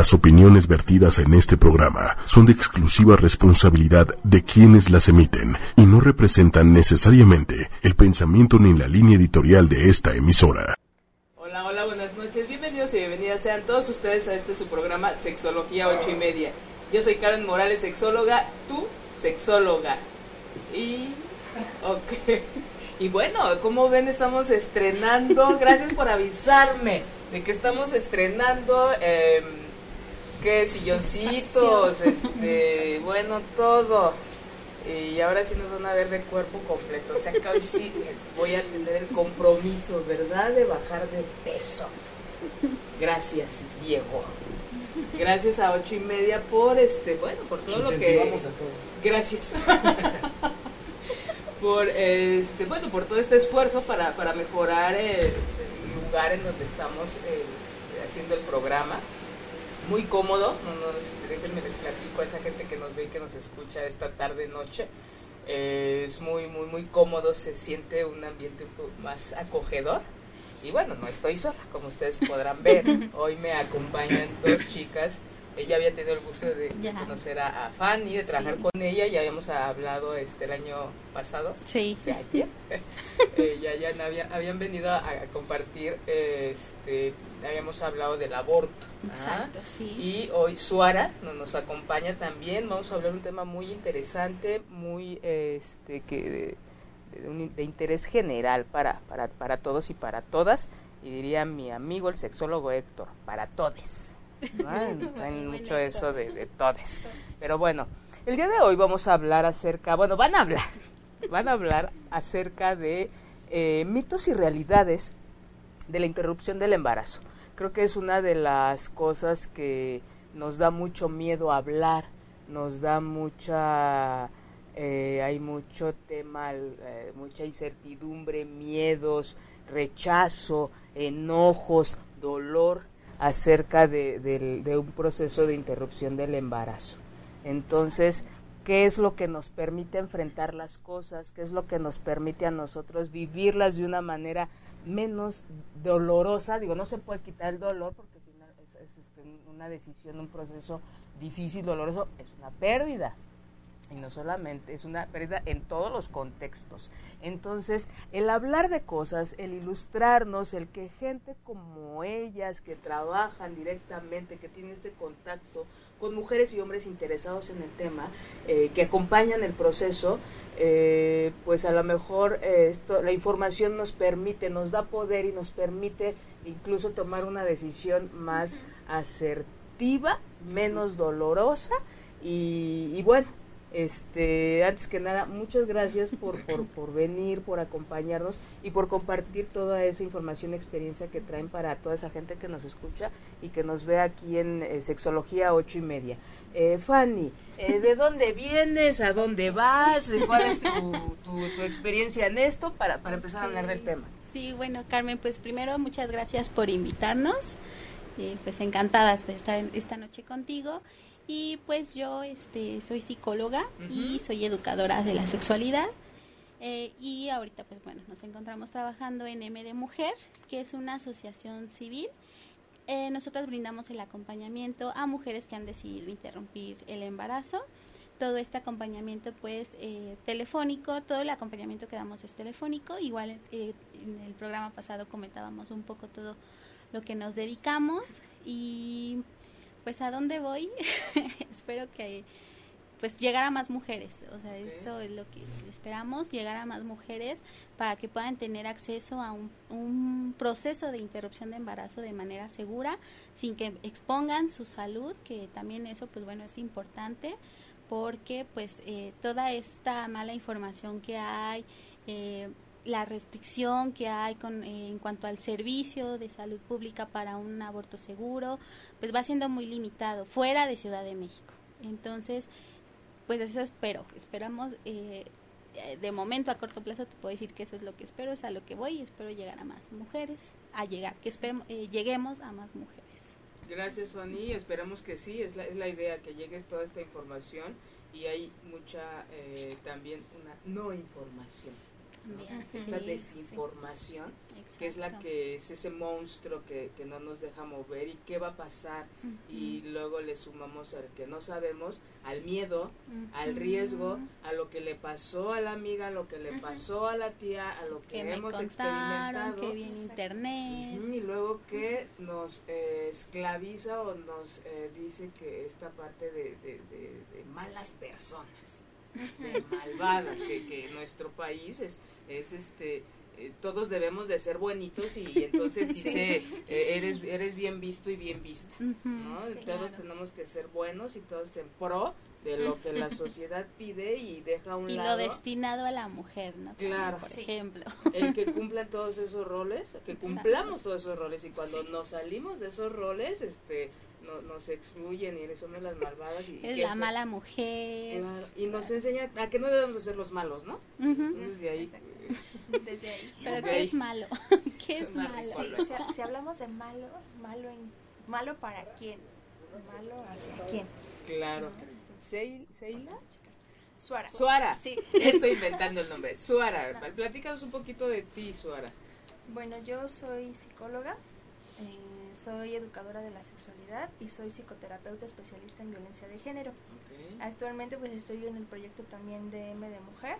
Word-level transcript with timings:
Las 0.00 0.14
opiniones 0.14 0.66
vertidas 0.66 1.18
en 1.18 1.34
este 1.34 1.58
programa 1.58 2.16
son 2.24 2.46
de 2.46 2.52
exclusiva 2.52 3.16
responsabilidad 3.16 4.06
de 4.24 4.42
quienes 4.42 4.88
las 4.88 5.08
emiten 5.08 5.58
y 5.76 5.82
no 5.82 6.00
representan 6.00 6.72
necesariamente 6.72 7.68
el 7.82 7.94
pensamiento 7.96 8.58
ni 8.58 8.72
la 8.72 8.88
línea 8.88 9.18
editorial 9.18 9.68
de 9.68 9.90
esta 9.90 10.14
emisora. 10.14 10.74
Hola, 11.36 11.66
hola, 11.66 11.84
buenas 11.84 12.16
noches. 12.16 12.48
Bienvenidos 12.48 12.94
y 12.94 13.00
bienvenidas 13.00 13.42
sean 13.42 13.60
todos 13.66 13.90
ustedes 13.90 14.26
a 14.28 14.32
este 14.32 14.54
su 14.54 14.68
programa 14.68 15.14
Sexología 15.14 15.88
8 15.88 16.12
y 16.12 16.14
media. 16.14 16.52
Yo 16.94 17.02
soy 17.02 17.16
Karen 17.16 17.44
Morales, 17.44 17.80
sexóloga, 17.80 18.46
tú, 18.68 18.86
sexóloga. 19.20 19.98
Y. 20.74 21.08
Ok. 21.84 22.40
Y 23.00 23.08
bueno, 23.10 23.38
como 23.60 23.90
ven, 23.90 24.08
estamos 24.08 24.48
estrenando. 24.48 25.58
Gracias 25.60 25.92
por 25.92 26.08
avisarme 26.08 27.02
de 27.32 27.42
que 27.42 27.52
estamos 27.52 27.92
estrenando. 27.92 28.92
Eh, 29.02 29.42
que 30.42 30.66
silloncitos, 30.66 32.00
este, 32.00 33.00
bueno, 33.04 33.40
todo. 33.56 34.12
Y 34.86 35.20
ahora 35.20 35.44
sí 35.44 35.54
nos 35.56 35.70
van 35.70 35.90
a 35.90 35.94
ver 35.94 36.08
de 36.08 36.20
cuerpo 36.22 36.58
completo. 36.66 37.14
O 37.16 37.18
sea, 37.18 37.32
que 37.32 37.46
hoy 37.46 37.60
sí 37.60 37.92
voy 38.36 38.54
a 38.54 38.62
tener 38.62 39.02
el 39.02 39.06
compromiso, 39.08 40.02
¿verdad?, 40.08 40.50
de 40.50 40.64
bajar 40.64 41.06
de 41.10 41.22
peso. 41.44 41.86
Gracias, 42.98 43.48
Diego. 43.84 44.24
Gracias 45.18 45.58
a 45.58 45.72
ocho 45.72 45.94
y 45.94 46.00
media 46.00 46.40
por 46.50 46.78
este, 46.78 47.14
bueno, 47.16 47.40
por 47.48 47.58
todo 47.60 47.78
lo 47.78 47.98
que. 47.98 48.20
a 48.20 48.24
todos. 48.24 48.50
Gracias. 49.04 49.48
por 51.60 51.86
este, 51.88 52.64
bueno, 52.64 52.88
por 52.88 53.04
todo 53.04 53.18
este 53.18 53.36
esfuerzo 53.36 53.82
para, 53.82 54.16
para 54.16 54.32
mejorar 54.32 54.94
el, 54.94 55.26
el 55.26 55.32
lugar 56.06 56.32
en 56.32 56.42
donde 56.42 56.64
estamos 56.64 57.08
eh, 57.26 57.44
haciendo 58.08 58.34
el 58.34 58.40
programa 58.40 58.98
muy 59.90 60.04
cómodo, 60.04 60.54
no 60.64 60.74
nos, 60.86 61.28
déjenme 61.28 61.60
les 61.62 61.74
platico 61.74 62.22
a 62.22 62.24
esa 62.24 62.38
gente 62.38 62.64
que 62.64 62.76
nos 62.76 62.94
ve 62.94 63.04
y 63.04 63.06
que 63.08 63.18
nos 63.18 63.34
escucha 63.34 63.84
esta 63.84 64.10
tarde 64.12 64.46
noche, 64.48 64.86
eh, 65.48 66.04
es 66.06 66.20
muy 66.20 66.46
muy 66.46 66.66
muy 66.66 66.84
cómodo, 66.84 67.34
se 67.34 67.54
siente 67.54 68.04
un 68.04 68.24
ambiente 68.24 68.64
un 68.64 68.70
poco 68.70 68.90
más 69.02 69.32
acogedor. 69.32 70.00
Y 70.62 70.70
bueno, 70.72 70.94
no 70.94 71.08
estoy 71.08 71.36
sola, 71.38 71.54
como 71.72 71.88
ustedes 71.88 72.18
podrán 72.18 72.62
ver, 72.62 72.84
hoy 73.14 73.36
me 73.38 73.52
acompañan 73.52 74.28
dos 74.44 74.66
chicas, 74.68 75.18
ella 75.56 75.76
había 75.76 75.90
tenido 75.94 76.14
el 76.14 76.20
gusto 76.20 76.46
de, 76.46 76.68
conocer 76.98 77.40
a, 77.40 77.66
a, 77.66 77.70
Fanny, 77.70 78.16
de 78.18 78.22
trabajar 78.24 78.56
Sí. 78.56 78.62
con 78.62 78.82
ella, 78.82 79.06
ya 79.06 79.20
habíamos 79.20 79.48
hablado 79.48 80.14
este 80.14 80.44
el 80.44 80.52
año 80.52 80.76
pasado, 81.14 81.54
Sí. 81.64 81.96
eh, 83.36 83.58
ya, 83.60 83.74
ya 83.74 84.04
había- 84.04 84.28
habían 84.32 84.58
venido 84.58 84.90
a, 84.90 84.98
a 84.98 85.24
compartir, 85.32 85.96
este, 86.06 87.14
habíamos 87.48 87.82
hablado 87.82 88.16
del 88.16 88.32
aborto. 88.34 88.86
¿ah? 89.04 89.14
Exacto, 89.16 89.58
sí. 89.64 89.84
Y 89.84 90.30
hoy 90.34 90.56
Suara 90.56 91.12
nos, 91.22 91.34
nos 91.34 91.54
acompaña 91.54 92.14
también. 92.14 92.68
Vamos 92.68 92.90
a 92.92 92.96
hablar 92.96 93.12
de 93.12 93.18
un 93.18 93.24
tema 93.24 93.44
muy 93.44 93.70
interesante, 93.72 94.62
muy 94.70 95.18
este 95.22 96.00
que 96.00 96.56
de, 97.12 97.20
de 97.20 97.28
un- 97.28 97.54
de 97.54 97.62
interés 97.62 98.04
general 98.06 98.64
para, 98.64 99.00
para, 99.08 99.28
para 99.28 99.56
todos 99.56 99.90
y 99.90 99.94
para 99.94 100.22
todas. 100.22 100.68
Y 101.02 101.10
diría 101.10 101.44
mi 101.44 101.70
amigo 101.70 102.08
el 102.10 102.18
sexólogo 102.18 102.70
Héctor, 102.72 103.08
para 103.24 103.46
todes. 103.46 104.16
¿no? 104.54 104.64
Traen 105.14 105.48
Muy 105.48 105.60
mucho 105.60 105.76
eso 105.76 106.12
de, 106.12 106.30
de 106.30 106.46
todes. 106.46 107.00
Pero 107.38 107.56
bueno, 107.58 107.86
el 108.26 108.36
día 108.36 108.48
de 108.48 108.60
hoy 108.60 108.76
vamos 108.76 109.06
a 109.08 109.14
hablar 109.14 109.46
acerca, 109.46 109.96
bueno, 109.96 110.16
van 110.16 110.34
a 110.34 110.42
hablar, 110.42 110.64
van 111.30 111.48
a 111.48 111.52
hablar 111.52 111.90
acerca 112.10 112.76
de 112.76 113.10
eh, 113.50 113.84
mitos 113.86 114.28
y 114.28 114.34
realidades 114.34 115.12
de 115.88 115.98
la 116.00 116.06
interrupción 116.06 116.58
del 116.58 116.72
embarazo. 116.74 117.20
Creo 117.60 117.74
que 117.74 117.82
es 117.82 117.96
una 117.96 118.22
de 118.22 118.34
las 118.34 118.88
cosas 118.88 119.46
que 119.46 120.00
nos 120.32 120.56
da 120.56 120.70
mucho 120.70 121.10
miedo 121.10 121.52
hablar, 121.52 122.06
nos 122.48 122.80
da 122.80 123.00
mucha, 123.02 124.30
eh, 124.74 125.20
hay 125.22 125.38
mucho 125.40 125.92
tema, 126.08 126.54
eh, 126.54 127.12
mucha 127.14 127.44
incertidumbre, 127.44 128.46
miedos, 128.46 129.36
rechazo, 129.70 130.70
enojos, 130.94 131.98
dolor 132.22 132.80
acerca 133.18 133.86
de, 133.86 134.62
un 134.78 134.92
proceso 134.92 135.46
de 135.46 135.54
interrupción 135.54 136.16
del 136.16 136.36
embarazo. 136.36 136.96
Entonces, 137.44 138.24
¿qué 138.64 138.86
es 138.86 138.96
lo 138.96 139.16
que 139.16 139.28
nos 139.28 139.50
permite 139.50 139.98
enfrentar 139.98 140.54
las 140.54 140.78
cosas? 140.78 141.30
¿Qué 141.32 141.42
es 141.42 141.50
lo 141.50 141.66
que 141.66 141.78
nos 141.78 141.98
permite 141.98 142.46
a 142.46 142.50
nosotros 142.50 143.10
vivirlas 143.10 143.76
de 143.76 143.84
una 143.84 144.00
manera 144.00 144.48
menos 144.86 145.44
dolorosa? 145.82 146.58
Digo, 146.58 146.74
no 146.74 146.84
se 146.84 146.98
puede 146.98 147.20
quitar 147.20 147.54
el 147.54 147.60
dolor 147.60 147.94
porque 147.94 148.18
es, 148.18 148.24
es, 148.80 148.98
este, 148.98 149.22
una 149.48 149.68
decisión, 149.68 150.20
un 150.20 150.28
proceso 150.28 150.80
difícil, 151.20 151.64
doloroso, 151.64 152.08
es 152.18 152.32
una 152.38 152.50
pérdida. 152.50 153.14
Y 153.90 153.94
no 153.94 154.08
solamente, 154.08 154.72
es 154.72 154.84
una 154.84 155.06
pérdida 155.06 155.42
en 155.46 155.62
todos 155.62 155.90
los 155.90 156.08
contextos. 156.08 156.90
Entonces, 157.22 157.88
el 158.12 158.30
hablar 158.30 158.68
de 158.68 158.82
cosas, 158.82 159.34
el 159.36 159.52
ilustrarnos, 159.52 160.54
el 160.54 160.68
que 160.68 160.90
gente 161.00 161.34
como 161.42 162.04
ellas 162.04 162.60
que 162.60 162.76
trabajan 162.76 163.56
directamente, 163.56 164.36
que 164.36 164.48
tienen 164.48 164.72
este 164.72 164.92
contacto 164.92 165.66
con 166.00 166.14
mujeres 166.14 166.54
y 166.54 166.60
hombres 166.60 166.86
interesados 166.86 167.50
en 167.50 167.62
el 167.62 167.70
tema, 167.70 168.08
eh, 168.48 168.70
que 168.74 168.82
acompañan 168.82 169.44
el 169.44 169.52
proceso, 169.52 170.18
eh, 170.58 171.32
pues 171.44 171.64
a 171.64 171.72
lo 171.72 171.84
mejor 171.84 172.38
eh, 172.42 172.68
esto, 172.70 173.02
la 173.02 173.12
información 173.12 173.76
nos 173.76 173.92
permite, 173.92 174.50
nos 174.50 174.70
da 174.70 174.84
poder 174.84 175.26
y 175.26 175.32
nos 175.32 175.50
permite 175.50 176.14
incluso 176.44 176.90
tomar 176.90 177.24
una 177.24 177.44
decisión 177.44 178.10
más 178.14 178.58
asertiva, 178.88 180.18
menos 180.50 180.96
dolorosa 180.96 181.74
y, 182.22 182.92
y 182.94 183.02
bueno, 183.02 183.26
este, 183.72 184.64
antes 184.64 184.86
que 184.86 185.00
nada, 185.00 185.26
muchas 185.26 185.66
gracias 185.66 186.10
por, 186.10 186.44
por, 186.44 186.66
por 186.66 186.92
venir, 186.92 187.40
por 187.40 187.60
acompañarnos 187.60 188.40
y 188.62 188.70
por 188.70 188.88
compartir 188.88 189.46
toda 189.46 189.84
esa 189.84 190.02
información 190.02 190.52
y 190.52 190.56
experiencia 190.56 191.08
que 191.08 191.20
traen 191.20 191.48
para 191.48 191.76
toda 191.76 191.94
esa 191.94 192.10
gente 192.10 192.36
que 192.36 192.48
nos 192.48 192.64
escucha 192.64 193.10
y 193.42 193.48
que 193.48 193.64
nos 193.64 193.84
ve 193.84 194.00
aquí 194.00 194.38
en 194.38 194.62
eh, 194.62 194.82
Sexología 194.82 195.54
ocho 195.54 195.78
y 195.78 195.82
media. 195.82 196.16
Eh, 196.54 196.78
Fanny, 196.78 197.32
eh, 197.58 197.80
¿de 197.82 197.94
dónde 197.94 198.32
vienes? 198.32 199.00
¿A 199.00 199.12
dónde 199.12 199.50
vas? 199.50 200.10
Eh, 200.10 200.20
¿Cuál 200.26 200.42
es 200.42 200.60
tu, 200.60 200.92
tu, 201.24 201.48
tu 201.56 201.62
experiencia 201.62 202.26
en 202.26 202.38
esto 202.38 202.72
para, 202.72 202.98
para 202.98 203.16
empezar 203.16 203.42
a 203.42 203.44
hablar 203.46 203.66
del 203.66 203.82
tema? 203.82 204.06
Sí, 204.32 204.52
bueno, 204.52 204.84
Carmen, 204.88 205.18
pues 205.18 205.38
primero 205.38 205.78
muchas 205.78 206.10
gracias 206.10 206.48
por 206.48 206.70
invitarnos. 206.70 207.56
Eh, 208.18 208.36
pues 208.44 208.60
encantadas 208.60 209.26
de 209.26 209.34
estar 209.34 209.64
esta 209.72 209.96
noche 209.96 210.22
contigo. 210.22 210.82
Y 211.32 211.58
pues 211.58 211.94
yo 211.94 212.24
este, 212.24 212.80
soy 212.80 213.00
psicóloga 213.00 213.64
y 213.88 214.16
Ujú. 214.16 214.18
soy 214.18 214.44
educadora 214.44 215.04
de 215.04 215.14
la 215.14 215.28
sexualidad. 215.28 215.86
Eh, 216.58 216.92
y 216.98 217.28
ahorita, 217.28 217.62
pues 217.62 217.80
bueno, 217.84 218.02
nos 218.08 218.24
encontramos 218.24 218.72
trabajando 218.72 219.26
en 219.26 219.40
M 219.44 219.62
de 219.62 219.72
Mujer, 219.72 220.12
que 220.48 220.58
es 220.58 220.74
una 220.74 220.94
asociación 220.94 221.70
civil. 221.70 222.08
Eh, 222.88 223.10
nosotras 223.12 223.46
brindamos 223.46 223.90
el 223.90 224.00
acompañamiento 224.00 224.90
a 224.96 225.06
mujeres 225.06 225.46
que 225.46 225.54
han 225.54 225.66
decidido 225.66 226.10
interrumpir 226.10 226.78
el 226.88 227.00
embarazo. 227.04 227.62
Todo 228.18 228.36
este 228.36 228.58
acompañamiento, 228.58 229.32
pues, 229.32 229.76
eh, 229.78 230.16
telefónico, 230.26 231.00
todo 231.02 231.20
el 231.20 231.30
acompañamiento 231.30 231.86
que 231.86 231.94
damos 231.94 232.24
es 232.24 232.34
telefónico. 232.34 232.98
Igual 232.98 233.38
eh, 233.52 233.72
en 234.02 234.20
el 234.26 234.32
programa 234.32 234.70
pasado 234.70 235.08
comentábamos 235.08 235.70
un 235.70 235.84
poco 235.84 236.08
todo 236.08 236.34
lo 236.92 237.02
que 237.02 237.14
nos 237.14 237.36
dedicamos 237.36 238.20
y 238.44 239.22
pues 239.84 240.00
a 240.00 240.10
dónde 240.10 240.38
voy. 240.40 240.70
Espero 241.50 241.90
que 241.90 242.24
pues 243.00 243.16
llegar 243.16 243.44
a 243.44 243.50
más 243.50 243.70
mujeres, 243.70 244.22
o 244.30 244.38
sea, 244.40 244.58
eso 244.58 245.00
es 245.00 245.10
lo 245.10 245.24
que 245.30 245.40
esperamos, 245.70 246.28
llegar 246.28 246.58
a 246.58 246.66
más 246.66 246.84
mujeres 246.84 247.40
para 247.78 247.96
que 247.96 248.10
puedan 248.10 248.36
tener 248.36 248.66
acceso 248.66 249.22
a 249.22 249.32
un, 249.32 249.50
un 249.70 250.34
proceso 250.36 250.92
de 250.92 250.98
interrupción 250.98 251.50
de 251.50 251.56
embarazo 251.56 252.02
de 252.02 252.12
manera 252.12 252.50
segura, 252.50 252.98
sin 253.32 253.56
que 253.56 253.72
expongan 253.82 254.50
su 254.50 254.66
salud, 254.66 255.16
que 255.24 255.48
también 255.54 255.86
eso, 255.86 256.08
pues 256.08 256.26
bueno, 256.26 256.44
es 256.44 256.58
importante, 256.58 257.36
porque 257.88 258.46
pues 258.52 258.82
eh, 258.84 259.14
toda 259.22 259.50
esta 259.52 260.06
mala 260.08 260.34
información 260.34 261.00
que 261.00 261.16
hay, 261.16 261.64
eh, 262.06 262.50
la 262.84 263.04
restricción 263.04 263.92
que 263.92 264.08
hay 264.08 264.34
con, 264.34 264.64
eh, 264.64 264.88
en 264.88 264.98
cuanto 264.98 265.26
al 265.26 265.38
servicio 265.38 266.18
de 266.18 266.30
salud 266.30 266.58
pública 266.60 267.06
para 267.06 267.36
un 267.36 267.60
aborto 267.62 267.98
seguro, 267.98 268.58
pues 268.98 269.14
va 269.14 269.22
siendo 269.22 269.48
muy 269.48 269.66
limitado 269.66 270.24
fuera 270.24 270.66
de 270.66 270.76
Ciudad 270.76 271.04
de 271.04 271.14
México. 271.14 271.52
Entonces, 271.82 272.48
pues 273.26 273.40
eso 273.40 273.60
espero, 273.60 274.04
esperamos, 274.16 274.74
eh, 274.84 275.24
de 276.00 276.12
momento 276.12 276.50
a 276.50 276.56
corto 276.56 276.82
plazo 276.82 277.06
te 277.06 277.16
puedo 277.16 277.30
decir 277.30 277.52
que 277.54 277.62
eso 277.62 277.76
es 277.76 277.82
lo 277.82 277.96
que 277.96 278.04
espero, 278.04 278.32
es 278.32 278.44
a 278.44 278.50
lo 278.50 278.64
que 278.64 278.74
voy 278.74 278.98
y 278.98 279.02
espero 279.02 279.30
llegar 279.30 279.58
a 279.58 279.64
más 279.64 279.92
mujeres, 279.92 280.50
a 280.72 280.84
llegar, 280.84 281.14
que 281.16 281.28
esperemos, 281.28 281.64
eh, 281.68 281.88
lleguemos 281.88 282.40
a 282.40 282.52
más 282.52 282.74
mujeres. 282.74 283.04
Gracias, 283.68 284.12
Fanny. 284.12 284.50
Esperamos 284.50 285.02
que 285.02 285.16
sí, 285.16 285.42
es 285.42 285.54
la, 285.54 285.64
es 285.64 285.76
la 285.76 285.88
idea, 285.88 286.18
que 286.18 286.34
llegues 286.34 286.64
toda 286.64 286.82
esta 286.82 287.00
información 287.00 287.74
y 288.12 288.26
hay 288.26 288.50
mucha 288.68 289.24
eh, 289.30 289.76
también 289.84 290.24
una 290.40 290.54
no 290.64 290.92
información. 290.92 291.72
Esta 292.72 292.98
desinformación, 292.98 294.32
que 294.78 294.86
es 294.86 294.96
la 294.96 295.18
que 295.18 295.54
es 295.56 295.70
ese 295.70 295.90
monstruo 295.90 296.62
que, 296.66 296.90
que, 296.96 297.04
no 297.04 297.18
nos 297.20 297.40
deja 297.40 297.64
mover 297.64 298.08
y 298.08 298.18
qué 298.26 298.38
va 298.38 298.48
a 298.48 298.56
pasar. 298.56 299.06
Y 299.48 299.82
luego 299.82 300.20
le 300.20 300.36
sumamos 300.36 300.94
al 300.94 301.06
que 301.16 301.26
no 301.26 301.40
sabemos, 301.40 302.02
al 302.24 302.42
miedo, 302.42 302.90
al 303.32 303.56
riesgo, 303.56 304.18
a 304.44 304.52
lo 304.52 304.70
que 304.70 304.80
le 304.80 304.94
pasó 304.94 305.52
a 305.52 305.60
la 305.60 305.72
amiga, 305.72 306.08
a 306.08 306.10
lo 306.10 306.28
que 306.28 306.38
le 306.38 306.58
pasó 306.58 307.08
a 307.08 307.16
la 307.16 307.30
tía, 307.32 307.70
a 307.70 307.86
lo 307.86 308.00
que, 308.02 308.20
hemos 308.20 308.58
experimentado. 308.60 309.56
Que 309.56 309.72
viene 309.72 310.00
internet. 310.00 311.00
y 311.12 311.20
luego 311.20 311.60
que 311.68 312.06
nos 312.18 312.62
eh, 312.68 313.08
esclaviza 313.10 314.02
o 314.02 314.14
nos 314.14 314.60
eh, 314.64 314.90
dice 314.96 315.30
que 315.38 315.66
esta 315.66 315.90
parte 315.90 316.30
de, 316.30 316.56
de, 316.62 316.80
de 316.90 317.44
malas 317.54 317.92
personas 317.92 318.79
de 319.14 319.62
malvadas, 319.70 320.42
que, 320.42 320.66
que 320.66 320.88
nuestro 320.92 321.30
país 321.30 321.80
es, 321.80 321.98
es 322.28 322.52
este 322.52 323.02
eh, 323.40 323.52
todos 323.62 323.88
debemos 323.88 324.28
de 324.28 324.38
ser 324.38 324.58
buenitos 324.58 325.16
y, 325.16 325.44
entonces 325.44 325.88
dice 325.94 326.42
eh, 326.68 326.96
eres 326.96 327.22
eres 327.22 327.54
bien 327.54 327.80
visto 327.80 328.10
y 328.10 328.16
bien 328.16 328.42
vista 328.42 328.68
¿no? 328.78 329.40
todos 329.64 329.92
tenemos 329.92 330.30
que 330.32 330.44
ser 330.46 330.66
buenos 330.66 331.16
y 331.16 331.20
todos 331.20 331.56
en 331.56 331.66
pro 331.78 332.12
de 332.44 332.58
lo 332.58 332.80
que 332.82 332.92
la 332.92 333.08
sociedad 333.08 333.66
pide 333.78 334.16
y 334.16 334.42
deja 334.42 334.76
un 334.76 334.90
y 334.90 334.94
lado. 334.94 335.16
lo 335.16 335.16
destinado 335.16 335.86
a 335.86 335.90
la 335.90 336.08
mujer 336.08 336.54
no 336.56 336.74
claro. 336.74 337.18
por 337.18 337.38
ejemplo. 337.38 337.84
El 338.12 338.34
que 338.34 338.46
cumplan 338.46 338.90
todos 338.90 339.16
esos 339.16 339.46
roles 339.46 339.96
que 340.04 340.16
cumplamos 340.16 340.82
todos 340.82 341.02
esos 341.02 341.18
roles 341.18 341.44
y 341.44 341.50
cuando 341.50 341.82
nos 341.84 342.08
salimos 342.08 342.60
de 342.60 342.68
esos 342.68 342.92
roles 342.92 343.40
este 343.40 343.90
no, 344.24 344.40
nos 344.42 344.68
excluyen 344.68 345.38
y 345.38 345.56
somos 345.56 345.82
las 345.82 345.96
malvadas. 345.98 346.48
Y 346.48 346.60
es 346.62 346.78
la 346.78 346.94
mala 346.94 347.26
mujer. 347.26 348.22
y 348.56 348.66
nos 348.66 348.90
enseña 348.90 349.30
a 349.36 349.50
que 349.50 349.58
no 349.58 349.68
debemos 349.68 350.02
ser 350.02 350.16
los 350.16 350.32
malos, 350.32 350.64
¿no? 350.64 350.80
desde 350.98 351.70
ahí. 351.70 351.90
Desde 352.84 353.10
ahí. 353.10 353.34
Pero 353.42 353.62
¿qué 353.64 353.82
es 353.82 353.92
malo? 353.92 354.26
¿Qué 354.86 354.98
es 354.98 355.14
malo? 355.16 355.52
si, 356.14 356.22
hablamos 356.22 356.60
de 356.60 356.68
malo, 356.68 357.08
malo, 357.42 357.68
en, 357.68 357.90
malo 358.28 358.54
para 358.58 358.84
quién, 358.94 359.18
malo 359.92 360.24
hacia 360.28 360.64
quién. 360.66 360.86
Claro. 361.26 361.70
¿Seila? 362.20 363.18
Suara. 363.98 364.30
Suara. 364.30 364.78
Sí. 364.82 364.98
Estoy 365.12 365.50
inventando 365.50 366.00
el 366.00 366.08
nombre. 366.08 366.34
Suara. 366.36 367.00
Platícanos 367.14 367.62
un 367.62 367.70
poquito 367.70 368.08
de 368.08 368.22
ti, 368.22 368.52
Suara. 368.54 368.90
Bueno, 369.48 369.78
yo 369.82 370.08
soy 370.08 370.54
psicóloga. 370.54 371.16
Soy 372.32 372.76
educadora 372.76 373.20
de 373.20 373.30
la 373.30 373.42
sexualidad 373.42 374.10
y 374.20 374.28
soy 374.28 374.50
psicoterapeuta 374.50 375.26
especialista 375.26 375.82
en 375.82 375.90
violencia 375.90 376.28
de 376.28 376.38
género. 376.38 376.72
Actualmente 377.40 377.98
pues 377.98 378.12
estoy 378.12 378.46
en 378.46 378.56
el 378.56 378.64
proyecto 378.64 379.02
también 379.04 379.50
de 379.50 379.72
M 379.72 379.88
de 379.88 380.00
Mujer 380.00 380.38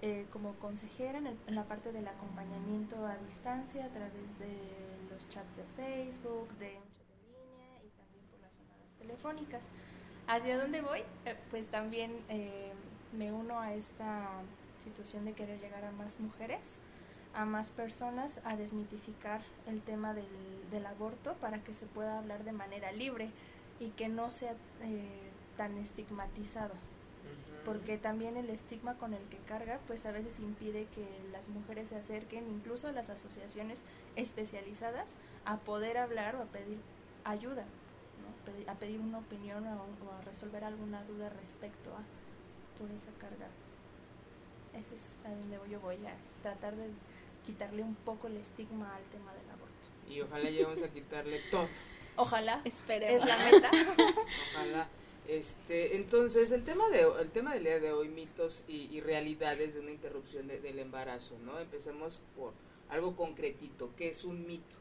eh, 0.00 0.26
como 0.32 0.54
consejera 0.54 1.18
en, 1.18 1.54
la 1.54 1.64
parte 1.64 1.90
del 1.90 2.06
acompañamiento 2.06 3.04
a 3.04 3.16
distancia 3.16 3.84
a 3.84 3.88
través 3.88 4.38
de 4.38 4.56
los 5.10 5.28
chats 5.28 5.56
de 5.56 5.64
Facebook, 5.76 6.48
de 6.58 6.68
línea 6.68 7.82
y 7.84 7.88
también 7.98 8.24
por 8.30 8.40
las 8.40 8.56
llamadas 8.56 8.92
telefónicas. 8.98 9.68
¿Hacia 10.28 10.58
dónde 10.58 10.82
voy? 10.82 11.00
Eh, 11.24 11.36
pues 11.50 11.66
también 11.66 12.12
eh, 12.28 12.72
me 13.12 13.32
uno 13.32 13.58
a 13.58 13.74
esta 13.74 14.28
situación 14.84 15.24
de 15.24 15.32
querer 15.32 15.60
llegar 15.60 15.84
a 15.84 15.90
más 15.90 16.20
mujeres 16.20 16.78
a 17.38 17.44
más 17.44 17.70
personas 17.70 18.40
a 18.44 18.56
desmitificar 18.56 19.40
el 19.68 19.80
tema 19.80 20.12
del, 20.12 20.26
del 20.72 20.84
aborto 20.86 21.34
para 21.34 21.62
que 21.62 21.72
se 21.72 21.86
pueda 21.86 22.18
hablar 22.18 22.42
de 22.42 22.50
manera 22.50 22.90
libre 22.90 23.30
y 23.78 23.90
que 23.90 24.08
no 24.08 24.28
sea 24.28 24.54
eh, 24.82 25.30
tan 25.56 25.78
estigmatizado. 25.78 26.74
Porque 27.64 27.96
también 27.96 28.36
el 28.36 28.50
estigma 28.50 28.94
con 28.94 29.14
el 29.14 29.22
que 29.28 29.36
carga 29.38 29.78
pues 29.86 30.04
a 30.06 30.10
veces 30.10 30.40
impide 30.40 30.86
que 30.86 31.06
las 31.30 31.48
mujeres 31.48 31.90
se 31.90 31.96
acerquen 31.96 32.48
incluso 32.48 32.88
a 32.88 32.92
las 32.92 33.08
asociaciones 33.08 33.82
especializadas 34.16 35.14
a 35.44 35.58
poder 35.58 35.98
hablar 35.98 36.34
o 36.36 36.42
a 36.42 36.46
pedir 36.46 36.78
ayuda 37.24 37.64
a 38.66 38.74
pedir 38.74 39.00
una 39.00 39.18
opinión 39.18 39.66
o, 39.66 40.12
a 40.12 40.24
resolver 40.24 40.64
alguna 40.64 41.04
duda 41.04 41.28
respecto 41.42 41.90
a 41.90 42.02
por 42.78 42.90
esa 42.90 43.10
carga. 43.18 43.48
Ese 44.72 44.94
es 44.94 45.14
a 45.24 45.30
donde 45.30 45.58
yo 45.70 45.80
voy 45.80 45.96
a 46.06 46.14
tratar 46.42 46.74
de 46.76 46.90
quitarle 47.44 47.82
un 47.82 47.94
poco 47.94 48.26
el 48.26 48.36
estigma 48.36 48.94
al 48.94 49.04
tema 49.04 49.32
del 49.34 49.50
aborto. 49.50 49.74
Y 50.08 50.20
ojalá 50.20 50.50
lleguemos 50.50 50.82
a 50.82 50.88
quitarle 50.88 51.40
todo. 51.50 51.68
Ojalá, 52.16 52.60
esperemos. 52.64 53.22
Es 53.22 53.28
la 53.28 53.38
meta. 53.38 53.70
ojalá. 54.54 54.88
Este, 55.28 55.96
entonces, 55.96 56.52
el 56.52 56.64
tema, 56.64 56.88
de, 56.88 57.06
el 57.20 57.30
tema 57.30 57.52
del 57.52 57.64
día 57.64 57.80
de 57.80 57.92
hoy, 57.92 58.08
mitos 58.08 58.64
y, 58.66 59.00
realidades 59.00 59.74
de 59.74 59.80
una 59.80 59.90
interrupción 59.90 60.48
del 60.48 60.78
embarazo, 60.78 61.36
¿no? 61.44 61.58
Empecemos 61.58 62.20
por 62.34 62.54
algo 62.88 63.14
concretito, 63.14 63.90
¿qué 63.96 64.08
es 64.08 64.24
un 64.24 64.46
mito? 64.46 64.76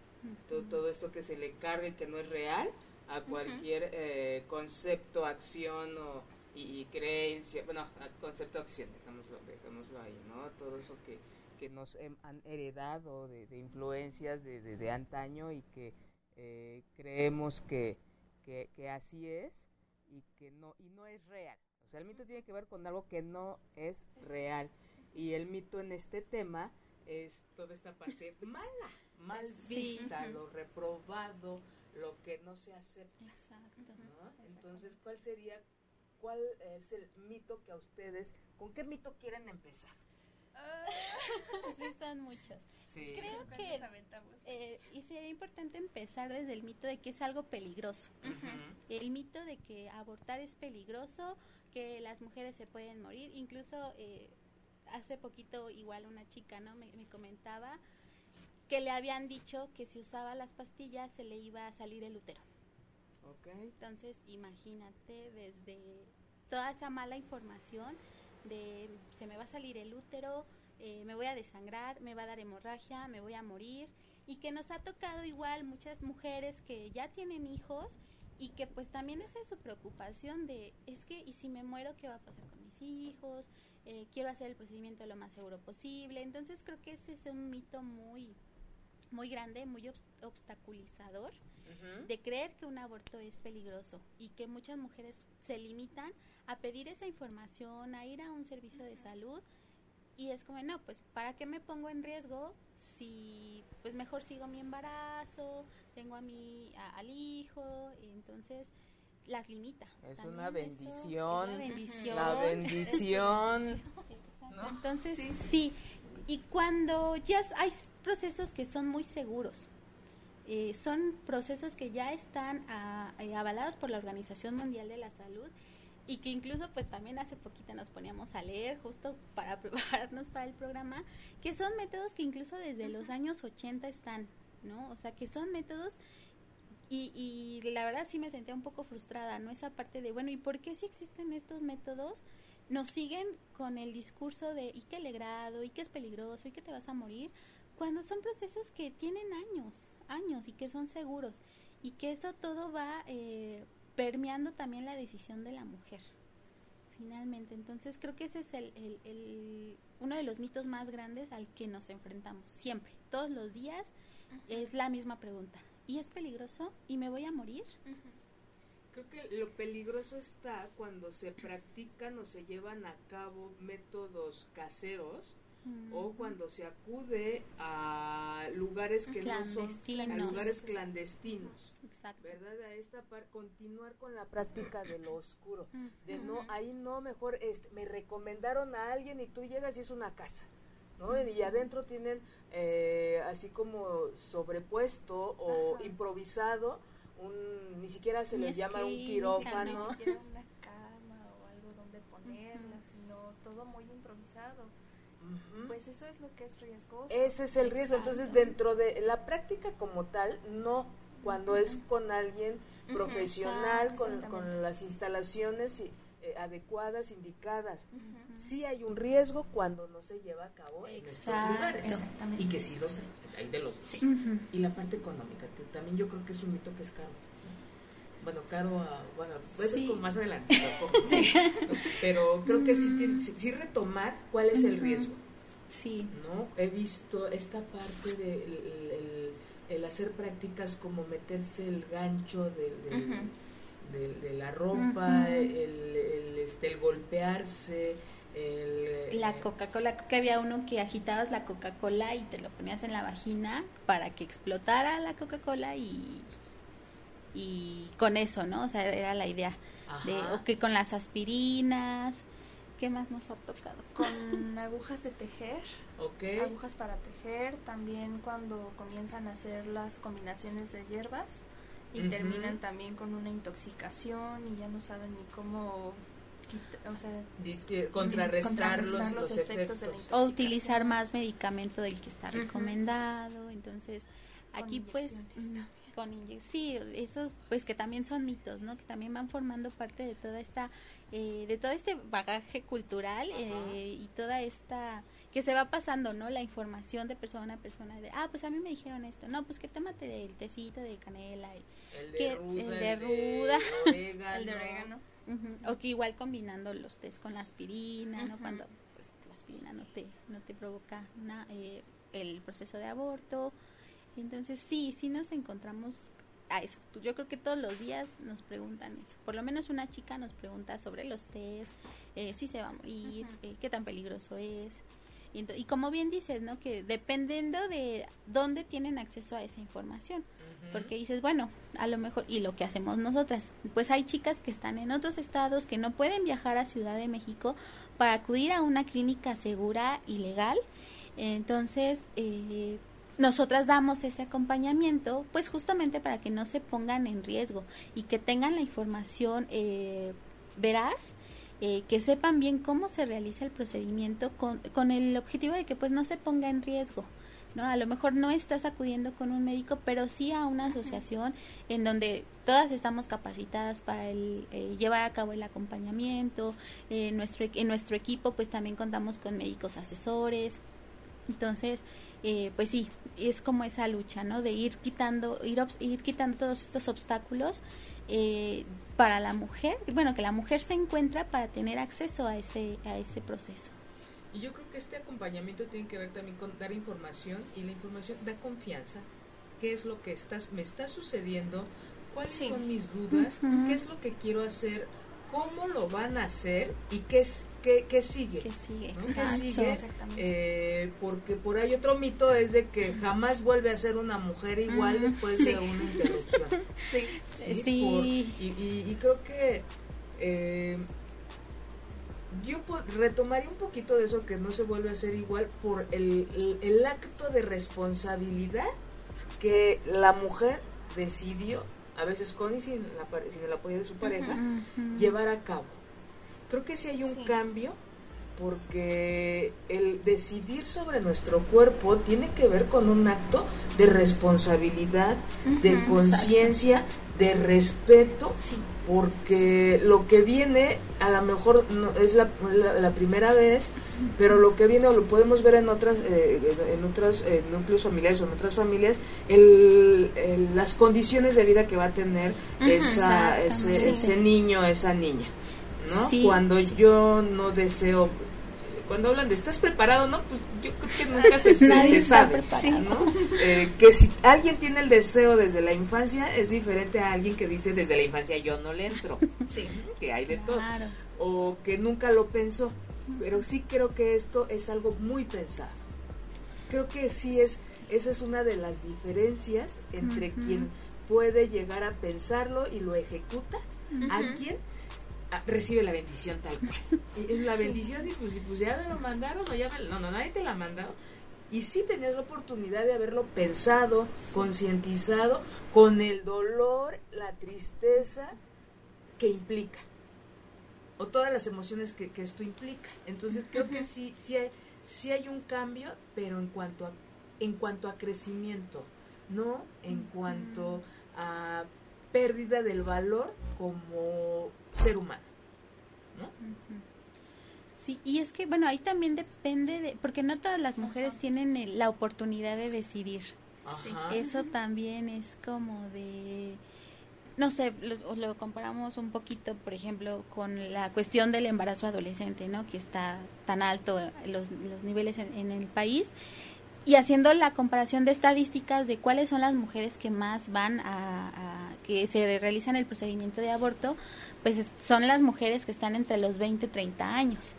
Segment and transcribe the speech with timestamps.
[0.49, 2.69] todo, todo, esto que se le cargue que no es real
[3.07, 6.23] a cualquier eh, concepto, acción o,
[6.55, 7.85] y, creencia, bueno,
[8.19, 10.49] concepto, acción, dejémoslo, dejémoslo ahí, ¿no?
[10.57, 11.19] Todo eso que,
[11.57, 15.93] que nos han heredado de, influencias de, de, antaño y que
[16.35, 17.97] eh, creemos que,
[18.45, 19.67] que, así es
[20.07, 21.57] y que no y no es real.
[21.85, 24.69] O sea, el mito tiene que ver con algo que no es real
[25.13, 26.71] y el mito en este tema
[27.05, 31.61] es toda esta parte mala, mal vista, lo reprobado,
[31.95, 33.25] lo que no se acepta.
[34.45, 35.61] Entonces, ¿cuál sería
[36.19, 36.39] cuál
[36.77, 39.95] es el mito que a ustedes, con qué mito quieren empezar?
[41.77, 42.57] sí, son muchos.
[42.93, 43.79] Creo que
[44.45, 48.09] eh, y sería importante empezar desde el mito de que es algo peligroso.
[48.89, 51.37] El mito de que abortar es peligroso,
[51.73, 53.31] que las mujeres se pueden morir.
[53.35, 54.29] Incluso eh,
[54.91, 57.77] hace poquito igual una chica no me, comentaba
[58.67, 62.15] que le habían dicho que si usaba las pastillas se le iba a salir el
[62.15, 62.41] útero.
[63.61, 66.05] Entonces imagínate desde
[66.49, 67.97] toda esa mala información
[68.47, 70.45] de se me va a salir el útero,
[70.79, 73.89] eh, me voy a desangrar, me va a dar hemorragia, me voy a morir.
[74.25, 77.97] Y que nos ha tocado igual muchas mujeres que ya tienen hijos
[78.39, 81.95] y que pues también esa es su preocupación de es que y si me muero
[81.95, 83.49] qué va a pasar con mis hijos
[83.85, 87.49] eh, quiero hacer el procedimiento lo más seguro posible entonces creo que ese es un
[87.49, 88.35] mito muy
[89.11, 89.89] muy grande muy
[90.21, 91.31] obstaculizador
[92.07, 96.11] de creer que un aborto es peligroso y que muchas mujeres se limitan
[96.45, 99.41] a pedir esa información, a ir a un servicio de salud
[100.15, 104.47] y es como, no, pues ¿para qué me pongo en riesgo si pues mejor sigo
[104.47, 108.67] mi embarazo, tengo a mi al hijo, entonces
[109.27, 109.87] las limita.
[110.03, 111.49] Es una bendición.
[111.49, 112.15] una bendición.
[112.15, 113.81] La bendición.
[114.69, 115.73] Entonces, sí.
[116.25, 117.71] Y cuando ya hay
[118.03, 119.67] procesos que son muy seguros,
[120.47, 125.09] eh, son procesos que ya están ah, eh, avalados por la Organización Mundial de la
[125.09, 125.49] Salud
[126.07, 130.45] y que incluso pues también hace poquito nos poníamos a leer justo para prepararnos para
[130.45, 131.03] el programa,
[131.41, 134.27] que son métodos que incluso desde los años 80 están,
[134.63, 134.89] ¿no?
[134.89, 135.97] O sea, que son métodos
[136.89, 139.51] y, y la verdad sí me sentía un poco frustrada, ¿no?
[139.51, 142.23] Esa parte de, bueno, ¿y por qué si existen estos métodos
[142.69, 146.61] nos siguen con el discurso de y que legrado, y que es peligroso, y que
[146.61, 147.31] te vas a morir,
[147.77, 151.41] cuando son procesos que tienen años, años y que son seguros
[151.81, 153.65] y que eso todo va eh,
[153.95, 156.01] permeando también la decisión de la mujer
[156.97, 157.53] finalmente.
[157.53, 161.67] Entonces creo que ese es el, el, uno de los mitos más grandes al que
[161.67, 163.93] nos enfrentamos siempre, todos los días
[164.49, 165.59] es la misma pregunta.
[165.85, 166.73] ¿Y es peligroso?
[166.87, 167.63] ¿Y me voy a morir?
[168.91, 175.37] Creo que lo peligroso está cuando se practican o se llevan a cabo métodos caseros
[175.91, 179.69] o cuando se acude a lugares que no son
[179.99, 182.23] a lugares clandestinos Exacto.
[182.23, 185.67] verdad a esta par continuar con la práctica de lo oscuro
[186.05, 189.91] de no ahí no mejor este me recomendaron a alguien y tú llegas y es
[189.91, 190.47] una casa
[190.99, 191.19] ¿no?
[191.21, 192.21] y adentro tienen
[192.51, 196.79] eh, así como sobrepuesto o improvisado
[197.19, 199.87] un ni siquiera se les llama un quirófano.
[199.89, 204.65] ni siquiera una cama o algo donde ponerla sino todo muy improvisado
[205.77, 207.13] pues eso es lo que es riesgoso.
[207.13, 207.97] Ese es el riesgo.
[207.97, 210.87] Entonces, dentro de la práctica como tal, no.
[211.23, 212.57] Cuando es con alguien
[212.93, 215.91] profesional, con, con, las instalaciones eh,
[216.37, 217.81] adecuadas, indicadas.
[218.37, 221.99] Sí hay un riesgo cuando no se lleva a cabo en estos lugares.
[222.39, 223.01] Y que sí los
[223.37, 223.75] hay de los
[224.53, 227.09] Y la parte económica, también yo creo que es un mito que es caro
[228.23, 230.53] bueno, caro a, bueno, puede ser más adelante,
[232.01, 235.13] pero creo que sí, sí, retomar cuál es el riesgo.
[235.69, 236.07] Sí.
[236.23, 236.47] ¿No?
[236.61, 239.33] He visto esta parte de
[239.69, 247.95] el, hacer prácticas como meterse el gancho de, la ropa, el, este, el golpearse,
[248.35, 252.83] el, la Coca-Cola, creo que había uno que agitabas la Coca-Cola y te lo ponías
[252.83, 256.21] en la vagina para que explotara la Coca-Cola y
[257.37, 258.65] y con eso, ¿no?
[258.65, 259.55] O sea, era la idea.
[260.05, 262.23] De, o que con las aspirinas,
[262.79, 263.77] ¿qué más nos ha tocado?
[263.93, 265.61] Con agujas de tejer.
[265.99, 266.39] Okay.
[266.39, 271.41] Agujas para tejer, también cuando comienzan a hacer las combinaciones de hierbas
[271.93, 275.93] y terminan también con una intoxicación y ya no saben ni cómo
[276.89, 277.23] o sea,
[277.91, 284.07] contrarrestar, los, efectos, de la o utilizar más medicamento del que está recomendado entonces
[284.53, 285.13] aquí pues
[285.93, 286.09] con
[286.49, 290.39] sí esos pues que también son mitos no que también van formando parte de toda
[290.39, 290.69] esta
[291.11, 296.29] eh, de todo este bagaje cultural eh, y toda esta que se va pasando no
[296.29, 299.43] la información de persona a persona de ah pues a mí me dijeron esto no
[299.43, 301.63] pues que tómate del tecito de canela y
[301.97, 303.57] el de ruda, el de ruda.
[304.35, 304.99] el de orégano,
[305.67, 309.85] o que igual combinando los test con la aspirina no cuando pues la aspirina no
[309.85, 311.83] te no te provoca una, eh,
[312.13, 313.53] el proceso de aborto.
[314.15, 316.01] Entonces sí, sí nos encontramos
[316.49, 316.79] a eso.
[317.01, 319.15] Yo creo que todos los días nos preguntan eso.
[319.25, 321.73] Por lo menos una chica nos pregunta sobre los test,
[322.15, 324.81] eh, si se va a morir, eh, qué tan peligroso es.
[325.33, 326.59] Y, como bien dices, ¿no?
[326.59, 330.23] Que dependiendo de dónde tienen acceso a esa información.
[330.71, 334.51] Porque dices, bueno, a lo mejor, y lo que hacemos nosotras, pues hay chicas que
[334.51, 337.55] están en otros estados que no pueden viajar a Ciudad de México
[337.97, 340.57] para acudir a una clínica segura y legal.
[341.15, 342.79] Entonces, eh,
[343.17, 347.63] nosotras damos ese acompañamiento, pues justamente para que no se pongan en riesgo
[347.95, 350.13] y que tengan la información eh,
[350.57, 351.13] veraz,
[351.59, 355.75] eh, que sepan bien cómo se realiza el procedimiento con, con el objetivo de que
[355.75, 357.05] pues no se ponga en riesgo.
[357.55, 357.65] ¿no?
[357.65, 361.33] A lo mejor no estás acudiendo con un médico, pero sí a una asociación
[361.69, 366.53] en donde todas estamos capacitadas para el, eh, llevar a cabo el acompañamiento.
[367.13, 370.59] nuestro, en nuestro equipo pues también contamos con médicos asesores.
[371.27, 371.81] Entonces,
[372.23, 374.41] eh, pues sí, es como esa lucha, ¿no?
[374.41, 377.61] De ir quitando, ir, ir quitando todos estos obstáculos
[378.07, 382.77] eh, para la mujer, bueno, que la mujer se encuentra para tener acceso a ese,
[382.85, 383.71] a ese proceso.
[384.33, 387.71] Y yo creo que este acompañamiento tiene que ver también con dar información y la
[387.71, 388.99] información da confianza.
[389.59, 391.65] ¿Qué es lo que estás, me está sucediendo?
[392.13, 393.39] ¿Cuáles son mis dudas?
[393.67, 394.87] ¿Qué es lo que quiero hacer?
[395.31, 397.25] Cómo lo van a hacer y qué,
[397.61, 398.39] qué, qué sigue.
[398.39, 398.95] ¿Qué sigue?
[400.17, 404.59] Eh, porque por ahí otro mito es de que jamás vuelve a ser una mujer
[404.59, 406.49] igual después de una interrupción.
[406.91, 407.07] Sí,
[407.63, 408.33] sí.
[408.39, 409.63] y, creo que
[410.19, 410.77] eh,
[412.45, 412.59] yo
[412.97, 416.85] retomaría un poquito de eso que no se vuelve a ser igual por el, el
[416.85, 418.67] acto de responsabilidad
[419.39, 420.59] que la mujer
[420.95, 421.63] decidió
[421.97, 424.37] a veces con y sin, el apoyo de su pareja,
[424.97, 425.65] llevar a cabo.
[426.49, 427.73] Creo que sí hay un cambio
[428.39, 433.45] porque el decidir sobre nuestro cuerpo tiene que ver con un acto
[433.77, 435.17] de responsabilidad,
[435.63, 436.85] de conciencia,
[437.17, 438.33] de respeto,
[438.87, 442.29] porque lo que viene a lo mejor no, es la,
[442.79, 443.69] la, primera vez,
[444.17, 446.39] pero lo que viene o lo podemos ver en otras eh,
[446.71, 450.09] en otros núcleos familiares o en otras familias, el,
[450.55, 455.27] las condiciones de vida que va a tener esa, ese, ese, niño, esa niña.
[455.93, 456.09] ¿no?
[456.23, 458.09] Cuando yo no deseo
[458.87, 460.21] cuando hablan de estás preparado, ¿no?
[460.23, 463.13] Pues yo creo que nunca se, se, sabe, ¿no?
[463.39, 467.47] Eh, que si alguien tiene el deseo desde la infancia es diferente a alguien que
[467.47, 469.67] dice desde la infancia yo no le entro, sí,
[469.99, 470.59] que hay de todo,
[471.19, 472.71] o que nunca lo pensó,
[473.19, 475.71] pero sí creo que esto es algo muy pensado.
[476.69, 480.67] Creo que sí es, esa es una de las diferencias entre quien
[481.07, 483.57] puede llegar a pensarlo y lo ejecuta,
[484.11, 484.57] a quien
[485.45, 487.01] recibe la bendición tal cual.
[487.45, 490.31] La bendición y pues, pues, ya me lo mandaron o ya me, no, no, nadie
[490.31, 490.93] te la ha mandado.
[491.49, 495.41] Y sí tenías la oportunidad de haberlo pensado, concientizado,
[495.73, 498.31] con el dolor, la tristeza
[499.17, 499.79] que implica.
[500.97, 502.89] O todas las emociones que, esto implica.
[503.05, 504.49] Entonces creo que sí, sí hay,
[504.83, 506.91] sí hay un cambio, pero en cuanto a,
[507.39, 508.83] en cuanto a crecimiento,
[509.29, 510.81] no en cuanto
[511.15, 511.63] a
[512.11, 515.21] pérdida del valor como ser humano.
[516.19, 516.29] ¿no?
[517.75, 521.77] Sí, y es que, bueno, ahí también depende de, porque no todas las mujeres tienen
[521.77, 523.21] la oportunidad de decidir.
[523.81, 523.91] Sí.
[524.13, 526.55] Eso también es como de,
[527.37, 532.65] no sé, lo, comparamos un poquito, por ejemplo, con la cuestión del embarazo adolescente, ¿no?
[532.65, 536.11] Que está tan alto los, los niveles en, el país.
[536.87, 541.27] Y haciendo la comparación de estadísticas de cuáles son las mujeres que más van a,
[541.35, 543.97] a que se realizan el procedimiento de aborto,
[544.41, 547.55] pues son las mujeres que están entre los 20 y 30 años,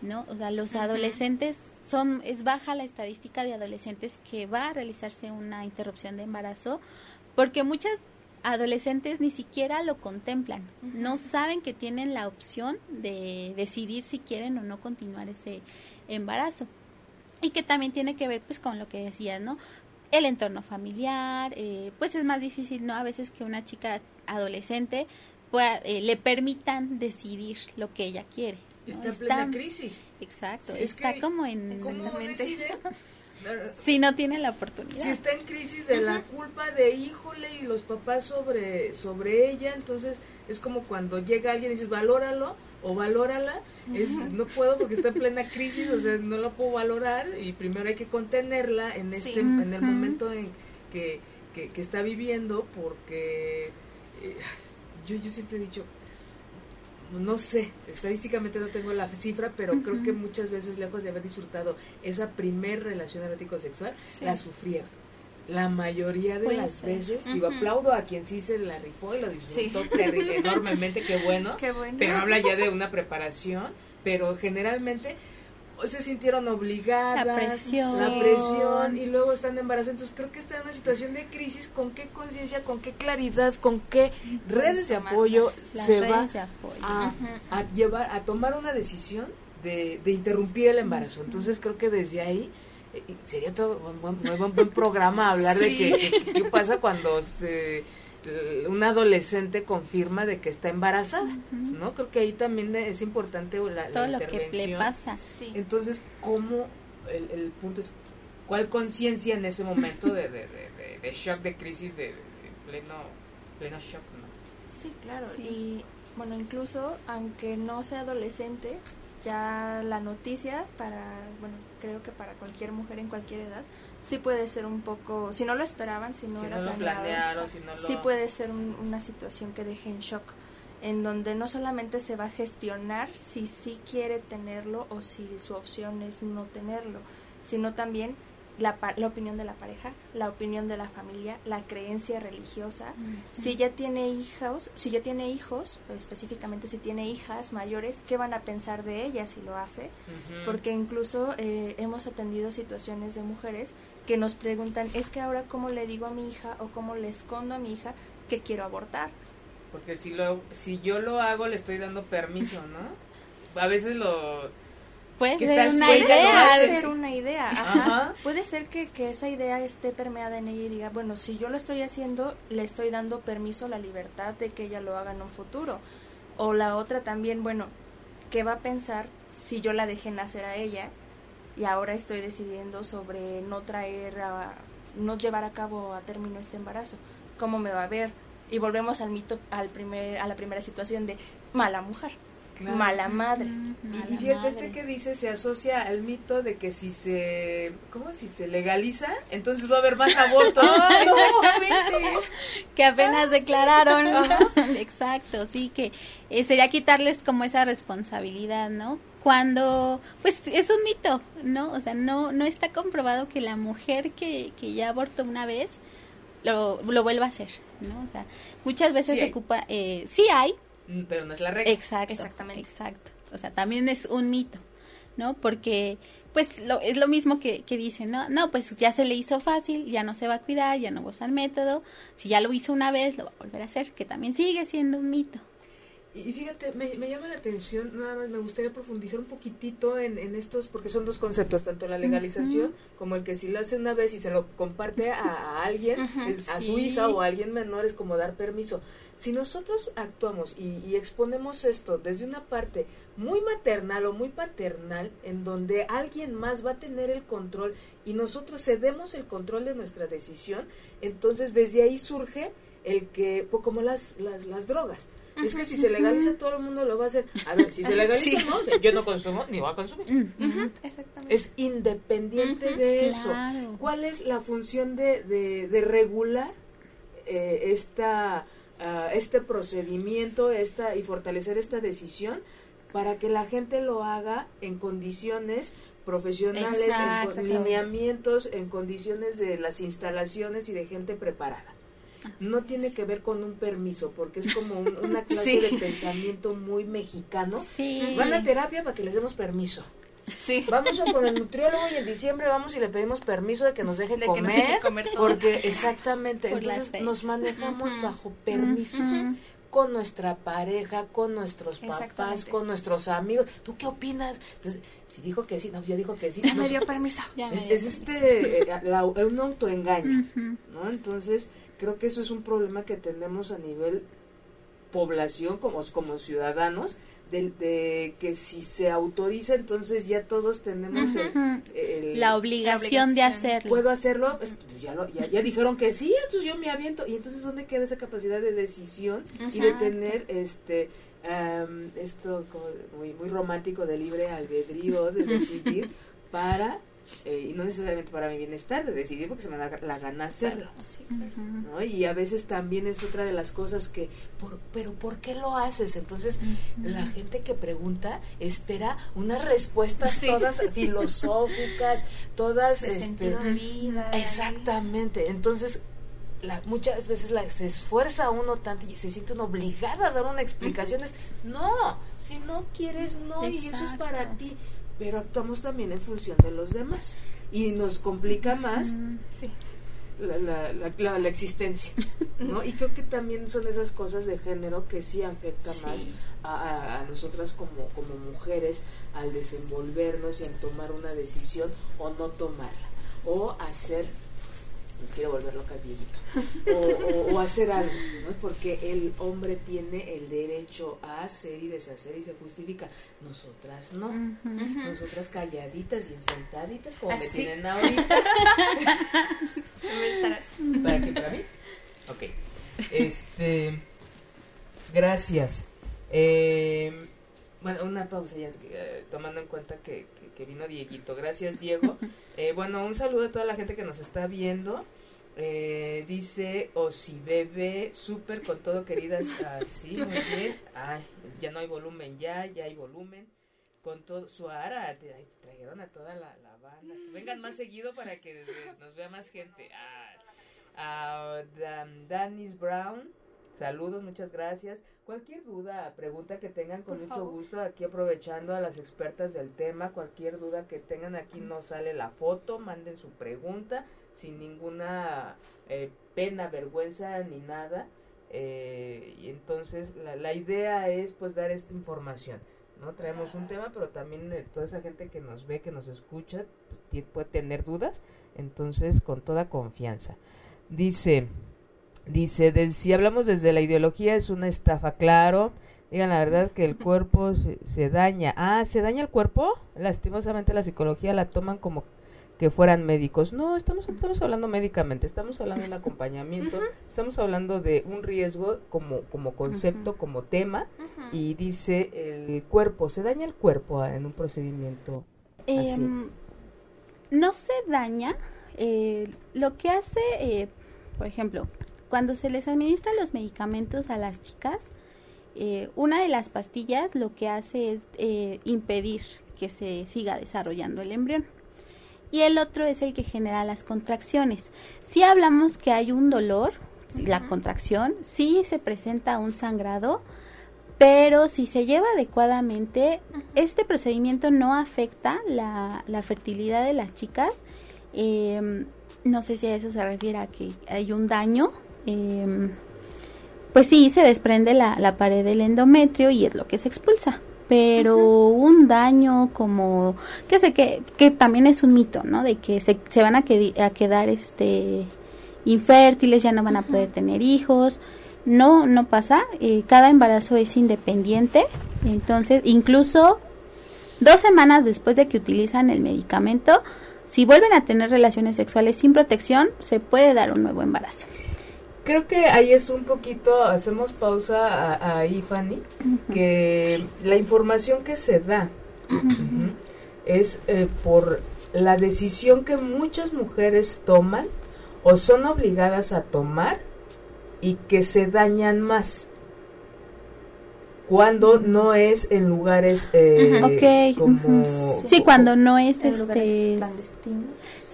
[0.00, 0.24] ¿no?
[0.28, 5.30] O sea, los adolescentes son es baja la estadística de adolescentes que va a realizarse
[5.30, 6.80] una interrupción de embarazo
[7.36, 8.00] porque muchas
[8.42, 14.56] adolescentes ni siquiera lo contemplan, no saben que tienen la opción de decidir si quieren
[14.56, 15.60] o no continuar ese
[16.08, 16.66] embarazo.
[17.42, 19.58] Y que también tiene que ver pues con lo que decías, ¿no?
[20.10, 22.94] El entorno familiar, eh, pues es más difícil, ¿no?
[22.94, 25.06] A veces que una chica adolescente
[25.52, 28.58] eh, le permitan decidir lo que ella quiere.
[28.86, 30.00] Está en plena crisis.
[30.20, 31.80] Exacto, está como en...
[33.84, 35.02] si no tiene la oportunidad.
[35.02, 39.74] Si está en crisis de la culpa de híjole y los papás sobre, sobre ella,
[39.74, 43.60] entonces es como cuando llega alguien y dices, valóralo o valórala,
[43.94, 47.52] es no puedo porque está en plena crisis, o sea, no la puedo valorar y
[47.52, 50.48] primero hay que contenerla en este en el momento en
[50.92, 51.20] que,
[51.54, 53.70] que, está viviendo porque
[54.22, 54.36] eh,
[55.06, 55.84] yo, yo siempre he dicho,
[57.18, 61.22] no sé, estadísticamente no tengo la cifra, pero creo que muchas veces, lejos de haber
[61.22, 64.99] disfrutado esa primer relación erótico-sexual, la sufrieron.
[65.50, 69.28] La mayoría de las veces, digo, aplaudo a quien sí se la rifó y lo
[69.28, 73.64] disfrutó enormemente, qué bueno, qué bueno, pero habla ya de una preparación,
[74.04, 75.16] pero generalmente
[75.84, 77.98] se sintieron obligadas, la presión.
[77.98, 79.94] la presión y luego están embarazadas.
[79.94, 81.68] Entonces creo que está en una situación de crisis.
[81.68, 84.12] ¿Con qué conciencia, con qué claridad, con qué
[84.48, 86.26] redes de apoyo se va
[86.82, 89.26] A, llevar, a tomar una decisión
[89.62, 91.22] de, interrumpir el embarazo?
[91.22, 92.50] Entonces creo que desde ahí
[93.24, 97.84] sería todo un buen, buen, programa hablar de qué pasa cuando se
[98.68, 101.94] un adolescente confirma de que está embarazada, ¿no?
[101.94, 105.16] Creo que ahí también es importante la, Todo lo que le pasa.
[105.54, 106.66] Entonces, ¿cómo?
[107.08, 107.92] El, punto es,
[108.46, 110.46] ¿cuál conciencia en ese momento de, de,
[111.02, 112.14] de, shock, de crisis, de,
[112.66, 112.94] pleno,
[113.58, 114.28] pleno shock, ¿no?
[114.68, 115.26] Sí, claro.
[115.38, 115.82] Y
[116.16, 118.78] bueno, incluso aunque no sea adolescente,
[119.22, 121.02] ya la noticia para,
[121.40, 123.62] bueno, creo que para cualquier mujer en cualquier edad,
[124.02, 128.28] sí puede ser un poco, si no lo esperaban, si no era planeado, sí puede
[128.28, 130.22] ser una situación que deje en shock,
[130.82, 135.54] en donde no solamente se va a gestionar si sí quiere tenerlo o si su
[135.54, 137.00] opción es no tenerlo,
[137.44, 138.16] sino también
[138.60, 142.92] la, la, opinión de la pareja, la opinión de la familia, la creencia religiosa.
[143.32, 148.34] Si ya tiene hijos, si ya tiene hijos, específicamente si tiene hijas mayores, ¿qué van
[148.34, 149.90] a pensar de ella si lo hace?
[150.44, 153.72] Porque incluso eh, hemos atendido situaciones de mujeres
[154.06, 157.08] que nos preguntan, es que ahora cómo le digo a mi hija o cómo le
[157.08, 157.94] escondo a mi hija
[158.28, 159.10] que quiero abortar.
[159.72, 163.60] Porque si lo si yo lo hago le estoy dando permiso, ¿no?
[163.60, 164.50] A veces lo
[165.20, 166.48] Puede ser una idea.
[166.56, 168.14] Puede ser una idea.
[168.22, 171.50] Puede ser que, que, esa idea esté permeada en ella y diga, bueno, si yo
[171.50, 175.20] lo estoy haciendo, le estoy dando permiso, la libertad de que ella lo haga en
[175.20, 175.78] un futuro.
[176.38, 177.66] O la otra también, bueno,
[178.30, 180.88] ¿qué va a pensar si yo la dejé nacer a ella
[181.54, 184.54] y ahora estoy decidiendo sobre no traer, a,
[184.96, 186.96] no llevar a cabo a término este embarazo?
[187.38, 188.10] ¿Cómo me va a ver?
[188.50, 191.18] Y volvemos al mito, al primer, a la primera situación de
[191.52, 192.12] mala mujer.
[192.60, 193.48] Mala madre.
[194.10, 198.12] y, fíjate, este que dice se asocia al mito de que si se, ¿cómo?
[198.12, 200.64] Si se legaliza, entonces va a haber más abortos.
[202.76, 204.06] que apenas declararon.
[204.76, 205.92] Exacto, sí, que
[206.28, 208.98] eh, sería quitarles como esa responsabilidad, ¿no?
[209.22, 211.72] Cuando, pues es un mito, ¿no?
[211.72, 215.78] O sea, no, no está comprobado que la mujer que, que ya abortó una vez
[216.42, 217.48] lo, lo vuelva a hacer,
[217.80, 218.02] ¿no?
[218.02, 218.24] O sea,
[218.64, 220.54] muchas veces se ocupa, eh, sí hay,
[221.08, 221.72] pero no es la regla.
[221.72, 222.60] Exacto, exactamente.
[222.60, 223.10] Exacto.
[223.32, 224.58] O sea, también es un mito,
[225.16, 225.34] ¿no?
[225.34, 225.98] Porque
[226.32, 228.28] pues lo, es lo mismo que, que dicen, ¿no?
[228.28, 231.02] No, pues ya se le hizo fácil, ya no se va a cuidar, ya no
[231.02, 231.82] va a usar método,
[232.16, 234.64] si ya lo hizo una vez, lo va a volver a hacer, que también sigue
[234.66, 235.40] siendo un mito.
[236.12, 240.18] Y fíjate, me, me, llama la atención, nada más me gustaría profundizar un poquitito en,
[240.18, 243.76] en estos, porque son dos conceptos, tanto la legalización como el que si lo hace
[243.76, 247.86] una vez y se lo comparte a, alguien, a su hija o a alguien menor,
[247.86, 248.80] es como dar permiso.
[249.14, 255.12] Si nosotros actuamos y, y, exponemos esto desde una parte muy maternal o muy paternal,
[255.22, 259.76] en donde alguien más va a tener el control y nosotros cedemos el control de
[259.76, 260.66] nuestra decisión,
[261.02, 262.50] entonces desde ahí surge
[262.82, 265.06] el que, pues, como las, las, las drogas
[265.44, 267.26] es que si se legaliza todo el mundo lo va a hacer.
[267.46, 270.32] A ver, si se legaliza, no, yo no consumo ni voy a consumir.
[270.82, 271.34] Exactamente.
[271.34, 273.32] Es independiente de eso.
[273.78, 276.52] ¿Cuál es la función de, de, regular
[277.26, 278.46] eh, esta,
[278.80, 282.40] ah, este procedimiento esta y fortalecer esta decisión
[282.92, 285.74] para que la gente lo haga en condiciones
[286.04, 286.90] profesionales,
[287.36, 291.74] en lineamientos, en condiciones de las instalaciones y de gente preparada?
[292.40, 296.84] No tiene que ver con un permiso, porque es como una clase de pensamiento muy
[296.84, 297.62] mexicano.
[298.16, 299.84] Van a terapia para que les demos permiso.
[300.38, 300.64] Sí.
[300.68, 303.98] Vamos con el nutriólogo y en diciembre vamos y le pedimos permiso de que nos
[303.98, 309.10] dejen comer, porque exactamente, entonces nos manejamos bajo permisos.
[309.70, 313.46] con nuestra pareja, con nuestros papás, con nuestros amigos.
[313.62, 314.40] ¿Tú qué opinas?
[314.56, 316.42] Entonces, si dijo que sí, no, ya dijo que sí.
[316.42, 317.22] Ya me dio permiso.
[317.36, 320.26] Es, este, eh, un autoengaño,
[320.72, 320.90] ¿no?
[320.90, 321.48] Entonces,
[321.80, 324.02] creo que eso es un problema que tenemos a nivel
[324.92, 326.98] población como, como ciudadanos
[327.30, 331.10] de, que si se autoriza entonces ya todos tenemos
[332.14, 333.68] la, obligación de hacerlo.
[333.68, 334.96] Puedo hacerlo pues, pues ya,
[335.30, 337.06] ya, dijeron que sí entonces yo me aviento.
[337.06, 340.90] Y entonces dónde queda esa capacidad de decisión y de tener este
[341.96, 342.46] esto
[342.98, 345.90] muy muy romántico de libre albedrío de decidir
[346.32, 346.80] para
[347.24, 350.24] eh, y no necesariamente para mi bienestar, de decidir porque se me da la gana
[350.24, 350.70] hacerlo.
[351.36, 351.82] ¿no?
[351.82, 355.56] Y a veces también es otra de las cosas que, por, pero ¿por qué lo
[355.56, 355.96] haces?
[355.96, 356.40] Entonces,
[356.82, 362.82] la gente que pregunta espera unas respuestas todas filosóficas, todas...
[362.82, 364.10] De este, de vida.
[364.12, 365.28] Exactamente.
[365.28, 365.82] Entonces,
[366.42, 370.24] la, muchas veces la, se esfuerza uno tanto y se siente uno obligada a dar
[370.24, 371.02] una explicación.
[371.02, 374.56] Es, no, si no quieres, no, y eso es para ti
[375.00, 377.14] pero actuamos también en función de los demás
[377.50, 378.90] y nos complica más
[380.20, 381.94] la, la, la, existencia,
[382.38, 382.62] ¿no?
[382.62, 386.04] Y creo que también son esas cosas de género que sí afectan más
[386.42, 388.82] a, a, nosotras como, como mujeres
[389.14, 392.88] al desenvolvernos y en tomar una decisión o no tomarla,
[393.24, 394.04] o hacer
[395.00, 396.18] nos quiere volver locas Dieguito.
[396.72, 397.92] O, o, hacer algo,
[398.24, 398.32] ¿no?
[398.40, 402.88] Porque el hombre tiene el derecho a hacer y deshacer y se justifica.
[403.20, 404.10] Nosotras no.
[404.44, 408.06] Nosotras calladitas, bien sentaditas, como me tienen ahorita.
[410.82, 411.12] ¿Para qué?
[411.12, 411.42] ¿Para mí?
[412.08, 412.24] Ok.
[412.90, 413.78] Este.
[414.92, 415.68] Gracias.
[416.12, 417.09] Eh,
[417.62, 421.14] bueno, una pausa ya, eh, tomando en cuenta que, que, vino Dieguito.
[421.14, 421.98] Gracias, Diego.
[422.36, 424.86] Eh, bueno, un saludo a toda la gente que nos está viendo.
[425.36, 426.70] Eh, dice
[427.22, 429.28] bebe súper con todo, queridas.
[429.42, 430.58] Así, muy bien.
[430.74, 431.04] Ay,
[431.38, 433.28] ya no hay volumen, ya, ya hay volumen.
[433.82, 436.94] Con todo, Suara, te, trajeron a toda la, banda.
[437.12, 438.46] Vengan más seguido para que
[438.78, 439.70] nos vea más gente.
[440.76, 441.42] Ah,
[442.08, 443.12] Danis Brown,
[443.60, 444.78] saludos, muchas gracias.
[445.04, 449.90] Cualquier duda, pregunta que tengan con mucho gusto, aquí aprovechando a las expertas del tema,
[449.90, 455.36] cualquier duda que tengan aquí no sale la foto, manden su pregunta sin ninguna
[455.68, 457.86] eh, pena, vergüenza ni nada.
[458.30, 462.40] Eh, y entonces la, la, idea es pues dar esta información.
[462.80, 462.94] ¿no?
[462.94, 466.46] Traemos un tema, pero también eh, toda esa gente que nos ve, que nos escucha,
[466.90, 468.02] pues, puede tener dudas,
[468.36, 470.16] entonces con toda confianza.
[470.70, 471.28] Dice,
[472.06, 475.52] Dice, si hablamos desde la ideología es una estafa, claro.
[475.90, 477.34] Digan la verdad que el cuerpo
[477.64, 478.32] se, daña.
[478.36, 479.58] Ah, ¿se daña el cuerpo?
[479.76, 481.84] Lastimosamente la psicología la toman como
[482.38, 483.32] que fueran médicos.
[483.34, 486.58] No, estamos, estamos hablando médicamente, estamos hablando de un acompañamiento,
[486.88, 490.66] estamos hablando de un riesgo como, como concepto, como tema,
[491.12, 495.04] y dice el cuerpo, ¿se daña el cuerpo en un procedimiento
[495.42, 495.82] así?
[495.82, 496.08] Em,
[497.10, 498.16] no se daña,
[498.56, 500.48] eh, lo que hace, eh,
[500.96, 501.46] por ejemplo,
[501.90, 504.70] cuando se les administra los medicamentos a las chicas,
[505.34, 507.86] eh, una de las pastillas lo que hace es
[508.44, 509.02] impedir
[509.38, 511.26] que se siga desarrollando el embrión
[512.10, 514.50] y el otro es el que genera las contracciones.
[514.82, 516.52] Si hablamos que hay un dolor,
[516.96, 520.02] la contracción, sí se presenta un sangrado,
[520.78, 523.00] pero si se lleva adecuadamente,
[523.34, 527.42] este procedimiento no afecta la, fertilidad de las chicas.
[527.92, 528.66] Em,
[529.04, 531.52] no sé si a eso se refiere a que hay un daño.
[531.86, 532.50] Em,
[533.52, 537.20] pues sí, se desprende la, la pared del endometrio y es lo que se expulsa
[537.50, 539.96] pero un daño como
[540.28, 542.22] que sé que, que también es un mito, ¿no?
[542.22, 543.24] De que se, se van a,
[543.58, 544.86] a quedar este
[545.44, 547.80] infértiles, ya no van a poder tener hijos.
[548.24, 549.22] No, no pasa.
[549.40, 551.44] Eh, cada embarazo es independiente.
[551.84, 553.18] Entonces, incluso
[553.98, 556.62] dos semanas después de que utilizan el medicamento,
[557.08, 561.06] si vuelven a tener relaciones sexuales sin protección, se puede dar un nuevo embarazo
[561.84, 565.62] creo que ahí es un poquito, hacemos pausa ahí, Fanny,
[566.12, 568.50] que la información que se da
[570.06, 571.20] es eh, por
[571.52, 574.26] la decisión que muchas mujeres toman
[574.82, 576.58] o son obligadas a tomar
[577.40, 579.08] y que se dañan más
[580.88, 586.58] cuando no es en lugares eh, como sí cuando no es este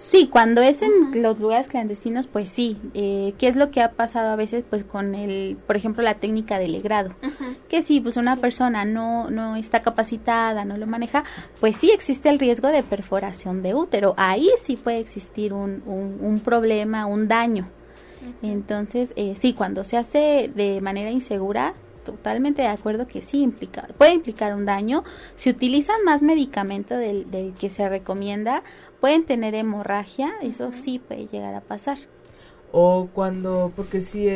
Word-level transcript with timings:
Sí, 0.08 0.28
cuando 0.28 0.62
es 0.62 0.82
en 0.82 1.20
los 1.20 1.40
lugares 1.40 1.66
clandestinos, 1.66 2.28
pues 2.28 2.48
sí. 2.48 2.76
Eh, 2.94 3.34
¿Qué 3.38 3.48
es 3.48 3.56
lo 3.56 3.72
que 3.72 3.82
ha 3.82 3.90
pasado 3.90 4.30
a 4.30 4.36
veces, 4.36 4.64
pues 4.68 4.84
con 4.84 5.16
el, 5.16 5.58
por 5.66 5.76
ejemplo, 5.76 6.04
la 6.04 6.14
técnica 6.14 6.60
del 6.60 6.72
legrado? 6.72 7.12
Que 7.68 7.82
si 7.82 8.00
pues 8.00 8.16
una 8.16 8.36
persona 8.36 8.84
no, 8.84 9.30
no 9.30 9.56
está 9.56 9.82
capacitada, 9.82 10.64
no 10.64 10.76
lo 10.76 10.86
maneja, 10.86 11.24
pues 11.58 11.74
sí 11.76 11.90
existe 11.90 12.28
el 12.28 12.38
riesgo 12.38 12.68
de 12.68 12.84
perforación 12.84 13.62
de 13.62 13.74
útero. 13.74 14.14
Ahí 14.16 14.48
sí 14.62 14.76
puede 14.76 15.00
existir 15.00 15.52
un, 15.52 15.82
un, 15.84 16.38
problema, 16.38 17.06
un 17.06 17.26
daño. 17.26 17.66
Entonces, 18.42 19.12
eh, 19.16 19.34
sí, 19.36 19.54
cuando 19.54 19.84
se 19.84 19.96
hace 19.96 20.50
de 20.54 20.80
manera 20.80 21.10
insegura, 21.10 21.74
totalmente 22.04 22.62
de 22.62 22.68
acuerdo 22.68 23.08
que 23.08 23.20
sí 23.20 23.42
implica, 23.42 23.88
puede 23.98 24.12
implicar 24.12 24.54
un 24.54 24.64
daño. 24.64 25.02
Si 25.36 25.50
utilizan 25.50 26.04
más 26.04 26.22
medicamento 26.22 26.96
del, 26.96 27.28
del 27.30 27.52
que 27.54 27.68
se 27.68 27.88
recomienda, 27.88 28.62
pueden 29.06 29.24
tener 29.24 29.54
hemorragia, 29.54 30.32
eso 30.42 30.72
sí 30.72 30.98
puede 30.98 31.28
llegar 31.28 31.54
a 31.54 31.60
pasar. 31.60 31.96
O 32.72 33.08
cuando, 33.14 33.72
porque 33.76 34.00
sí 34.00 34.28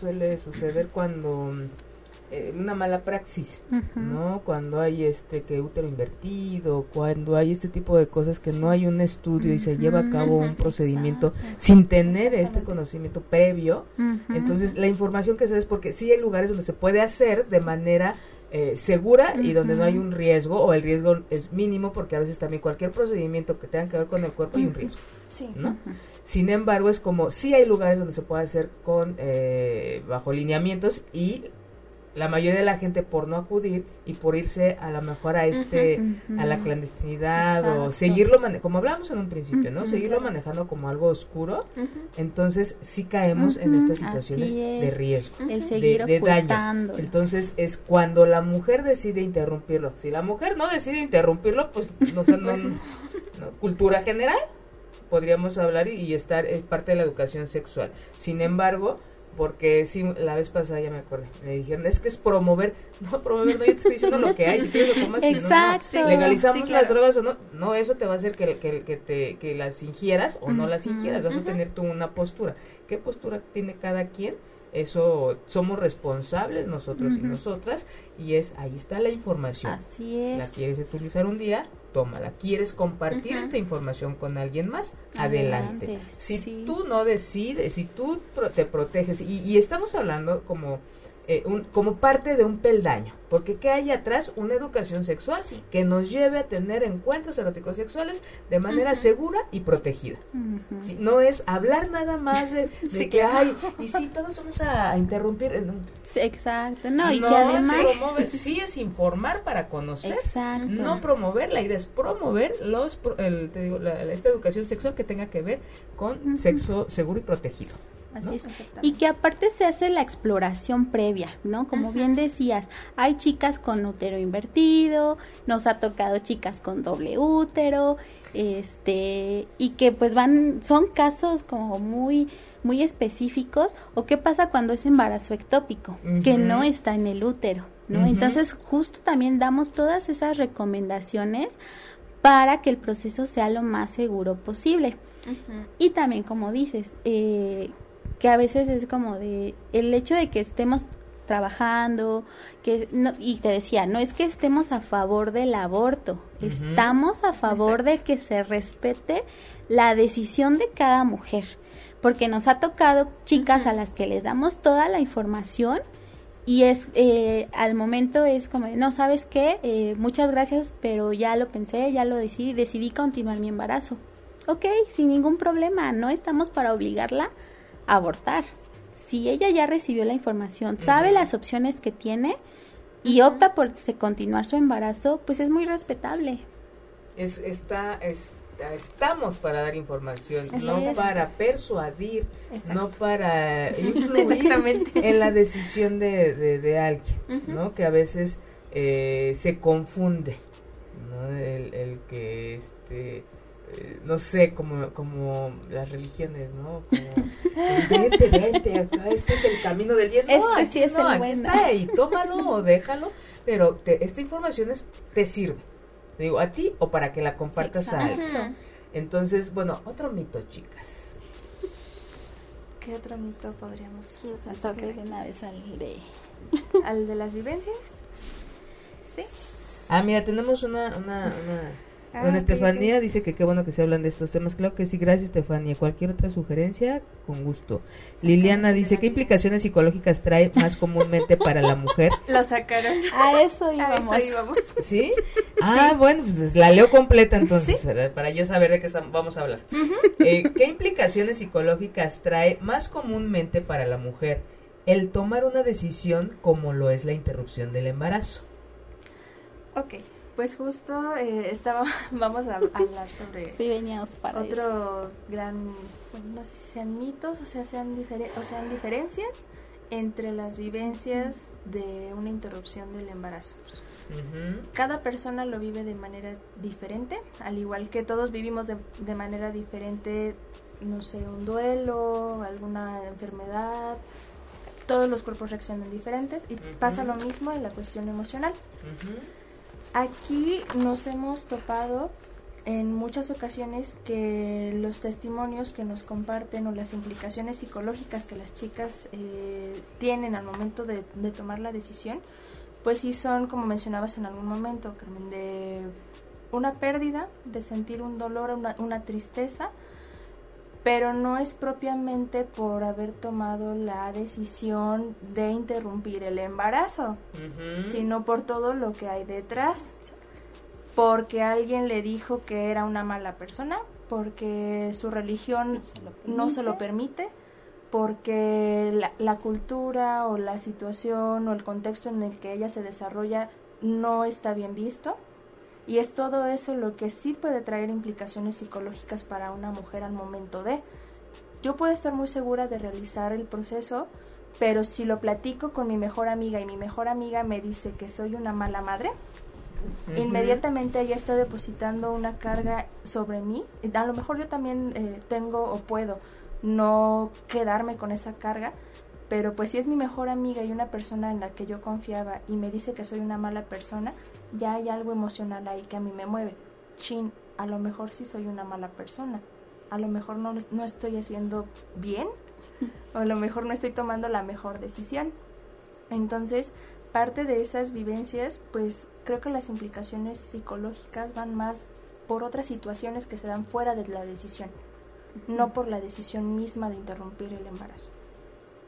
suele 0.00 0.38
suceder 0.38 0.88
cuando 0.88 1.52
eh, 2.32 2.52
una 2.52 2.74
mala 2.74 3.04
praxis, 3.04 3.62
¿no? 3.94 4.42
Cuando 4.44 4.80
hay 4.80 5.04
este 5.04 5.42
que 5.42 5.60
útero 5.60 5.86
invertido, 5.86 6.84
cuando 6.92 7.36
hay 7.36 7.52
este 7.52 7.68
tipo 7.68 7.96
de 7.96 8.08
cosas 8.08 8.40
que 8.40 8.50
no 8.50 8.70
hay 8.70 8.88
un 8.88 9.00
estudio 9.00 9.54
y 9.54 9.60
se 9.60 9.78
lleva 9.78 10.00
a 10.00 10.10
cabo 10.10 10.38
un 10.38 10.56
procedimiento 10.56 11.32
sin 11.58 11.86
tener 11.86 12.34
este 12.34 12.64
conocimiento 12.64 13.20
previo, 13.20 13.86
entonces 14.30 14.74
la 14.74 14.88
información 14.88 15.36
que 15.36 15.46
se 15.46 15.52
da 15.52 15.60
es 15.60 15.66
porque 15.66 15.92
sí 15.92 16.10
hay 16.10 16.18
lugares 16.18 16.50
donde 16.50 16.64
se 16.64 16.72
puede 16.72 17.00
hacer 17.00 17.46
de 17.46 17.60
manera 17.60 18.16
eh, 18.54 18.76
segura 18.76 19.34
y 19.42 19.54
donde 19.54 19.74
no 19.74 19.84
hay 19.84 19.96
un 19.96 20.12
riesgo 20.12 20.60
o 20.60 20.74
el 20.74 20.82
riesgo 20.82 21.22
es 21.30 21.52
mínimo 21.52 21.90
porque 21.90 22.16
a 22.16 22.20
veces 22.20 22.38
también 22.38 22.60
cualquier 22.60 22.90
procedimiento 22.90 23.58
que 23.58 23.66
tenga 23.66 23.88
que 23.88 23.96
ver 23.96 24.06
con 24.08 24.24
el 24.24 24.32
cuerpo 24.32 24.58
hay 24.58 24.66
un 24.66 24.74
riesgo. 24.74 25.00
¿no? 25.56 25.76
Sin 26.24 26.50
embargo, 26.50 26.90
es 26.90 27.00
como 27.00 27.30
si 27.30 27.54
hay 27.54 27.64
lugares 27.64 27.98
donde 27.98 28.12
se 28.12 28.20
puede 28.20 28.44
hacer 28.44 28.68
con 28.84 29.14
eh, 29.16 30.02
bajo 30.06 30.34
lineamientos 30.34 31.00
y 31.14 31.44
la 32.14 32.28
mayoría 32.28 32.60
de 32.60 32.64
la 32.64 32.78
gente 32.78 33.02
por 33.02 33.28
no 33.28 33.36
acudir 33.36 33.84
y 34.04 34.14
por 34.14 34.36
irse 34.36 34.76
a 34.80 34.90
lo 34.90 35.02
mejor 35.02 35.36
a 35.36 35.46
este 35.46 36.00
a 36.38 36.44
la 36.44 36.58
clandestinidad 36.58 37.78
o 37.78 37.92
seguirlo 37.92 38.40
como 38.60 38.78
hablamos 38.78 39.10
en 39.10 39.18
un 39.18 39.28
principio 39.28 39.70
no 39.70 39.86
seguirlo 39.86 40.20
manejando 40.20 40.66
como 40.66 40.88
algo 40.88 41.06
oscuro 41.06 41.66
entonces 42.16 42.76
sí 42.82 43.04
caemos 43.04 43.56
en 43.56 43.74
estas 43.74 43.98
situaciones 43.98 44.54
de 44.54 44.92
riesgo 44.94 45.36
de, 45.46 46.20
daño. 46.20 46.92
entonces 46.98 47.54
es 47.56 47.76
cuando 47.76 48.26
la 48.26 48.40
mujer 48.40 48.82
decide 48.82 49.20
interrumpirlo. 49.20 49.92
Si 49.98 50.10
la 50.10 50.22
mujer 50.22 50.56
no 50.56 50.68
decide 50.68 50.98
interrumpirlo 50.98 51.70
pues 51.72 51.90
no, 52.14 52.24
sé, 52.24 52.36
no, 52.36 52.78
cultura 53.60 54.02
general 54.02 54.38
podríamos 55.10 55.58
hablar 55.58 55.88
y, 55.88 55.94
y 55.94 56.14
estar 56.14 56.46
es 56.46 56.64
parte 56.64 56.92
de 56.92 56.96
la 56.96 57.02
educación 57.02 57.46
sexual. 57.46 57.90
Sin 58.16 58.40
embargo 58.40 58.98
porque 59.36 59.86
sí, 59.86 60.04
la 60.18 60.36
vez 60.36 60.50
pasada 60.50 60.80
ya 60.80 60.90
me 60.90 60.98
acordé, 60.98 61.26
me 61.44 61.56
dijeron, 61.56 61.86
es 61.86 62.00
que 62.00 62.08
es 62.08 62.16
promover, 62.16 62.74
no, 63.00 63.22
promover, 63.22 63.58
no, 63.58 63.64
yo 63.64 63.72
te 63.72 63.76
estoy 63.78 63.92
diciendo 63.92 64.18
lo 64.18 64.34
que 64.34 64.46
hay, 64.46 64.60
si 64.60 64.68
quieres 64.68 65.08
lo 65.08 65.16
Exacto. 65.18 65.86
Si 65.90 65.98
no, 65.98 66.08
legalizamos 66.08 66.70
las 66.70 66.88
drogas 66.88 67.16
o 67.16 67.22
no, 67.22 67.36
no, 67.52 67.74
eso 67.74 67.94
te 67.94 68.06
va 68.06 68.14
a 68.14 68.16
hacer 68.16 68.32
que, 68.32 68.58
que, 68.58 68.82
que, 68.82 68.96
te, 68.96 69.36
que 69.36 69.54
las 69.54 69.82
ingieras 69.82 70.38
o 70.40 70.52
no 70.52 70.66
las 70.66 70.86
ingieras, 70.86 71.22
vas 71.22 71.36
a 71.36 71.42
tener 71.42 71.70
tú 71.70 71.82
una 71.82 72.10
postura. 72.10 72.54
¿Qué 72.86 72.98
postura 72.98 73.40
tiene 73.52 73.74
cada 73.74 74.08
quien? 74.08 74.36
Eso 74.72 75.36
somos 75.46 75.78
responsables 75.78 76.66
nosotros 76.66 77.12
y 77.12 77.20
nosotras 77.20 77.84
y 78.18 78.34
es 78.34 78.54
ahí 78.56 78.74
está 78.76 79.00
la 79.00 79.10
información. 79.10 79.72
Así 79.72 80.18
es. 80.18 80.38
La 80.38 80.46
quieres 80.46 80.78
utilizar 80.78 81.26
un 81.26 81.36
día, 81.36 81.66
tómala. 81.92 82.30
¿Quieres 82.30 82.72
compartir 82.72 83.36
esta 83.36 83.58
información 83.58 84.14
con 84.14 84.38
alguien 84.38 84.68
más? 84.68 84.94
Adelante. 85.16 85.98
Si 86.16 86.64
tú 86.64 86.86
no 86.86 87.04
decides, 87.04 87.74
si 87.74 87.84
tú 87.84 88.20
te 88.54 88.64
proteges 88.64 89.20
y, 89.20 89.40
y 89.40 89.58
estamos 89.58 89.94
hablando 89.94 90.42
como 90.44 90.80
eh, 91.28 91.44
un, 91.46 91.62
como 91.62 91.94
parte 91.96 92.36
de 92.36 92.44
un 92.44 92.58
peldaño, 92.58 93.14
porque 93.30 93.54
¿qué 93.54 93.70
hay 93.70 93.92
atrás? 93.92 94.32
Una 94.34 94.54
educación 94.54 95.04
sexual 95.04 95.40
que 95.70 95.84
nos 95.84 96.10
lleve 96.10 96.38
a 96.38 96.48
tener 96.48 96.82
encuentros 96.82 97.38
eróticos 97.38 97.76
sexuales 97.76 98.20
de 98.50 98.58
manera 98.58 98.96
segura 98.96 99.38
y 99.52 99.60
protegida. 99.60 100.18
no 100.98 101.20
es 101.20 101.44
hablar 101.46 101.90
nada 101.90 102.16
más 102.16 102.50
de, 102.50 102.68
que 103.10 103.22
hay, 103.22 103.56
y 103.78 103.86
si 103.86 104.08
todos 104.08 104.34
vamos 104.36 104.60
a 104.62 104.98
interrumpir. 104.98 105.64
exacto, 106.16 106.90
no, 106.90 107.12
y 107.12 107.20
que 107.20 107.26
además... 107.36 107.86
sí 108.28 108.58
es 108.58 108.76
informar 108.76 109.42
para 109.42 109.68
conocer, 109.68 110.18
no 110.66 111.00
promover, 111.00 111.52
la 111.52 111.60
idea 111.60 111.76
es 111.76 111.86
promover 111.86 112.56
los, 112.62 112.98
el, 113.18 113.50
te 113.52 113.62
digo, 113.62 113.78
esta 113.78 114.28
educación 114.28 114.66
sexual 114.66 114.94
que 114.94 115.04
tenga 115.04 115.26
que 115.26 115.42
ver 115.42 115.60
con 115.94 116.36
sexo 116.36 116.90
seguro 116.90 117.20
y 117.20 117.22
protegido. 117.22 117.74
Así 118.14 118.36
es. 118.36 118.44
Y 118.82 118.92
que 118.92 119.06
aparte 119.06 119.50
se 119.50 119.64
hace 119.64 119.88
la 119.90 120.02
exploración 120.02 120.86
previa, 120.86 121.30
¿no? 121.44 121.66
Como 121.66 121.92
bien 121.92 122.14
decías, 122.14 122.68
hay 122.96 123.16
chicas 123.16 123.58
con 123.58 123.84
útero 123.86 124.18
invertido, 124.18 125.18
nos 125.46 125.66
ha 125.66 125.80
tocado 125.80 126.18
chicas 126.18 126.60
con 126.60 126.82
doble 126.82 127.18
útero, 127.18 127.96
este, 128.34 129.46
y 129.58 129.70
que 129.70 129.92
pues 129.92 130.14
van, 130.14 130.62
son 130.62 130.88
casos 130.88 131.42
como 131.42 131.78
muy, 131.78 132.28
muy 132.62 132.82
específicos, 132.82 133.74
o 133.94 134.04
qué 134.04 134.18
pasa 134.18 134.50
cuando 134.50 134.72
es 134.72 134.86
embarazo 134.86 135.34
ectópico, 135.34 135.96
que 136.22 136.38
no 136.38 136.62
está 136.62 136.94
en 136.94 137.06
el 137.06 137.24
útero, 137.24 137.64
¿no? 137.88 138.06
Entonces, 138.06 138.52
justo 138.52 139.00
también 139.02 139.38
damos 139.38 139.72
todas 139.72 140.08
esas 140.08 140.36
recomendaciones 140.36 141.56
para 142.22 142.62
que 142.62 142.70
el 142.70 142.76
proceso 142.76 143.26
sea 143.26 143.50
lo 143.50 143.62
más 143.62 143.90
seguro 143.90 144.36
posible. 144.36 144.96
Y 145.78 145.90
también, 145.90 146.22
como 146.22 146.52
dices, 146.52 146.92
eh, 147.04 147.70
que 148.22 148.28
a 148.28 148.36
veces 148.36 148.68
es 148.68 148.86
como 148.86 149.18
de 149.18 149.56
el 149.72 149.92
hecho 149.92 150.14
de 150.14 150.30
que 150.30 150.38
estemos 150.38 150.82
trabajando, 151.26 152.24
que 152.62 152.88
no, 152.92 153.14
y 153.18 153.38
te 153.38 153.48
decía, 153.48 153.86
no 153.86 153.98
es 153.98 154.12
que 154.12 154.22
estemos 154.22 154.70
a 154.70 154.80
favor 154.80 155.32
del 155.32 155.52
aborto, 155.56 156.22
estamos 156.40 157.24
a 157.24 157.32
favor 157.32 157.82
de 157.82 157.98
que 157.98 158.18
se 158.18 158.44
respete 158.44 159.24
la 159.68 159.96
decisión 159.96 160.58
de 160.58 160.68
cada 160.72 161.02
mujer, 161.02 161.44
porque 162.00 162.28
nos 162.28 162.46
ha 162.46 162.60
tocado 162.60 163.10
chicas 163.24 163.66
a 163.66 163.72
las 163.72 163.90
que 163.90 164.06
les 164.06 164.22
damos 164.22 164.58
toda 164.58 164.88
la 164.88 165.00
información 165.00 165.80
y 166.46 166.62
es 166.62 166.90
eh, 166.94 167.48
al 167.52 167.74
momento 167.74 168.24
es 168.24 168.48
como 168.48 168.68
no 168.68 168.92
sabes 168.92 169.26
qué 169.26 169.58
eh, 169.64 169.94
muchas 169.96 170.30
gracias 170.30 170.74
pero 170.80 171.12
ya 171.12 171.36
lo 171.36 171.48
pensé 171.48 171.92
ya 171.92 172.04
lo 172.04 172.16
decidí 172.16 172.52
decidí 172.52 172.90
continuar 172.90 173.38
mi 173.38 173.48
embarazo 173.48 173.96
ok 174.48 174.66
sin 174.88 175.06
ningún 175.06 175.36
problema 175.36 175.92
no 175.92 176.10
estamos 176.10 176.50
para 176.50 176.72
obligarla 176.72 177.30
abortar. 177.86 178.44
Si 178.94 179.28
ella 179.28 179.50
ya 179.50 179.66
recibió 179.66 180.04
la 180.04 180.12
información 180.12 180.78
sabe 180.78 181.12
las 181.12 181.34
opciones 181.34 181.80
que 181.80 181.92
tiene 181.92 182.36
y 183.02 183.22
opta 183.22 183.54
por 183.54 183.72
continuar 183.98 184.46
su 184.46 184.56
embarazo 184.56 185.20
pues 185.24 185.40
es 185.40 185.50
muy 185.50 185.64
respetable. 185.64 186.40
Es 187.16 187.38
está 187.38 187.98
estamos 188.74 189.36
para 189.38 189.62
dar 189.62 189.76
información, 189.76 190.46
no 190.62 190.92
para 190.94 191.28
persuadir, 191.30 192.26
no 192.72 192.90
para 192.90 193.70
influir 193.78 194.90
en 194.94 195.18
la 195.18 195.30
decisión 195.30 195.98
de, 195.98 196.34
de, 196.34 196.78
alguien, 196.78 197.16
¿no? 197.48 197.74
Que 197.74 197.84
a 197.84 197.90
veces 197.90 198.38
eh, 198.72 199.36
se 199.38 199.58
confunde, 199.58 200.36
¿no? 201.10 201.36
El, 201.36 202.00
que, 202.08 202.54
este, 202.54 203.24
no 204.04 204.18
sé, 204.18 204.52
como, 204.52 204.90
como 204.90 205.52
las 205.70 205.88
religiones, 205.90 206.52
¿no? 206.54 206.82
Como, 206.88 207.30
vente, 207.88 208.28
vente, 208.28 208.78
acá, 208.78 209.08
este 209.08 209.34
es 209.34 209.44
el 209.44 209.62
camino 209.62 209.94
del 209.94 210.10
bien. 210.10 210.26
No, 210.26 210.58
este 210.58 210.72
sí 210.72 210.84
es 210.84 210.94
el 210.94 211.18
bueno. 211.18 211.24
está, 211.24 211.72
y 211.72 211.86
tómalo 211.86 212.48
o 212.48 212.62
déjalo, 212.62 213.10
pero 213.44 213.80
esta 213.86 214.20
información 214.20 214.70
es, 214.70 214.86
te 215.14 215.26
sirve 215.26 215.56
digo, 216.18 216.38
a 216.38 216.50
ti 216.50 216.72
o 216.78 216.90
para 216.90 217.12
que 217.12 217.22
la 217.22 217.34
compartas 217.34 217.92
a 217.92 218.00
alguien. 218.00 218.56
Entonces, 218.92 219.52
bueno, 219.52 219.80
otro 219.84 220.10
mito, 220.12 220.42
chicas. 220.50 220.86
¿Qué 222.80 222.94
otro 222.94 223.16
mito 223.16 223.52
podríamos 223.52 224.06
sacar 224.60 224.94
de 224.94 225.02
una 225.02 225.24
vez 225.24 225.42
al 225.42 225.78
de... 225.78 225.96
¿Al 226.84 227.06
de 227.06 227.14
las 227.14 227.32
vivencias? 227.32 227.76
Sí. 229.14 229.22
Ah, 229.88 230.02
mira, 230.02 230.24
tenemos 230.24 230.62
una, 230.62 230.96
una, 230.96 231.32
una 231.44 231.70
Ah, 232.14 232.28
Estefanía 232.36 233.00
dice 233.00 233.22
que 233.22 233.32
qué 233.32 233.44
bueno 233.44 233.64
que 233.64 233.72
se 233.72 233.80
hablan 233.80 234.02
de 234.02 234.08
estos 234.10 234.30
temas. 234.30 234.54
Claro 234.54 234.74
que 234.74 234.86
sí, 234.86 234.98
gracias 234.98 235.26
Estefanía. 235.26 235.74
Cualquier 235.74 236.10
otra 236.10 236.28
sugerencia, 236.28 237.00
con 237.26 237.42
gusto. 237.42 237.80
Liliana 238.20 238.72
dice, 238.72 238.98
¿qué 238.98 239.06
implicaciones 239.06 239.62
psicológicas 239.62 240.22
trae 240.22 240.50
más 240.54 240.76
comúnmente 240.76 241.36
para 241.36 241.62
la 241.62 241.74
mujer? 241.74 242.10
La 242.28 242.42
sacaron. 242.42 242.98
A 243.14 243.42
eso 243.42 243.72
íbamos. 243.72 244.16
¿Sí? 244.82 245.12
Ah, 245.62 245.94
bueno, 245.96 246.24
pues 246.24 246.54
la 246.54 246.70
leo 246.70 246.90
completa 246.90 247.36
entonces, 247.36 247.78
para 248.14 248.30
yo 248.30 248.44
saber 248.44 248.70
de 248.70 248.80
qué 248.80 248.88
vamos 249.10 249.38
a 249.38 249.42
hablar. 249.42 249.60
Eh, 250.18 250.44
¿Qué 250.54 250.64
implicaciones 250.64 251.38
psicológicas 251.38 252.20
trae 252.22 252.58
más 252.60 252.88
comúnmente 252.88 253.60
para 253.60 253.86
la 253.86 253.96
mujer 253.96 254.40
el 254.86 255.10
tomar 255.10 255.44
una 255.44 255.62
decisión 255.62 256.36
como 256.40 256.72
lo 256.72 256.90
es 256.90 257.04
la 257.04 257.12
interrupción 257.12 257.72
del 257.72 257.86
embarazo? 257.86 258.42
Ok. 259.74 259.94
Pues 260.42 260.56
justo 260.56 261.16
eh, 261.16 261.52
estaba, 261.52 261.84
vamos 262.10 262.48
a 262.48 262.56
hablar 262.56 263.08
sobre 263.16 263.54
sí, 263.54 263.68
veníamos 263.68 264.16
para 264.16 264.40
otro 264.40 265.08
gran, 265.28 265.66
no 266.34 266.44
sé 266.44 266.56
si 266.56 266.72
sean 266.72 266.98
mitos 266.98 267.40
o 267.40 267.46
sea, 267.46 267.64
sean, 267.64 267.94
o 268.36 268.42
sean 268.42 268.68
diferencias 268.68 269.46
entre 269.90 270.32
las 270.32 270.56
vivencias 270.56 271.46
de 271.66 272.12
una 272.16 272.28
interrupción 272.28 272.92
del 272.92 273.08
embarazo. 273.10 273.54
Cada 274.72 275.00
persona 275.04 275.44
lo 275.44 275.60
vive 275.60 275.84
de 275.84 275.94
manera 275.94 276.32
diferente, 276.60 277.20
al 277.38 277.56
igual 277.56 277.88
que 277.88 278.02
todos 278.02 278.32
vivimos 278.32 278.66
de, 278.66 278.76
de 278.98 279.14
manera 279.14 279.52
diferente, 279.52 280.34
no 280.80 281.02
sé, 281.02 281.18
un 281.18 281.44
duelo, 281.44 282.42
alguna 282.42 283.06
enfermedad, 283.06 283.96
todos 284.88 285.08
los 285.08 285.22
cuerpos 285.22 285.50
reaccionan 285.50 285.88
diferentes 285.92 286.42
y 286.48 286.56
pasa 286.56 287.04
lo 287.04 287.14
mismo 287.14 287.52
en 287.52 287.62
la 287.62 287.70
cuestión 287.70 288.08
emocional. 288.08 288.52
Aquí 289.94 290.62
nos 290.74 291.06
hemos 291.06 291.46
topado 291.46 292.10
en 292.64 292.94
muchas 292.94 293.30
ocasiones 293.30 293.98
que 294.06 294.72
los 294.80 295.00
testimonios 295.00 295.72
que 295.72 295.84
nos 295.84 296.02
comparten 296.02 296.66
o 296.66 296.72
las 296.72 296.94
implicaciones 296.94 297.58
psicológicas 297.58 298.24
que 298.24 298.36
las 298.36 298.54
chicas 298.54 299.10
eh, 299.12 299.82
tienen 299.98 300.34
al 300.34 300.44
momento 300.44 300.84
de, 300.84 301.02
tomar 301.32 301.58
la 301.58 301.72
decisión, 301.72 302.20
pues 302.82 303.00
sí 303.00 303.12
son, 303.12 303.48
como 303.48 303.66
mencionabas 303.66 304.16
en 304.16 304.24
algún 304.24 304.46
momento, 304.46 304.94
Carmen, 304.98 305.28
de 305.28 305.82
una 306.52 306.72
pérdida, 306.72 307.28
de 307.44 307.60
sentir 307.60 308.00
un 308.00 308.16
dolor, 308.16 308.50
una, 308.50 308.74
una 308.78 309.02
tristeza, 309.02 309.70
pero 310.82 311.12
no 311.12 311.38
es 311.38 311.54
propiamente 311.54 312.44
por 312.44 312.82
haber 312.82 313.12
tomado 313.12 313.74
la 313.74 314.12
decisión 314.12 315.14
de 315.34 315.50
interrumpir 315.50 316.24
el 316.24 316.38
embarazo, 316.38 317.16
sino 317.84 318.24
por 318.24 318.42
todo 318.42 318.74
lo 318.74 318.92
que 318.92 319.08
hay 319.08 319.24
detrás. 319.24 319.94
Porque 320.96 321.42
alguien 321.42 321.88
le 321.88 322.02
dijo 322.02 322.44
que 322.44 322.70
era 322.70 322.84
una 322.84 323.04
mala 323.04 323.32
persona, 323.32 323.78
porque 324.08 324.90
su 324.92 325.10
religión 325.10 325.80
no 326.26 326.50
se 326.50 326.62
lo 326.62 326.76
permite, 326.76 327.28
porque 327.90 328.90
la, 328.92 329.12
la 329.18 329.36
cultura 329.36 330.26
o 330.26 330.36
la 330.36 330.58
situación 330.58 331.48
o 331.48 331.52
el 331.52 331.64
contexto 331.64 332.08
en 332.08 332.22
el 332.22 332.38
que 332.38 332.52
ella 332.52 332.68
se 332.68 332.82
desarrolla 332.82 333.48
no 333.80 334.24
está 334.24 334.52
bien 334.52 334.74
visto 334.74 335.16
y 335.86 335.98
es 335.98 336.12
todo 336.12 336.46
eso 336.46 336.74
lo 336.74 336.96
que 336.96 337.10
sí 337.10 337.34
puede 337.34 337.60
traer 337.60 337.90
implicaciones 337.90 338.56
psicológicas 338.56 339.24
para 339.24 339.52
una 339.52 339.70
mujer 339.70 340.04
al 340.04 340.12
momento 340.12 340.62
de. 340.62 340.80
Yo 341.62 341.74
puedo 341.74 341.92
estar 341.92 342.12
muy 342.12 342.28
segura 342.28 342.68
de 342.68 342.78
realizar 342.78 343.32
el 343.32 343.44
proceso, 343.44 344.06
pero 344.58 344.84
si 344.84 345.04
lo 345.04 345.18
platico 345.18 345.70
con 345.70 345.88
mi 345.88 345.96
mejor 345.96 346.28
amiga 346.28 346.60
y 346.60 346.66
mi 346.66 346.76
mejor 346.76 347.08
amiga 347.08 347.42
me 347.42 347.60
dice 347.60 347.90
que 347.90 348.08
soy 348.08 348.34
una 348.34 348.52
mala 348.52 348.80
madre, 348.80 349.10
inmediatamente 350.16 351.00
ella 351.00 351.16
está 351.16 351.34
depositando 351.34 352.12
una 352.12 352.34
carga 352.34 352.86
sobre 353.04 353.40
mí. 353.40 353.64
A 353.94 354.06
lo 354.06 354.14
mejor 354.14 354.38
yo 354.38 354.46
también 354.46 354.92
eh, 354.94 355.20
tengo 355.28 355.64
o 355.64 355.78
puedo 355.78 356.20
no 356.62 357.30
quedarme 357.48 357.96
con 357.96 358.12
esa 358.12 358.32
carga, 358.32 358.72
pero 359.28 359.52
pues 359.52 359.70
si 359.72 359.78
es 359.78 359.86
mi 359.86 359.96
mejor 359.96 360.28
amiga 360.28 360.62
y 360.62 360.70
una 360.70 360.86
persona 360.86 361.32
en 361.32 361.40
la 361.40 361.50
que 361.50 361.66
yo 361.66 361.80
confiaba 361.80 362.40
y 362.48 362.52
me 362.52 362.70
dice 362.70 362.92
que 362.92 363.04
soy 363.04 363.18
una 363.18 363.38
mala 363.38 363.62
persona, 363.62 364.12
ya 364.52 364.74
hay 364.74 364.88
algo 364.88 365.12
emocional 365.12 365.66
ahí 365.68 365.82
que 365.82 365.96
a 365.96 366.00
mí 366.00 366.12
me 366.12 366.26
mueve. 366.26 366.54
Chin, 366.96 367.32
a 367.56 367.66
lo 367.66 367.78
mejor 367.78 368.10
sí 368.10 368.24
soy 368.24 368.46
una 368.46 368.64
mala 368.64 368.88
persona, 368.88 369.40
a 369.90 369.98
lo 369.98 370.08
mejor 370.08 370.36
no, 370.36 370.54
no 370.70 370.84
estoy 370.84 371.16
haciendo 371.16 371.66
bien, 371.96 372.28
o 373.14 373.18
a 373.18 373.24
lo 373.24 373.36
mejor 373.36 373.64
no 373.66 373.72
estoy 373.72 373.92
tomando 373.92 374.28
la 374.28 374.42
mejor 374.42 374.78
decisión. 374.80 375.32
Entonces, 376.10 376.72
parte 377.12 377.44
de 377.44 377.62
esas 377.62 377.92
vivencias, 377.92 378.60
pues 378.72 379.08
creo 379.24 379.40
que 379.40 379.50
las 379.50 379.68
implicaciones 379.68 380.38
psicológicas 380.38 381.34
van 381.34 381.54
más 381.54 381.84
por 382.26 382.42
otras 382.42 382.66
situaciones 382.66 383.26
que 383.26 383.38
se 383.38 383.46
dan 383.46 383.66
fuera 383.66 383.94
de 383.94 384.06
la 384.08 384.24
decisión, 384.24 384.70
no 385.48 385.70
por 385.70 385.88
la 385.88 386.00
decisión 386.00 386.54
misma 386.54 386.88
de 386.90 386.96
interrumpir 386.96 387.52
el 387.52 387.66
embarazo. 387.66 388.10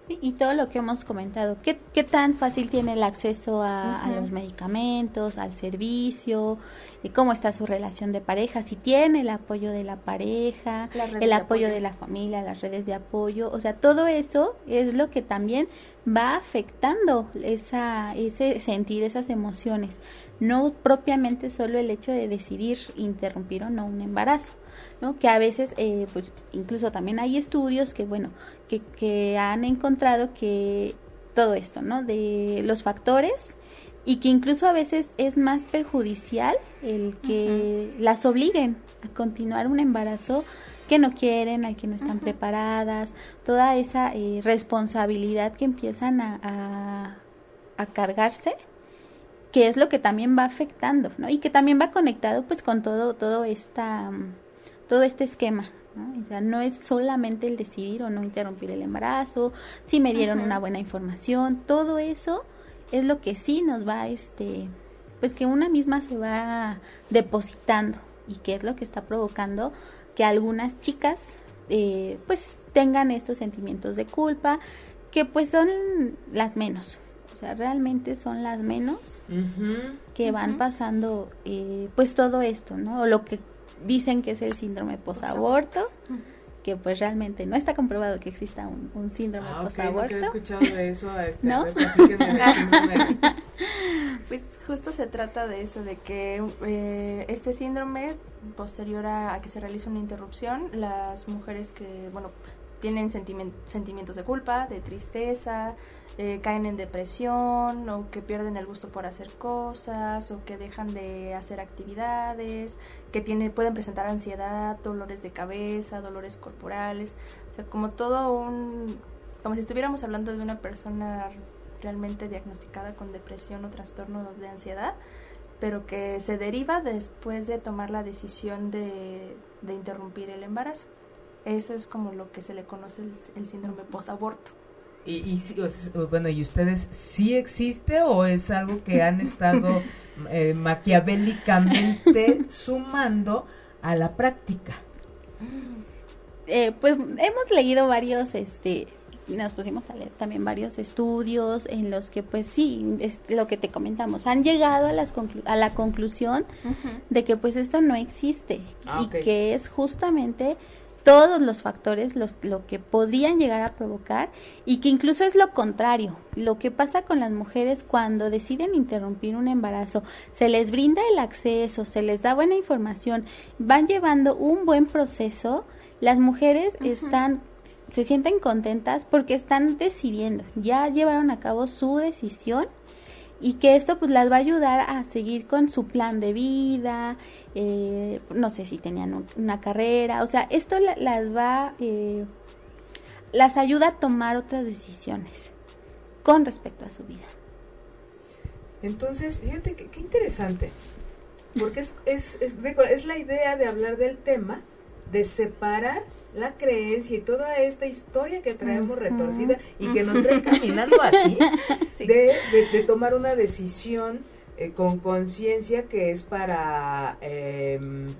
Y 0.06 0.32
todo 0.32 0.52
lo 0.52 0.68
que 0.68 0.78
hemos 0.78 1.02
comentado, 1.02 1.56
¿qué, 1.62 1.78
qué 1.94 2.04
tan 2.04 2.34
fácil 2.34 2.68
tiene 2.68 2.92
el 2.92 3.02
acceso 3.02 3.62
a, 3.62 4.06
los 4.14 4.32
medicamentos, 4.32 5.38
al 5.38 5.54
servicio? 5.54 6.58
Y 7.02 7.08
¿Cómo 7.08 7.32
está 7.32 7.54
su 7.54 7.64
relación 7.64 8.12
de 8.12 8.20
pareja? 8.20 8.62
Si 8.62 8.76
tiene 8.76 9.22
el 9.22 9.30
apoyo 9.30 9.72
de 9.72 9.82
la 9.82 9.96
pareja, 9.96 10.90
el 11.20 11.32
apoyo, 11.32 11.68
de 11.68 11.80
la 11.80 11.94
familia, 11.94 12.42
las 12.42 12.60
redes 12.60 12.84
de 12.84 12.92
apoyo. 12.92 13.50
O 13.50 13.60
sea, 13.60 13.72
todo 13.72 14.06
eso 14.06 14.54
es 14.66 14.92
lo 14.92 15.08
que 15.08 15.22
también 15.22 15.68
va 16.06 16.36
afectando 16.36 17.26
esa, 17.42 18.14
ese 18.14 18.60
sentir, 18.60 19.04
esas 19.04 19.30
emociones. 19.30 19.98
No 20.38 20.74
propiamente 20.82 21.48
solo 21.48 21.78
el 21.78 21.90
hecho 21.90 22.12
de 22.12 22.28
decidir 22.28 22.78
interrumpir 22.96 23.64
o 23.64 23.70
no 23.70 23.86
un 23.86 24.02
embarazo. 24.02 24.52
¿No? 25.04 25.18
Que 25.18 25.28
a 25.28 25.38
veces, 25.38 25.74
eh, 25.76 26.06
pues 26.14 26.32
incluso 26.52 26.90
también 26.90 27.18
hay 27.18 27.36
estudios 27.36 27.92
que, 27.92 28.06
bueno, 28.06 28.30
que, 28.70 28.80
que 28.80 29.36
han 29.36 29.62
encontrado 29.64 30.32
que 30.32 30.94
todo 31.34 31.52
esto, 31.52 31.82
¿no? 31.82 32.02
De 32.02 32.62
los 32.64 32.82
factores 32.82 33.54
y 34.06 34.16
que 34.16 34.28
incluso 34.28 34.66
a 34.66 34.72
veces 34.72 35.10
es 35.18 35.36
más 35.36 35.66
perjudicial 35.66 36.56
el 36.82 37.16
que 37.18 37.94
las 37.98 38.24
obliguen 38.24 38.76
a 39.02 39.14
continuar 39.14 39.66
un 39.66 39.78
embarazo 39.78 40.44
que 40.88 40.98
no 40.98 41.12
quieren, 41.12 41.66
al 41.66 41.76
que 41.76 41.86
no 41.86 41.96
están 41.96 42.18
preparadas, 42.18 43.12
toda 43.44 43.76
esa 43.76 44.14
eh, 44.14 44.40
responsabilidad 44.42 45.52
que 45.52 45.66
empiezan 45.66 46.22
a, 46.22 47.18
a, 47.76 47.86
cargarse, 47.86 48.56
que 49.52 49.68
es 49.68 49.76
lo 49.76 49.90
que 49.90 49.98
también 49.98 50.36
va 50.36 50.44
afectando, 50.44 51.10
¿no? 51.18 51.28
Y 51.28 51.38
que 51.38 51.50
también 51.50 51.78
va 51.78 51.90
conectado 51.90 52.42
pues 52.44 52.62
con 52.62 52.82
todo, 52.82 53.14
todo 53.14 53.44
esta 53.44 54.10
todo 54.88 55.02
este 55.02 55.24
esquema 55.24 55.70
¿no? 55.94 56.20
O 56.20 56.24
sea, 56.26 56.40
no 56.40 56.60
es 56.60 56.80
solamente 56.82 57.46
el 57.46 57.56
decidir 57.56 58.02
o 58.02 58.10
no 58.10 58.22
interrumpir 58.22 58.70
el 58.70 58.82
embarazo, 58.82 59.52
si 59.86 60.00
me 60.00 60.12
dieron 60.12 60.40
una 60.40 60.58
buena 60.58 60.78
información, 60.78 61.62
todo 61.66 61.98
eso 61.98 62.44
es 62.92 63.04
lo 63.04 63.20
que 63.20 63.34
sí 63.34 63.62
nos 63.62 63.86
va, 63.86 64.08
este, 64.08 64.66
pues 65.20 65.34
que 65.34 65.46
una 65.46 65.68
misma 65.68 66.02
se 66.02 66.16
va 66.16 66.78
depositando 67.10 67.98
y 68.28 68.36
que 68.36 68.54
es 68.54 68.62
lo 68.62 68.76
que 68.76 68.84
está 68.84 69.02
provocando 69.02 69.72
que 70.14 70.24
algunas 70.24 70.80
chicas 70.80 71.36
eh, 71.68 72.18
pues 72.26 72.62
tengan 72.72 73.10
estos 73.10 73.38
sentimientos 73.38 73.96
de 73.96 74.06
culpa 74.06 74.60
que 75.10 75.24
pues 75.24 75.50
son 75.50 75.68
las 76.32 76.56
menos 76.56 76.98
o 77.32 77.36
sea 77.36 77.54
realmente 77.54 78.16
son 78.16 78.42
las 78.42 78.62
menos 78.62 79.22
que 80.14 80.30
van 80.30 80.58
pasando 80.58 81.28
eh, 81.44 81.88
pues 81.94 82.14
todo 82.14 82.42
esto 82.42 82.76
no 82.76 83.02
o 83.02 83.06
lo 83.06 83.24
que 83.24 83.38
dicen 83.84 84.22
que 84.22 84.32
es 84.32 84.42
el 84.42 84.54
síndrome 84.54 84.98
posaborto 84.98 85.86
que 86.64 86.76
pues 86.76 86.98
realmente 86.98 87.46
no 87.46 87.54
está 87.56 87.74
comprobado 87.74 88.18
que 88.18 88.30
exista 88.30 88.66
un, 88.66 89.12
síndrome 89.14 89.46
ah, 89.52 89.62
posaborto. 89.62 90.16
he 90.16 90.22
escuchado 90.22 90.60
de 90.60 90.88
eso. 90.88 91.20
Este, 91.20 91.46
¿No? 91.46 91.66
pues 94.28 94.42
justo 94.66 94.92
se 94.92 95.06
trata 95.06 95.46
de 95.46 95.60
eso, 95.60 95.84
de 95.84 95.96
que 95.96 96.42
eh, 96.64 97.26
este 97.28 97.52
síndrome, 97.52 98.16
posterior 98.56 99.04
a, 99.06 99.38
que 99.42 99.50
se 99.50 99.60
realice 99.60 99.90
una 99.90 99.98
interrupción, 99.98 100.68
las 100.72 101.28
mujeres 101.28 101.70
que, 101.70 102.08
bueno, 102.14 102.30
tienen 102.80 103.10
sentimientos 103.10 104.16
de 104.16 104.24
culpa, 104.24 104.66
de 104.66 104.80
tristeza, 104.80 105.74
eh, 106.16 106.38
caen 106.42 106.64
en 106.64 106.76
depresión 106.76 107.88
o 107.88 108.06
que 108.08 108.22
pierden 108.22 108.56
el 108.56 108.66
gusto 108.66 108.86
por 108.86 109.04
hacer 109.04 109.30
cosas 109.30 110.30
o 110.30 110.44
que 110.44 110.56
dejan 110.56 110.94
de 110.94 111.34
hacer 111.34 111.58
actividades, 111.58 112.78
que 113.10 113.20
tienen, 113.20 113.50
pueden 113.50 113.74
presentar 113.74 114.06
ansiedad, 114.06 114.78
dolores 114.84 115.22
de 115.22 115.30
cabeza, 115.30 116.00
dolores 116.00 116.36
corporales, 116.36 117.16
o 117.50 117.54
sea, 117.54 117.66
como 117.66 117.90
todo 117.90 118.32
un, 118.32 118.96
como 119.42 119.56
si 119.56 119.60
estuviéramos 119.60 120.04
hablando 120.04 120.32
de 120.32 120.40
una 120.40 120.60
persona 120.60 121.26
realmente 121.82 122.28
diagnosticada 122.28 122.94
con 122.94 123.12
depresión 123.12 123.64
o 123.64 123.70
trastorno 123.70 124.24
de 124.40 124.48
ansiedad, 124.48 124.94
pero 125.58 125.84
que 125.84 126.20
se 126.20 126.38
deriva 126.38 126.80
después 126.80 127.48
de 127.48 127.58
tomar 127.58 127.90
la 127.90 128.04
decisión 128.04 128.70
de, 128.70 129.36
interrumpir 129.68 130.30
el 130.30 130.44
embarazo. 130.44 130.86
Eso 131.44 131.74
es 131.74 131.86
como 131.86 132.12
lo 132.12 132.30
que 132.30 132.40
se 132.40 132.54
le 132.54 132.64
conoce 132.64 133.02
el, 133.02 133.12
el 133.34 133.46
síndrome 133.46 133.82
post-aborto. 133.82 134.52
Y, 135.06 135.12
y, 135.12 135.40
bueno, 136.10 136.28
¿y 136.28 136.40
ustedes 136.40 136.88
sí 136.92 137.34
existe 137.34 138.02
o 138.02 138.24
es 138.24 138.50
algo 138.50 138.82
que 138.82 139.02
han 139.02 139.20
estado 139.20 139.82
eh, 140.30 140.54
maquiavélicamente 140.54 142.46
sumando 142.48 143.46
a 143.82 143.96
la 143.96 144.16
práctica? 144.16 144.74
Eh, 146.46 146.72
pues 146.80 146.94
hemos 146.94 147.50
leído 147.54 147.86
varios, 147.86 148.34
este, 148.34 148.86
nos 149.28 149.52
pusimos 149.52 149.88
a 149.90 149.94
leer 149.94 150.10
también 150.10 150.44
varios 150.44 150.78
estudios 150.78 151.66
en 151.66 151.90
los 151.90 152.10
que 152.10 152.22
pues 152.22 152.46
sí, 152.46 152.96
es 153.00 153.20
lo 153.28 153.46
que 153.46 153.56
te 153.56 153.68
comentamos, 153.68 154.26
han 154.26 154.44
llegado 154.44 154.86
a, 154.86 154.92
las 154.92 155.12
a 155.44 155.56
la 155.56 155.74
conclusión 155.74 156.44
de 157.10 157.24
que 157.24 157.36
pues 157.36 157.56
esto 157.56 157.80
no 157.80 157.94
existe 157.94 158.60
ah, 158.86 159.02
y 159.02 159.08
que 159.08 159.54
es 159.54 159.68
justamente 159.68 160.56
todos 161.04 161.40
los 161.40 161.62
factores 161.62 162.16
los, 162.16 162.38
lo 162.42 162.66
que 162.66 162.78
podrían 162.78 163.38
llegar 163.38 163.62
a 163.62 163.74
provocar 163.74 164.30
y 164.64 164.78
que 164.78 164.88
incluso 164.88 165.22
es 165.24 165.34
lo 165.34 165.50
contrario. 165.52 166.16
Lo 166.34 166.58
que 166.58 166.70
pasa 166.70 167.02
con 167.02 167.20
las 167.20 167.30
mujeres 167.30 167.84
cuando 167.84 168.30
deciden 168.30 168.74
interrumpir 168.74 169.36
un 169.36 169.46
embarazo, 169.46 170.02
se 170.32 170.48
les 170.48 170.70
brinda 170.70 171.02
el 171.12 171.18
acceso, 171.18 171.84
se 171.84 172.02
les 172.02 172.22
da 172.22 172.34
buena 172.34 172.56
información, 172.56 173.24
van 173.58 173.86
llevando 173.86 174.34
un 174.34 174.64
buen 174.64 174.86
proceso, 174.86 175.64
las 176.00 176.18
mujeres 176.18 176.76
están 176.80 177.40
se 177.92 178.04
sienten 178.04 178.40
contentas 178.40 179.06
porque 179.08 179.34
están 179.34 179.78
decidiendo, 179.78 180.44
ya 180.56 180.88
llevaron 180.88 181.30
a 181.30 181.40
cabo 181.40 181.66
su 181.66 181.96
decisión 181.96 182.66
y 183.44 183.52
que 183.54 183.76
esto 183.76 183.98
pues 183.98 184.10
las 184.10 184.32
va 184.32 184.36
a 184.36 184.38
ayudar 184.38 184.80
a 184.88 185.04
seguir 185.04 185.46
con 185.46 185.68
su 185.68 185.84
plan 185.84 186.18
de 186.18 186.32
vida, 186.32 187.18
eh, 187.54 188.22
no 188.30 188.48
sé 188.48 188.64
si 188.64 188.78
tenían 188.78 189.26
una 189.36 189.60
carrera, 189.60 190.22
o 190.22 190.26
sea, 190.26 190.46
esto 190.48 190.76
las 190.80 191.36
va, 191.36 191.74
eh, 191.78 192.24
las 193.34 193.58
ayuda 193.58 193.88
a 193.88 193.92
tomar 194.00 194.38
otras 194.38 194.64
decisiones 194.64 195.50
con 196.22 196.46
respecto 196.46 196.86
a 196.86 196.88
su 196.88 197.04
vida. 197.04 197.26
Entonces, 198.80 199.40
fíjate 199.40 199.74
qué 199.74 200.00
interesante, 200.00 200.70
porque 201.60 201.80
es, 201.80 201.94
es, 202.06 202.38
es, 202.40 202.56
es 202.64 203.04
la 203.04 203.18
idea 203.18 203.56
de 203.56 203.66
hablar 203.66 203.98
del 203.98 204.16
tema, 204.16 204.62
de 205.12 205.22
separar 205.24 206.02
la 206.34 206.54
creencia 206.54 207.16
y 207.16 207.20
toda 207.20 207.56
esta 207.58 207.86
historia 207.86 208.42
que 208.42 208.54
traemos 208.54 208.98
retorcida 208.98 209.58
y 209.78 209.92
que 209.92 210.02
nos 210.02 210.22
trae 210.22 210.42
caminando 210.42 211.00
así, 211.00 211.38
de, 211.98 212.84
tomar 212.86 213.14
una 213.14 213.34
decisión 213.34 214.20
eh, 214.56 214.72
con 214.72 214.98
conciencia 214.98 215.84
que 215.84 216.10
es 216.10 216.22
para, 216.22 217.18
em, 217.20 218.14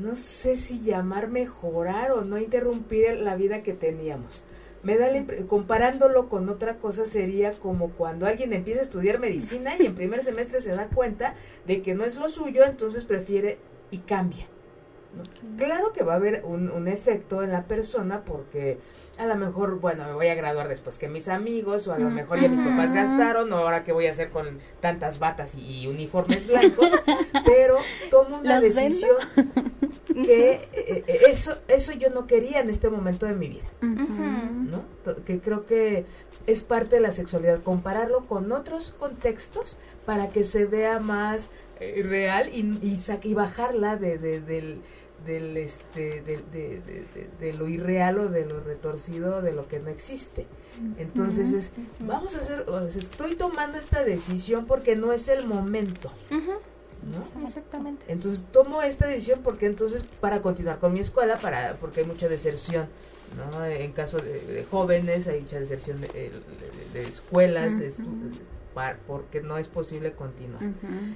no 0.00 0.16
sé 0.16 0.56
si 0.56 0.80
llamar 0.80 1.28
mejorar 1.28 2.12
o 2.12 2.22
no 2.22 2.38
interrumpir 2.38 3.18
la 3.18 3.36
vida 3.36 3.62
que 3.62 3.74
teníamos. 3.74 4.42
Me 4.82 4.96
da 4.96 5.08
comparándolo 5.48 6.28
con 6.28 6.48
otra 6.48 6.74
cosa 6.78 7.04
sería 7.04 7.52
como 7.52 7.90
cuando 7.90 8.26
alguien 8.26 8.52
empieza 8.52 8.80
a 8.80 8.84
estudiar 8.84 9.18
medicina 9.18 9.72
y 9.78 9.86
en 9.86 9.94
primer 9.94 10.22
semestre 10.22 10.60
se 10.60 10.74
da 10.74 10.86
cuenta 10.86 11.34
de 11.66 11.82
que 11.82 11.94
no 11.94 12.04
es 12.04 12.16
lo 12.16 12.28
suyo, 12.28 12.64
entonces 12.64 13.04
prefiere 13.04 13.58
y 13.90 13.98
cambia 13.98 14.46
Claro 15.56 15.92
que 15.92 16.04
va 16.04 16.14
a 16.14 16.16
haber 16.16 16.42
un, 16.44 16.70
un, 16.70 16.88
efecto 16.88 17.42
en 17.42 17.52
la 17.52 17.64
persona 17.64 18.22
porque 18.24 18.78
a 19.18 19.26
lo 19.26 19.34
mejor, 19.34 19.80
bueno, 19.80 20.04
me 20.04 20.12
voy 20.12 20.28
a 20.28 20.34
graduar 20.36 20.68
después 20.68 20.96
que 20.98 21.08
mis 21.08 21.28
amigos 21.28 21.88
o 21.88 21.92
a 21.92 21.98
lo 21.98 22.08
mejor 22.08 22.40
ya 22.40 22.48
mis 22.48 22.60
papás 22.60 22.92
gastaron 22.92 23.52
o 23.52 23.56
ahora 23.56 23.82
qué 23.82 23.92
voy 23.92 24.06
a 24.06 24.12
hacer 24.12 24.30
con 24.30 24.46
tantas 24.80 25.18
batas 25.18 25.56
y, 25.56 25.88
uniformes 25.88 26.46
blancos, 26.46 26.92
pero 27.44 27.78
tomo 28.10 28.38
una 28.38 28.60
decisión 28.60 29.16
que 30.14 30.50
eh, 30.52 30.68
eh, 30.72 31.20
eso, 31.30 31.56
eso 31.66 31.92
yo 31.92 32.10
no 32.10 32.26
quería 32.26 32.60
en 32.60 32.70
este 32.70 32.88
momento 32.90 33.26
de 33.26 33.34
mi 33.34 33.48
vida, 33.48 33.66
¿no? 33.80 34.84
Que 35.24 35.40
creo 35.40 35.66
que 35.66 36.04
es 36.46 36.62
parte 36.62 36.96
de 36.96 37.02
la 37.02 37.10
sexualidad, 37.10 37.60
compararlo 37.62 38.26
con 38.26 38.52
otros 38.52 38.94
contextos 38.98 39.76
para 40.06 40.30
que 40.30 40.44
se 40.44 40.64
vea 40.64 41.00
más 41.00 41.50
eh, 41.80 42.02
real 42.02 42.48
y, 42.52 42.60
y, 42.82 43.00
y 43.22 43.34
bajarla 43.34 43.96
de, 43.96 44.18
del 44.18 44.80
del 45.26 45.56
este 45.56 46.22
de, 46.22 47.52
lo 47.54 47.68
irreal 47.68 48.18
o 48.18 48.28
de 48.28 48.46
lo 48.46 48.60
retorcido 48.60 49.42
de 49.42 49.52
lo 49.52 49.68
que 49.68 49.78
no 49.78 49.88
existe. 49.88 50.46
Entonces 50.98 51.52
es 51.52 51.72
vamos 52.00 52.36
a 52.36 52.40
hacer 52.40 52.64
estoy 52.96 53.34
tomando 53.36 53.78
esta 53.78 54.04
decisión 54.04 54.66
porque 54.66 54.96
no 54.96 55.12
es 55.12 55.28
el 55.28 55.46
momento 55.46 56.10
¿no? 56.30 57.44
exactamente. 57.44 58.04
Entonces 58.08 58.44
tomo 58.52 58.82
esta 58.82 59.06
decisión 59.06 59.40
porque 59.42 59.66
entonces 59.66 60.04
para 60.20 60.40
continuar 60.40 60.78
con 60.78 60.94
mi 60.94 61.00
escuela 61.00 61.36
para 61.36 61.74
porque 61.80 62.00
hay 62.00 62.06
mucha 62.06 62.28
deserción 62.28 62.86
¿no? 63.36 63.64
en 63.64 63.92
caso 63.92 64.18
de, 64.18 64.64
jóvenes 64.70 65.26
hay 65.28 65.42
mucha 65.42 65.60
deserción 65.60 66.00
de, 66.00 66.30
escuelas 67.08 67.72
porque 69.06 69.40
no 69.40 69.58
es 69.58 69.68
posible 69.68 70.12
continuar. 70.12 70.62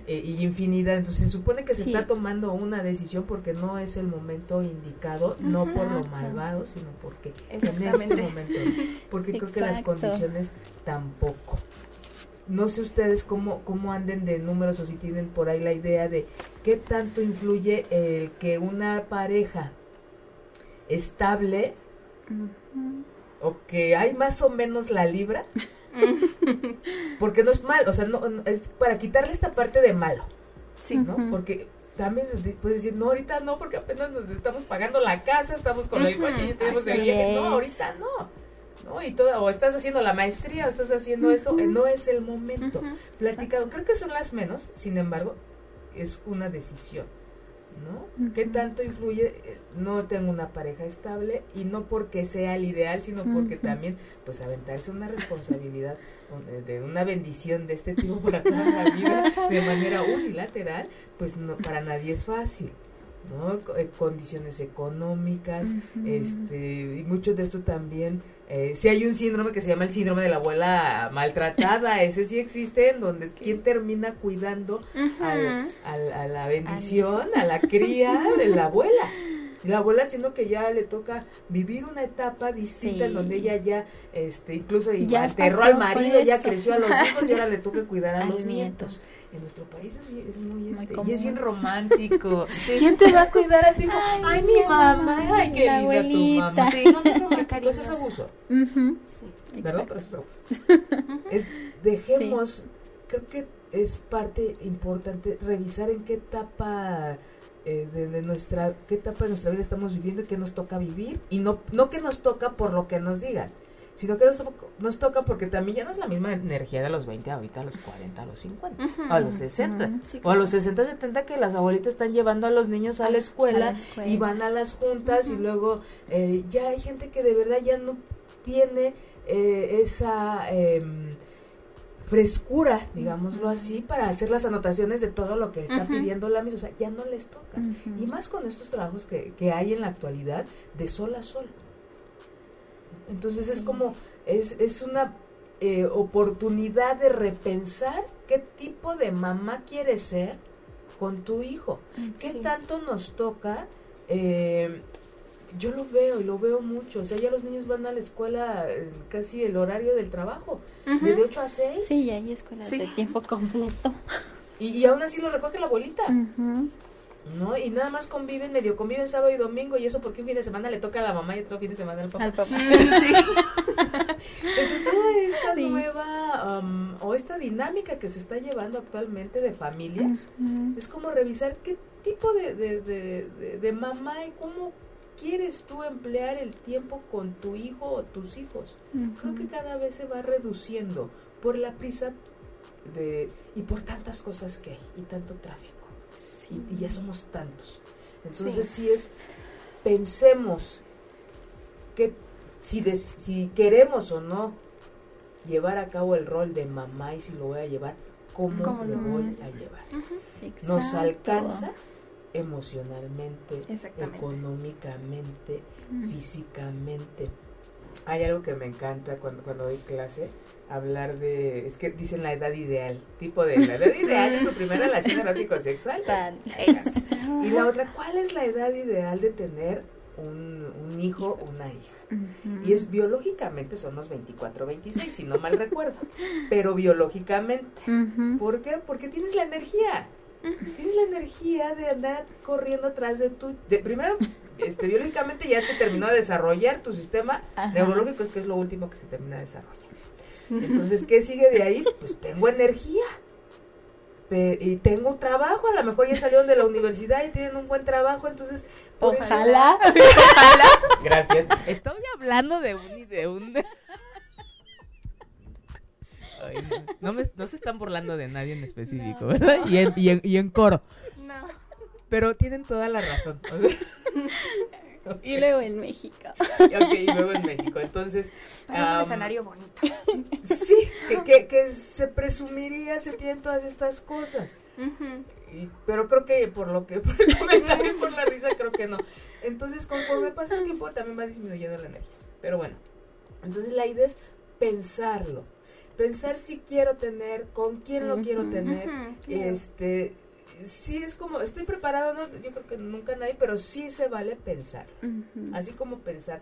Eh, 0.07 0.23
y 0.25 0.43
infinidad, 0.43 0.97
entonces 0.97 1.25
se 1.25 1.31
supone 1.31 1.65
que 1.65 1.75
se 1.75 1.85
está 1.85 2.07
tomando 2.07 2.53
una 2.53 2.83
decisión 2.83 3.25
porque 3.25 3.53
no 3.53 3.79
es 3.79 3.97
el 3.97 4.07
momento 4.07 4.63
indicado, 4.63 5.37
no 5.41 5.65
por 5.67 5.91
lo 5.91 6.05
malvado, 6.07 6.67
sino 6.67 6.89
porque 7.01 7.33
en 7.51 7.65
este 7.65 8.23
momento, 8.23 8.61
porque 9.11 9.33
creo 9.33 9.51
que 9.51 9.61
las 9.61 9.83
condiciones 9.83 10.53
tampoco. 10.85 11.59
No 12.49 12.69
sé 12.69 12.83
ustedes 12.83 13.23
cómo, 13.23 13.63
cómo 13.65 13.93
anden 13.93 14.25
de 14.25 14.39
números 14.39 14.81
o 14.81 14.85
si 14.85 14.97
tienen 14.97 15.29
por 15.29 15.49
ahí 15.49 15.61
la 15.61 15.73
idea 15.73 16.09
de 16.09 16.27
qué 16.65 16.77
tanto 16.77 17.23
influye 17.23 17.87
el 17.91 18.33
que 18.33 18.59
una 18.59 19.05
pareja 19.09 19.73
estable 20.89 21.75
o 23.41 23.57
que 23.67 23.97
hay 23.97 24.15
más 24.15 24.43
o 24.43 24.51
menos 24.51 24.91
la 24.91 25.07
libra 25.07 25.45
Porque 27.19 27.45
no 27.45 27.51
es 27.51 27.63
mal, 27.63 27.89
o 27.89 27.93
sea, 27.93 28.07
no, 28.07 28.23
es 28.45 28.61
para 28.79 28.99
quitarle 28.99 29.33
esta 29.33 29.53
parte 29.53 29.81
de 29.81 29.93
malo. 29.93 30.25
Sí. 30.81 30.97
¿No? 30.97 31.17
Porque 31.31 31.69
también 31.97 32.27
puedes 32.61 32.83
decir, 32.83 32.95
no, 32.95 33.07
ahorita 33.07 33.41
no, 33.41 33.59
porque 33.59 33.77
apenas 33.77 34.11
nos 34.11 34.29
estamos 34.31 34.65
pagando 34.65 35.01
la 35.01 35.23
casa, 35.23 35.55
estamos 35.55 35.87
con 35.87 36.05
el 36.05 36.17
coche 36.19 36.47
y 36.51 36.55
tenemos 36.55 36.87
el 36.87 37.01
viaje. 37.03 37.35
No, 37.35 37.47
ahorita 37.47 37.95
no. 37.99 38.29
¿no? 38.85 39.03
Y 39.03 39.13
todo, 39.13 39.41
o 39.43 39.51
estás 39.51 39.75
haciendo 39.75 40.01
la 40.01 40.13
maestría, 40.13 40.67
o 40.67 40.69
estás 40.69 40.91
haciendo 40.91 41.31
esto, 41.31 41.53
no 41.53 41.87
es 41.87 42.09
el 42.09 42.21
momento. 42.21 42.83
Platicado, 43.19 43.69
creo 43.69 43.85
que 43.85 43.95
son 43.95 44.11
las 44.11 44.33
menos, 44.33 44.69
sin 44.75 44.99
embargo, 44.99 45.35
es 45.95 46.21
una 46.27 46.49
decisión. 46.49 47.07
¿No? 47.81 48.33
¿Qué 48.35 48.47
tanto 48.47 48.83
influye? 48.83 49.35
Eh, 49.45 49.59
no 49.77 50.05
tengo 50.05 50.31
una 50.31 50.49
pareja 50.49 50.85
estable 50.85 51.43
y 51.55 51.65
no 51.65 51.85
porque 51.85 52.25
sea 52.27 52.57
el 52.57 52.65
ideal, 52.65 53.03
sino 53.03 53.25
porque 53.25 53.57
también, 53.57 53.97
pues, 54.25 54.41
aventarse 54.41 54.91
una 54.91 55.09
responsabilidad 55.09 55.97
eh, 56.49 56.63
de 56.67 56.81
una 56.83 57.05
bendición 57.05 57.67
de 57.67 57.75
este 57.75 57.95
tipo 57.95 58.21
para 58.21 58.43
toda 58.43 58.65
la 58.65 58.91
vida 58.91 59.33
de 59.49 59.61
manera 59.61 60.03
unilateral, 60.03 60.89
pues 61.19 61.37
no 61.37 61.57
para 61.57 61.81
nadie 61.81 62.13
es 62.13 62.25
fácil. 62.25 62.71
¿No? 63.31 63.61
Eh, 63.77 63.89
condiciones 63.99 64.61
económicas, 64.61 65.67
este, 66.05 66.97
y 66.99 67.05
mucho 67.05 67.35
de 67.35 67.43
esto 67.43 67.61
también, 67.61 68.23
eh, 68.49 68.75
si 68.77 68.89
hay 68.89 69.07
un 69.07 69.15
síndrome 69.15 69.53
que 69.53 69.61
se 69.61 69.69
llama 69.69 69.85
el 69.85 69.91
síndrome 69.91 70.23
de 70.23 70.29
la 70.29 70.37
abuela 70.37 71.11
maltratada, 71.13 72.03
ese 72.03 72.25
sí 72.25 72.39
existe, 72.39 72.91
en 72.91 73.01
donde 73.01 73.31
quien 73.31 73.63
termina 73.63 74.15
cuidando 74.15 74.83
al, 75.21 75.73
a 75.85 76.29
la 76.29 76.49
bendición, 76.49 77.29
a 77.35 77.47
la 77.47 77.61
cría 77.61 78.23
de 78.37 78.49
la 78.49 78.65
abuela. 78.67 79.11
Y 79.65 79.69
la 79.69 79.79
abuela 79.79 80.07
siendo 80.07 80.35
que 80.35 80.49
ya 80.49 80.71
le 80.71 80.83
toca 80.83 81.25
vivir 81.49 81.85
una 81.85 82.03
etapa 82.03 82.53
distinta 82.53 83.07
en 83.07 83.15
donde 83.15 83.37
ella 83.37 83.57
ya, 83.57 83.87
este, 84.13 84.57
incluso 84.57 84.93
ya 84.93 85.25
aterró 85.25 85.63
al 85.63 85.79
marido, 85.79 86.21
ya 86.21 86.43
creció 86.43 86.75
a 86.75 86.79
los 86.79 86.91
hijos 86.91 87.29
y 87.29 87.33
ahora 87.33 87.49
le 87.49 87.59
toca 87.59 87.85
cuidar 87.85 88.15
a 88.17 88.25
los 88.27 88.45
nietos. 88.45 89.01
En 89.33 89.41
nuestro 89.41 89.65
país 89.65 89.97
es, 89.97 90.37
muy, 90.37 90.77
este, 90.79 90.95
y 91.07 91.13
es 91.13 91.23
bien 91.23 91.37
romántico. 91.37 92.47
¿Quién 92.79 92.99
te 92.99 93.11
va 93.13 93.23
a 93.23 93.31
cuidar 93.31 93.65
a 93.65 93.73
ti? 93.73 93.89
Ay, 94.25 94.43
mi 94.43 94.61
mamá, 94.69 95.39
ay, 95.39 95.53
qué 95.53 96.03
linda 96.03 96.51
tu 96.51 96.59
mamá. 96.59 96.71
Sí, 96.71 96.85
no, 96.85 97.71
es 97.71 97.89
abuso. 97.89 98.29
sí, 98.51 99.63
¿Verdad? 99.63 99.87
Pero 99.89 100.01
es 100.01 100.13
abuso. 100.13 100.39
es, 101.31 101.47
dejemos, 101.83 102.67
creo 103.09 103.27
que 103.31 103.47
es 103.73 103.97
parte 103.97 104.57
importante 104.65 105.39
revisar 105.41 105.89
en 105.89 106.05
qué 106.05 106.15
etapa 106.15 107.17
eh, 107.65 107.89
de, 107.93 108.23
nuestra 108.23 108.75
qué 108.89 108.97
etapa 108.97 109.25
de 109.25 109.31
nuestra 109.31 109.51
vida 109.51 109.63
estamos 109.63 109.95
viviendo 109.95 110.23
y 110.23 110.25
qué 110.25 110.37
nos 110.37 110.53
toca 110.53 110.79
vivir. 110.79 111.21
Y 111.31 111.41
no 111.41 111.61
no 111.73 111.91
que 111.91 112.01
nos 112.01 112.23
toca 112.23 112.53
por 112.53 112.73
lo 112.73 112.89
que 112.89 113.01
nos 113.01 113.21
digan 113.21 113.51
sino 113.95 114.17
que 114.17 114.25
nos, 114.79 114.99
toca 114.99 115.23
porque 115.23 115.47
también 115.47 115.77
ya 115.77 115.85
no 115.85 115.91
es 115.91 115.99
la 115.99 116.07
misma 116.09 116.33
energía 116.33 116.83
de 116.83 116.89
los 116.89 117.07
20 117.07 117.31
ahorita 117.31 117.61
a 117.61 117.65
los 117.65 117.77
40, 117.77 118.23
a 118.23 118.27
los 118.27 118.41
50, 118.41 118.85
a 119.11 119.21
los 119.21 119.35
60, 119.37 119.91
o 120.23 120.31
a 120.31 120.35
los 120.35 120.51
60, 120.51 120.85
70 120.85 121.25
que 121.25 121.37
las 121.37 121.55
abuelitas 121.55 121.93
están 121.93 122.13
llevando 122.13 122.47
a 122.47 122.51
los 122.51 122.69
niños 122.69 123.01
a 123.01 123.11
la 123.11 123.19
escuela, 123.19 123.75
y 124.07 124.17
van 124.17 124.43
a 124.43 124.51
las 124.51 124.75
juntas 124.75 125.31
y 125.31 125.37
luego 125.37 125.83
eh, 126.11 126.43
ya 126.51 126.69
hay 126.69 126.81
gente 126.81 127.11
que 127.11 127.23
de 127.23 127.35
verdad 127.35 127.59
ya 127.63 127.79
no 127.79 127.97
tiene 128.45 128.95
eh, 129.27 129.81
esa... 129.83 130.49
Frescura, 132.13 132.89
digámoslo 132.95 133.49
así, 133.49 133.81
para 133.81 134.07
hacer 134.11 134.31
las 134.31 134.45
anotaciones 134.45 135.01
de 135.01 135.09
todo 135.09 135.37
lo 135.37 135.51
que 135.51 135.63
está 135.63 135.87
pidiendo 135.87 136.29
la 136.29 136.43
misma. 136.43 136.59
O 136.59 136.61
sea, 136.61 136.73
ya 136.79 136.91
no 136.91 137.07
les 137.07 137.29
toca. 137.29 137.57
Y 137.99 138.05
más 138.05 138.29
con 138.29 138.47
estos 138.47 138.69
trabajos 138.69 139.07
que, 139.07 139.33
que 139.39 139.51
hay 139.51 139.73
en 139.73 139.81
la 139.81 139.87
actualidad 139.87 140.45
de 140.77 140.89
sol 140.89 141.15
a 141.15 141.23
sol. 141.23 141.47
Entonces 143.09 143.49
es 143.49 143.63
como, 143.63 143.95
es, 144.27 144.57
es 144.59 144.83
una 144.83 145.15
eh, 145.63 145.87
oportunidad 145.87 146.97
de 146.97 147.09
repensar 147.09 148.05
qué 148.29 148.39
tipo 148.59 148.95
de 148.95 149.11
mamá 149.11 149.63
quieres 149.67 150.03
ser 150.03 150.37
con 151.01 151.23
tu 151.23 151.43
hijo. 151.43 151.81
¿Qué 152.21 152.35
tanto 152.35 152.83
nos 152.83 153.13
toca? 153.13 153.69
Eh, 154.09 154.83
yo 155.59 155.71
lo 155.71 155.85
veo 155.85 156.21
y 156.21 156.25
lo 156.25 156.39
veo 156.39 156.61
mucho. 156.61 157.01
O 157.01 157.05
sea, 157.05 157.19
ya 157.19 157.31
los 157.31 157.45
niños 157.45 157.67
van 157.67 157.87
a 157.87 157.93
la 157.93 158.01
escuela 158.01 158.67
casi 159.09 159.45
el 159.45 159.57
horario 159.57 159.95
del 159.95 160.11
trabajo, 160.11 160.61
de 160.87 161.15
8 161.15 161.41
a 161.41 161.49
6. 161.49 161.85
Sí, 161.87 162.07
ya 162.07 162.15
hay 162.15 162.33
escuelas 162.33 162.71
de 162.71 162.87
tiempo 162.95 163.23
completo. 163.23 163.93
Y, 164.59 164.69
y, 164.69 164.85
aún 164.85 165.03
así 165.03 165.21
lo 165.21 165.29
recoge 165.29 165.59
la 165.59 165.67
abuelita. 165.67 166.05
¿no? 167.39 167.57
Y 167.57 167.71
nada 167.71 167.91
más 167.91 168.07
conviven, 168.07 168.53
medio 168.53 168.77
conviven 168.77 169.09
sábado 169.09 169.31
y 169.31 169.37
domingo, 169.37 169.77
y 169.77 169.87
eso 169.87 170.01
porque 170.01 170.23
un 170.23 170.27
fin 170.27 170.37
de 170.37 170.43
semana 170.43 170.71
le 170.71 170.79
toca 170.79 171.01
a 171.01 171.03
la 171.03 171.13
mamá 171.13 171.37
y 171.37 171.41
otro 171.41 171.59
fin 171.59 171.71
de 171.71 171.77
semana 171.77 172.03
al 172.03 172.09
papá. 172.09 172.25
Al 172.25 172.33
papá. 172.33 172.59
sí. 172.59 173.13
Entonces, 174.43 174.85
toda 174.85 175.19
esta 175.19 175.55
nueva, 175.55 176.61
um, 176.61 176.95
o 177.01 177.15
esta 177.15 177.39
dinámica 177.39 177.99
que 177.99 178.09
se 178.09 178.19
está 178.19 178.39
llevando 178.39 178.79
actualmente 178.79 179.41
de 179.41 179.53
familias, 179.53 180.27
es 180.77 180.89
como 180.89 181.11
revisar 181.11 181.57
qué 181.63 181.77
tipo 182.03 182.33
de, 182.33 182.55
de, 182.55 182.81
de, 182.81 183.59
de, 183.61 183.73
mamá 183.73 184.27
y 184.27 184.33
cómo 184.33 184.73
quieres 185.19 185.63
tú 185.63 185.83
emplear 185.83 186.37
el 186.39 186.55
tiempo 186.55 187.03
con 187.11 187.33
tu 187.35 187.57
hijo 187.57 187.87
o 187.87 188.03
tus 188.03 188.37
hijos. 188.37 188.77
Creo 189.21 189.35
que 189.35 189.47
cada 189.47 189.77
vez 189.77 189.95
se 189.95 190.07
va 190.07 190.23
reduciendo 190.23 191.11
por 191.43 191.57
la 191.57 191.73
prisa 191.73 192.13
de, 192.95 193.29
y 193.55 193.63
por 193.63 193.81
tantas 193.83 194.23
cosas 194.23 194.59
que 194.59 194.71
hay 194.71 194.79
y 194.97 195.03
tanto 195.03 195.35
tráfico 195.35 195.83
y, 196.71 196.77
ya 196.77 196.91
somos 196.91 197.25
tantos. 197.31 197.81
Entonces 198.25 198.69
sí, 198.69 198.89
es, 198.89 199.09
pensemos 199.83 200.81
que 201.97 202.13
si, 202.61 202.83
si 202.97 203.49
queremos 203.55 204.13
o 204.13 204.21
no 204.21 204.53
llevar 205.49 205.79
a 205.79 205.89
cabo 205.89 206.15
el 206.15 206.27
rol 206.27 206.55
de 206.55 206.65
mamá 206.67 207.15
y 207.15 207.21
si 207.21 207.33
lo 207.33 207.47
voy 207.47 207.61
a 207.61 207.67
llevar, 207.67 207.95
¿cómo, 208.33 208.85
lo 208.85 208.99
voy 208.99 209.37
a 209.43 209.51
llevar? 209.51 209.85
Nos 210.67 210.95
alcanza 210.95 211.73
emocionalmente, 212.35 213.63
económicamente, 213.99 215.61
físicamente. 216.11 217.29
Hay 218.07 218.25
algo 218.25 218.43
que 218.43 218.55
me 218.55 218.67
encanta 218.67 219.17
cuando, 219.17 219.43
cuando 219.43 219.65
doy 219.65 219.77
clase, 219.77 220.29
hablar 220.69 221.19
de, 221.19 221.67
es 221.67 221.77
que 221.77 221.91
dicen 221.91 222.23
la 222.23 222.33
edad 222.33 222.53
ideal, 222.53 222.99
tipo 223.19 223.45
de 223.45 223.59
la 223.59 223.75
edad 223.75 223.95
ideal 223.95 224.33
es 224.33 224.45
tu 224.45 224.53
primera 224.57 224.87
relación 224.87 225.21
erótico 225.21 225.61
sexual. 225.61 226.03
y 227.45 227.51
la 227.51 227.67
otra, 227.67 227.93
¿cuál 227.95 228.17
es 228.17 228.33
la 228.33 228.45
edad 228.45 228.73
ideal 228.73 229.21
de 229.21 229.31
tener 229.31 229.85
un, 230.17 230.73
un 230.83 231.01
hijo 231.01 231.39
o 231.41 231.51
una 231.51 231.69
hija? 231.69 232.25
Y 232.67 232.73
es 232.73 232.91
biológicamente 232.91 233.77
son 233.77 233.95
los 233.95 234.09
24, 234.09 234.67
26, 234.67 235.13
si 235.13 235.25
no 235.25 235.39
mal 235.39 235.59
recuerdo, 235.59 235.99
pero 236.49 236.75
biológicamente. 236.75 237.83
¿Por 238.39 238.63
qué? 238.63 238.79
Porque 238.85 239.09
tienes 239.09 239.35
la 239.35 239.45
energía. 239.45 240.09
Tienes 240.43 240.97
la 240.97 241.03
energía 241.03 241.75
de 241.75 241.89
andar 241.89 242.25
corriendo 242.45 242.89
atrás 242.89 243.19
de 243.19 243.31
tu... 243.31 243.55
De, 243.69 243.79
primero, 243.79 244.17
este, 244.59 244.89
biológicamente 244.89 245.49
ya 245.49 245.65
se 245.65 245.75
terminó 245.75 246.09
de 246.09 246.15
desarrollar 246.15 246.83
tu 246.83 246.93
sistema 246.93 247.43
neurológico, 247.73 248.25
es 248.25 248.31
que 248.31 248.41
es 248.41 248.47
lo 248.47 248.57
último 248.57 248.91
que 248.91 248.99
se 248.99 249.07
termina 249.07 249.37
de 249.37 249.43
desarrollar. 249.43 249.83
Entonces, 250.51 251.05
¿qué 251.07 251.23
sigue 251.23 251.49
de 251.49 251.63
ahí? 251.63 251.85
Pues 251.99 252.21
tengo 252.21 252.49
energía. 252.49 253.05
y 254.31 254.77
tengo 254.77 255.15
trabajo, 255.17 255.69
a 255.69 255.75
lo 255.75 255.85
mejor 255.85 256.09
ya 256.09 256.17
salieron 256.17 256.47
de 256.47 256.57
la 256.57 256.65
universidad 256.65 257.25
y 257.25 257.31
tienen 257.31 257.57
un 257.57 257.69
buen 257.69 257.85
trabajo, 257.85 258.29
entonces... 258.29 258.65
Ojalá. 259.01 259.79
Ojalá. 259.83 260.65
Gracias. 261.03 261.47
Estoy 261.67 262.01
hablando 262.15 262.61
de 262.61 262.75
un 262.75 262.99
y 262.99 263.05
de 263.05 263.29
un... 263.29 263.55
no, 267.01 267.13
me, 267.13 267.25
no 267.37 267.47
se 267.47 267.57
están 267.57 267.79
burlando 267.79 268.17
de 268.17 268.29
nadie 268.29 268.53
en 268.53 268.65
específico, 268.65 269.27
¿verdad? 269.27 269.67
Y 269.67 269.79
en, 269.79 269.93
y, 269.97 270.09
en, 270.11 270.21
y 270.23 270.37
en 270.37 270.51
coro. 270.51 270.83
No. 271.19 271.49
Pero 272.09 272.37
tienen 272.37 272.65
toda 272.65 272.89
la 272.89 273.01
razón. 273.01 273.41
Y 275.23 275.39
luego 275.39 275.61
en 275.61 275.81
México. 275.81 276.17
Ok, 276.39 276.95
y 276.95 277.07
luego 277.07 277.33
en 277.33 277.43
México. 277.43 277.81
Entonces. 277.81 278.33
es 278.69 278.69
un 278.69 279.01
escenario 279.01 279.45
bonito. 279.45 279.83
Sí, 280.45 280.77
que, 281.09 281.23
que, 281.25 281.47
que, 281.47 281.71
se 281.73 282.07
presumiría, 282.09 283.01
se 283.01 283.13
tienen 283.13 283.43
todas 283.43 283.65
estas 283.65 284.01
cosas. 284.01 284.51
pero 285.87 286.09
creo 286.09 286.25
que 286.25 286.47
por 286.49 286.69
lo 286.69 286.87
que, 286.87 287.01
por 287.01 287.21
el 287.21 287.37
comentario 287.37 287.99
por 287.99 288.13
la 288.13 288.25
risa, 288.25 288.49
creo 288.57 288.73
que 288.73 288.87
no. 288.87 288.99
Entonces, 289.43 289.87
conforme 289.87 290.31
pasa 290.31 290.57
el 290.57 290.65
tiempo, 290.65 290.91
también 290.91 291.19
va 291.19 291.27
disminuyendo 291.27 291.79
la 291.79 291.89
energía. 291.89 292.17
Pero 292.41 292.59
bueno, 292.59 292.77
entonces 293.43 293.73
la 293.73 293.87
idea 293.87 294.07
es 294.07 294.19
pensarlo. 294.59 295.45
Pensar 295.97 296.37
si 296.37 296.59
quiero 296.59 296.97
tener, 296.97 297.47
con 297.53 297.81
quién 297.81 298.09
lo 298.09 298.23
quiero 298.23 298.45
tener, 298.49 298.89
este, 299.29 300.13
sí 300.65 301.03
es 301.03 301.15
como, 301.15 301.41
estoy 301.41 301.65
preparado, 301.65 302.15
no, 302.15 302.29
yo 302.43 302.51
creo 302.51 302.67
que 302.67 302.79
nunca 302.79 303.15
nadie, 303.17 303.37
pero 303.39 303.57
sí 303.57 303.91
se 303.91 304.09
vale 304.09 304.37
pensar. 304.37 304.87
Así 305.53 305.73
como 305.73 305.99
pensar 305.99 306.41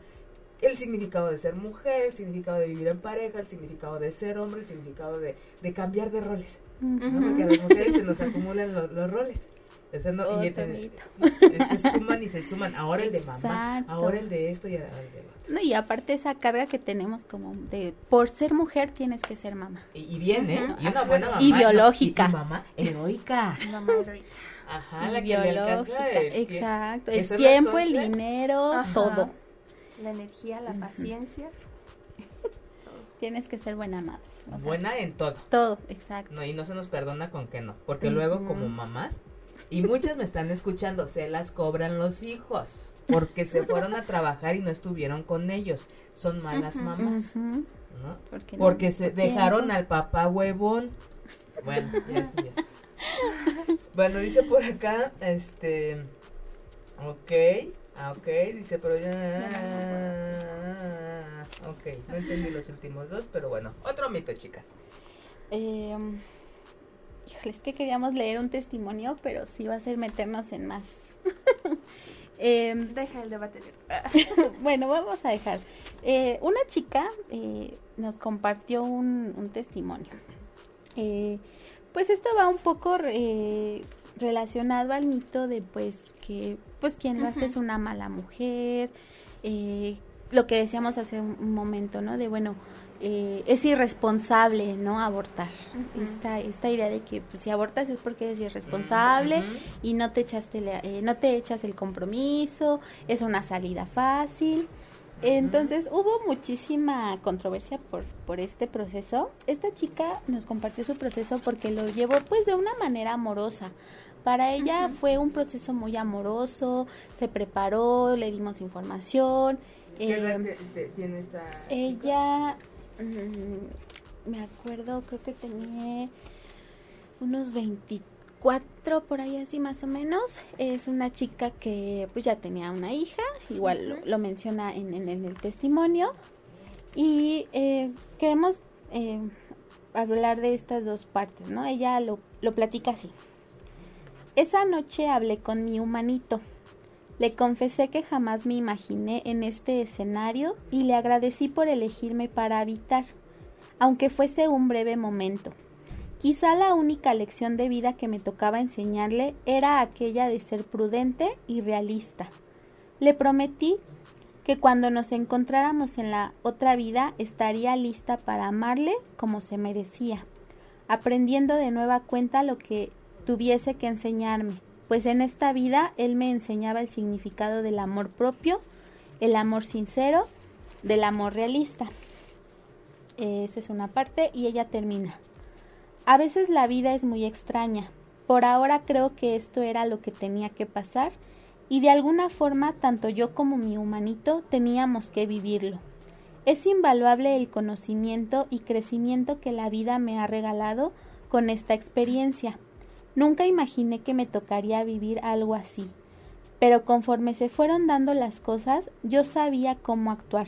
el 0.62 0.76
significado 0.76 1.30
de 1.30 1.38
ser 1.38 1.54
mujer, 1.54 2.06
el 2.06 2.12
significado 2.12 2.58
de 2.58 2.66
vivir 2.66 2.88
en 2.88 2.98
pareja, 2.98 3.40
el 3.40 3.46
significado 3.46 3.98
de 3.98 4.12
ser 4.12 4.38
hombre, 4.38 4.60
el 4.60 4.66
significado 4.66 5.18
de, 5.18 5.34
de 5.62 5.72
cambiar 5.72 6.10
de 6.10 6.20
roles. 6.20 6.58
Porque 6.80 7.42
a 7.42 7.46
las 7.46 7.62
mujeres 7.62 7.94
se 7.94 8.02
nos 8.02 8.20
acumulan 8.20 8.72
los 8.74 9.10
roles. 9.10 9.48
Y, 9.92 11.76
se 11.78 11.90
suman 11.90 12.22
y 12.22 12.28
se 12.28 12.42
suman. 12.42 12.74
Ahora 12.76 13.02
el 13.02 13.12
de 13.12 13.20
mamá, 13.20 13.84
ahora 13.88 14.18
el 14.18 14.28
de 14.28 14.50
esto 14.50 14.68
y 14.68 14.76
ahora 14.76 15.00
el 15.00 15.10
de 15.10 15.20
otro. 15.20 15.54
No, 15.54 15.60
y 15.60 15.74
aparte 15.74 16.12
esa 16.12 16.34
carga 16.36 16.66
que 16.66 16.78
tenemos 16.78 17.24
como 17.24 17.54
de 17.70 17.92
por 18.08 18.28
ser 18.28 18.54
mujer 18.54 18.92
tienes 18.92 19.22
que 19.22 19.34
ser 19.34 19.54
mamá. 19.54 19.82
Y, 19.94 20.18
bien, 20.18 20.48
¿eh? 20.48 20.76
Y 20.80 20.86
una 20.86 21.02
buena 21.02 21.30
mamá. 21.30 21.42
Y 21.42 21.52
biológica. 21.52 22.28
y, 22.28 22.32
mamá 22.32 22.64
heroica. 22.76 23.56
Mamá 23.70 23.92
heroica. 24.00 24.28
Ajá, 24.68 25.10
la 25.10 25.20
biológica. 25.20 26.10
Que 26.10 26.42
exacto. 26.42 27.10
El 27.10 27.28
tiempo, 27.28 27.78
el 27.78 27.92
dinero, 27.92 28.72
todo. 28.94 29.30
La 30.02 30.10
energía, 30.10 30.60
la 30.60 30.72
paciencia. 30.74 31.50
Tienes 33.20 33.48
que 33.48 33.58
ser 33.58 33.74
buena 33.76 34.00
madre. 34.00 34.22
buena 34.62 34.96
en 34.96 35.12
todo. 35.12 35.34
Todo, 35.50 35.78
exacto. 35.88 36.32
No, 36.32 36.44
y 36.44 36.54
no 36.54 36.64
se 36.64 36.74
nos 36.74 36.86
perdona 36.86 37.30
con 37.30 37.48
que 37.48 37.60
no. 37.60 37.74
Porque 37.86 38.08
luego, 38.08 38.46
como 38.46 38.68
mamás, 38.68 39.20
y 39.70 39.82
muchas 39.82 40.16
me 40.16 40.24
están 40.24 40.50
escuchando, 40.50 41.08
se 41.08 41.28
las 41.28 41.52
cobran 41.52 41.98
los 41.98 42.22
hijos 42.22 42.86
porque 43.06 43.44
se 43.44 43.64
fueron 43.64 43.94
a 43.94 44.04
trabajar 44.04 44.54
y 44.56 44.60
no 44.60 44.70
estuvieron 44.70 45.22
con 45.22 45.50
ellos. 45.50 45.86
Son 46.14 46.42
malas 46.42 46.76
mamás. 46.76 47.34
¿no? 47.36 47.66
Porque, 48.58 48.90
se 48.90 49.10
dejaron 49.10 49.70
al 49.70 49.86
papá 49.86 50.28
huevón. 50.28 50.90
Bueno, 51.64 51.90
ya, 52.08 52.26
Bueno, 53.94 54.18
dice 54.18 54.42
por 54.42 54.62
acá, 54.62 55.12
este, 55.20 56.02
Ok, 57.06 57.32
ah, 57.96 58.12
ok, 58.12 58.26
dice, 58.54 58.78
pero 58.78 58.98
ya... 58.98 59.16
Ok, 61.66 61.96
no 62.08 62.14
entendí 62.14 62.50
los 62.50 62.68
últimos 62.68 63.08
dos, 63.08 63.26
pero 63.32 63.48
bueno, 63.48 63.72
otro 63.84 64.10
mito, 64.10 64.34
chicas. 64.34 64.70
Eh, 65.50 65.96
híjole, 67.30 67.50
es 67.50 67.58
que 67.60 67.74
queríamos 67.74 68.14
leer 68.14 68.38
un 68.38 68.48
testimonio, 68.48 69.18
pero 69.22 69.46
sí 69.46 69.66
va 69.66 69.74
a 69.74 69.80
ser 69.80 69.96
meternos 69.96 70.52
en 70.52 70.66
más. 70.66 71.12
eh, 72.38 72.74
Deja 72.94 73.22
el 73.22 73.30
debate 73.30 73.60
abierto. 73.60 74.54
bueno, 74.62 74.88
vamos 74.88 75.24
a 75.24 75.30
dejar. 75.30 75.60
Eh, 76.02 76.38
una 76.42 76.60
chica 76.66 77.08
eh, 77.30 77.76
nos 77.96 78.18
compartió 78.18 78.82
un, 78.82 79.34
un 79.36 79.48
testimonio. 79.50 80.10
Eh, 80.96 81.38
pues 81.92 82.10
esto 82.10 82.28
va 82.36 82.48
un 82.48 82.58
poco 82.58 82.98
relacionado 84.16 84.92
al 84.92 85.06
mito 85.06 85.48
de 85.48 85.62
pues 85.62 86.14
que 86.24 86.56
pues 86.80 86.96
quien 86.96 87.20
lo 87.20 87.28
hace 87.28 87.46
es 87.46 87.56
una 87.56 87.78
mala 87.78 88.08
mujer, 88.08 88.90
eh, 89.42 89.96
lo 90.30 90.46
que 90.46 90.56
decíamos 90.56 90.98
hace 90.98 91.20
un 91.20 91.54
momento, 91.54 92.00
¿no? 92.00 92.16
De 92.16 92.28
bueno, 92.28 92.54
eh, 93.00 93.42
es 93.46 93.64
irresponsable, 93.64 94.74
¿no? 94.76 95.00
Abortar. 95.00 95.48
Esta, 95.98 96.38
esta 96.40 96.68
idea 96.70 96.88
de 96.88 97.00
que 97.00 97.20
pues, 97.22 97.42
si 97.42 97.50
abortas 97.50 97.88
es 97.90 97.96
porque 97.98 98.26
eres 98.26 98.40
irresponsable 98.40 99.42
y 99.82 99.94
no 99.94 100.12
te 100.12 100.20
echaste 100.20 100.60
la- 100.60 100.80
eh, 100.80 101.00
no 101.02 101.16
te 101.16 101.34
echas 101.36 101.64
el 101.64 101.74
compromiso, 101.74 102.80
es 103.08 103.22
una 103.22 103.42
salida 103.42 103.86
fácil. 103.86 104.68
Entonces 105.22 105.88
hubo 105.92 106.10
muchísima 106.26 107.18
controversia 107.22 107.78
por, 107.90 108.04
por 108.26 108.40
este 108.40 108.66
proceso. 108.66 109.30
Esta 109.46 109.72
chica 109.74 110.22
nos 110.26 110.46
compartió 110.46 110.82
su 110.84 110.96
proceso 110.96 111.38
porque 111.44 111.70
lo 111.70 111.88
llevó 111.88 112.14
pues 112.28 112.46
de 112.46 112.54
una 112.54 112.74
manera 112.78 113.12
amorosa. 113.14 113.70
Para 114.24 114.52
ella 114.54 114.88
fue 114.90 115.16
un 115.18 115.30
proceso 115.30 115.72
muy 115.74 115.96
amoroso, 115.96 116.86
se 117.14 117.28
preparó, 117.28 118.16
le 118.16 118.30
dimos 118.30 118.60
información. 118.60 119.58
¿Qué 119.98 120.14
edad 120.14 120.40
eh, 120.40 120.56
te- 120.74 120.84
te- 120.84 120.88
tiene 120.94 121.18
esta 121.20 121.40
chica? 121.40 121.64
ella, 121.68 122.56
mm, 123.00 124.30
me 124.30 124.42
acuerdo, 124.42 125.02
creo 125.02 125.22
que 125.22 125.32
tenía 125.32 126.08
unos 127.20 127.52
24 127.52 129.02
por 129.04 129.20
ahí 129.20 129.36
así 129.38 129.58
más 129.60 129.82
o 129.82 129.86
menos. 129.86 130.38
Es 130.58 130.88
una 130.88 131.12
chica 131.12 131.50
que 131.50 132.08
pues 132.12 132.24
ya 132.24 132.36
tenía 132.36 132.70
una 132.70 132.92
hija, 132.92 133.22
igual 133.48 133.88
lo, 133.88 133.96
lo 134.06 134.18
menciona 134.18 134.74
en, 134.74 134.94
en- 134.94 135.08
en 135.08 135.24
el 135.24 135.36
testimonio. 135.38 136.12
Y 136.94 137.46
eh, 137.52 137.90
queremos 138.18 138.60
eh, 138.92 139.20
hablar 139.94 140.40
de 140.40 140.54
estas 140.54 140.84
dos 140.84 141.04
partes, 141.06 141.48
¿no? 141.48 141.64
Ella 141.64 142.00
lo, 142.00 142.18
lo 142.40 142.52
platica 142.54 142.92
así. 142.92 143.10
Esa 144.36 144.64
noche 144.64 145.08
hablé 145.08 145.38
con 145.38 145.64
mi 145.64 145.80
humanito. 145.80 146.40
Le 147.20 147.34
confesé 147.34 147.88
que 147.88 148.02
jamás 148.02 148.46
me 148.46 148.54
imaginé 148.54 149.20
en 149.26 149.42
este 149.42 149.82
escenario 149.82 150.56
y 150.70 150.84
le 150.84 150.94
agradecí 150.94 151.48
por 151.48 151.68
elegirme 151.68 152.30
para 152.30 152.60
habitar, 152.60 153.04
aunque 153.78 154.08
fuese 154.08 154.48
un 154.48 154.68
breve 154.68 154.96
momento. 154.96 155.52
Quizá 156.18 156.54
la 156.54 156.72
única 156.72 157.12
lección 157.12 157.58
de 157.58 157.68
vida 157.68 157.92
que 157.92 158.08
me 158.08 158.20
tocaba 158.20 158.58
enseñarle 158.58 159.34
era 159.44 159.82
aquella 159.82 160.30
de 160.30 160.40
ser 160.40 160.64
prudente 160.64 161.36
y 161.46 161.60
realista. 161.60 162.30
Le 163.00 163.12
prometí 163.12 163.76
que 164.42 164.58
cuando 164.58 164.90
nos 164.90 165.12
encontráramos 165.12 165.98
en 165.98 166.10
la 166.10 166.32
otra 166.42 166.74
vida 166.74 167.12
estaría 167.18 167.76
lista 167.76 168.16
para 168.16 168.46
amarle 168.46 168.94
como 169.18 169.42
se 169.42 169.58
merecía, 169.58 170.24
aprendiendo 170.88 171.56
de 171.56 171.70
nueva 171.70 172.00
cuenta 172.00 172.42
lo 172.44 172.56
que 172.56 172.90
tuviese 173.26 173.74
que 173.74 173.88
enseñarme, 173.88 174.62
pues 174.90 175.06
en 175.06 175.20
esta 175.20 175.52
vida 175.52 175.92
él 175.98 176.16
me 176.16 176.32
enseñaba 176.32 176.80
el 176.80 176.88
significado 176.88 177.62
del 177.62 177.78
amor 177.78 178.08
propio, 178.08 178.60
el 179.20 179.36
amor 179.36 179.62
sincero, 179.62 180.26
del 180.82 181.04
amor 181.04 181.34
realista. 181.34 181.88
Esa 183.16 183.60
es 183.60 183.70
una 183.70 183.86
parte 183.86 184.32
y 184.34 184.48
ella 184.48 184.64
termina. 184.64 185.20
A 186.06 186.18
veces 186.18 186.48
la 186.48 186.66
vida 186.66 186.92
es 186.92 187.04
muy 187.04 187.24
extraña. 187.24 187.88
Por 188.26 188.44
ahora 188.44 188.80
creo 188.84 189.14
que 189.14 189.36
esto 189.36 189.62
era 189.62 189.86
lo 189.86 190.00
que 190.00 190.10
tenía 190.10 190.48
que 190.48 190.66
pasar 190.66 191.12
y 191.68 191.78
de 191.78 191.90
alguna 191.90 192.28
forma 192.28 192.72
tanto 192.72 193.08
yo 193.08 193.32
como 193.32 193.58
mi 193.58 193.76
humanito 193.76 194.42
teníamos 194.50 195.10
que 195.10 195.24
vivirlo. 195.24 195.78
Es 196.46 196.66
invaluable 196.66 197.36
el 197.36 197.48
conocimiento 197.48 198.48
y 198.50 198.58
crecimiento 198.58 199.40
que 199.40 199.52
la 199.52 199.70
vida 199.70 200.00
me 200.00 200.18
ha 200.18 200.26
regalado 200.26 200.90
con 201.28 201.48
esta 201.48 201.74
experiencia. 201.74 202.58
Nunca 203.14 203.46
imaginé 203.46 204.00
que 204.00 204.14
me 204.14 204.26
tocaría 204.26 204.84
vivir 204.84 205.20
algo 205.22 205.54
así, 205.54 205.88
pero 206.58 206.84
conforme 206.84 207.34
se 207.34 207.48
fueron 207.48 207.86
dando 207.86 208.14
las 208.14 208.40
cosas, 208.40 208.90
yo 209.02 209.24
sabía 209.24 209.74
cómo 209.76 210.10
actuar. 210.12 210.46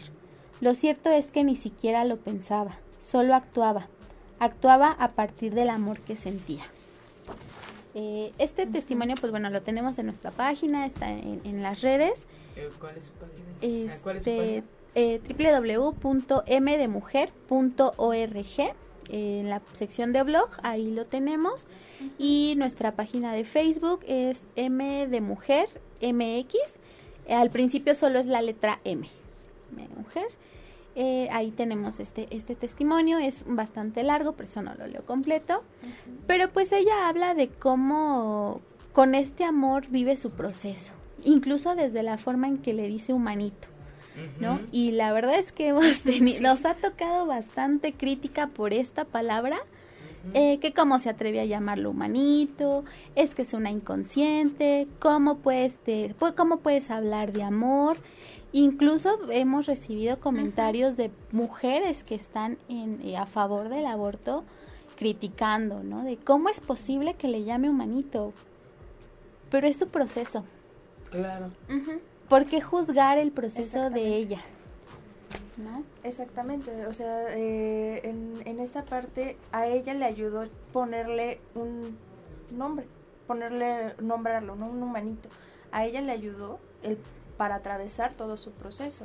Lo 0.61 0.75
cierto 0.75 1.11
es 1.11 1.31
que 1.31 1.43
ni 1.45 1.57
siquiera 1.57 2.05
lo 2.05 2.19
pensaba, 2.19 2.79
solo 3.01 3.35
actuaba. 3.35 3.89
Actuaba 4.39 4.91
a 4.99 5.13
partir 5.13 5.55
del 5.55 5.71
amor 5.71 6.01
que 6.01 6.17
sentía. 6.17 6.65
Eh, 7.95 8.33
este 8.39 8.67
testimonio, 8.67 9.17
pues 9.21 9.31
bueno, 9.31 9.51
lo 9.51 9.63
tenemos 9.63 9.99
en 9.99 10.07
nuestra 10.07 10.31
página, 10.31 10.87
está 10.87 11.11
en, 11.13 11.41
en 11.45 11.63
las 11.63 11.83
redes. 11.83 12.27
Eh, 12.57 12.71
¿Cuál 12.81 12.97
es 12.97 13.05
su 13.05 13.11
página? 13.13 13.45
Ah, 13.93 13.99
¿Cuál 14.03 14.17
es 14.17 14.23
su 14.25 14.31
Este, 14.31 14.63
página? 14.63 14.67
eh, 14.95 15.21
www.mdemujer.org 17.53 18.75
en 19.09 19.49
la 19.49 19.61
sección 19.73 20.13
de 20.13 20.23
blog, 20.23 20.49
ahí 20.63 20.91
lo 20.91 21.07
tenemos. 21.07 21.67
Y 22.19 22.55
nuestra 22.57 22.93
página 22.93 23.33
de 23.33 23.45
Facebook 23.45 24.01
es 24.07 24.47
M 24.57 25.07
de 25.07 25.21
Mujer 25.21 25.69
MX. 26.01 26.55
Eh, 27.27 27.35
al 27.35 27.51
principio 27.51 27.95
solo 27.95 28.19
es 28.19 28.27
la 28.27 28.43
letra 28.43 28.81
M, 28.85 29.07
M 29.73 29.83
de 29.83 29.95
Mujer. 29.95 30.27
Eh, 30.95 31.29
ahí 31.33 31.51
tenemos 31.51 32.01
este, 32.01 32.29
este 32.31 32.55
testimonio, 32.55 33.19
es 33.19 33.45
bastante 33.47 34.03
largo, 34.03 34.33
por 34.33 34.45
eso 34.45 34.61
no 34.61 34.75
lo 34.75 34.87
leo 34.87 35.05
completo. 35.07 35.63
Pero 36.27 36.51
pues 36.53 36.73
ella 36.73 37.09
habla 37.09 37.35
de 37.35 37.49
cómo 37.49 38.61
con 38.93 39.15
este 39.15 39.45
amor 39.45 39.87
vive 39.89 40.17
su 40.17 40.31
proceso, 40.31 40.93
incluso 41.25 41.75
desde 41.75 42.03
la 42.03 42.19
forma 42.19 42.47
en 42.49 42.59
que 42.59 42.75
le 42.75 42.89
dice 42.89 43.13
humanito. 43.13 43.69
¿No? 44.41 44.61
Y 44.71 44.93
la 44.93 45.13
verdad 45.13 45.37
es 45.39 45.53
que 45.53 45.69
hemos 45.69 45.85
teni- 46.05 46.35
Sí. 46.37 46.43
nos 46.43 46.65
ha 46.65 46.75
tocado 46.75 47.27
bastante 47.27 47.93
crítica 47.93 48.49
por 48.49 48.73
esta 48.73 49.05
palabra, 49.05 49.59
eh, 50.35 50.59
que 50.61 50.73
cómo 50.73 50.99
se 51.01 51.11
atreve 51.11 51.41
a 51.41 51.45
llamarlo 51.45 51.91
humanito, 51.91 52.85
es 53.17 53.35
que 53.35 53.43
es 53.43 53.55
una 53.55 53.71
inconsciente, 53.73 54.87
cómo 55.01 55.39
puedes, 55.39 55.75
te- 55.77 56.15
pu- 56.17 56.35
cómo 56.37 56.59
puedes 56.59 56.91
hablar 56.91 57.33
de 57.33 57.43
amor. 57.43 57.97
Incluso 58.53 59.19
hemos 59.31 59.67
recibido 59.67 60.21
comentarios 60.21 60.97
de 60.97 61.11
mujeres 61.33 62.05
que 62.05 62.15
están 62.15 62.59
en, 62.69 63.01
eh, 63.03 63.17
a 63.17 63.27
favor 63.27 63.69
del 63.71 63.87
aborto 63.87 64.45
criticando, 64.97 65.83
¿no? 65.83 66.05
De 66.05 66.17
cómo 66.19 66.49
es 66.51 66.61
posible 66.61 67.15
que 67.15 67.27
le 67.29 67.43
llame 67.45 67.69
humanito. 67.71 68.33
Pero 69.51 69.67
es 69.67 69.79
su 69.79 69.89
proceso. 69.89 70.45
Claro. 71.11 71.51
¿Por 72.33 72.47
qué 72.47 72.63
juzgar 72.63 73.19
el 73.19 73.31
proceso 73.31 73.91
de 73.91 74.07
ella? 74.17 74.41
¿No? 75.59 75.85
Exactamente, 76.03 76.87
o 76.87 76.93
sea, 76.95 77.27
eh, 77.29 78.01
en, 78.09 78.41
en 78.47 78.59
esta 78.59 78.87
parte 78.87 79.37
a 79.53 79.67
ella 79.67 79.93
le 79.93 80.07
ayudó 80.07 80.49
ponerle 80.73 81.41
un 81.55 81.95
nombre, 82.51 82.87
ponerle, 83.27 83.93
nombrarlo, 84.01 84.57
¿no? 84.57 84.67
Un 84.71 84.83
humanito. 84.83 85.29
A 85.73 85.85
ella 85.85 86.01
le 86.01 86.11
ayudó 86.11 86.59
el, 86.83 86.97
para 87.37 87.57
atravesar 87.57 88.15
todo 88.15 88.39
su 88.39 88.51
proceso. 88.53 89.05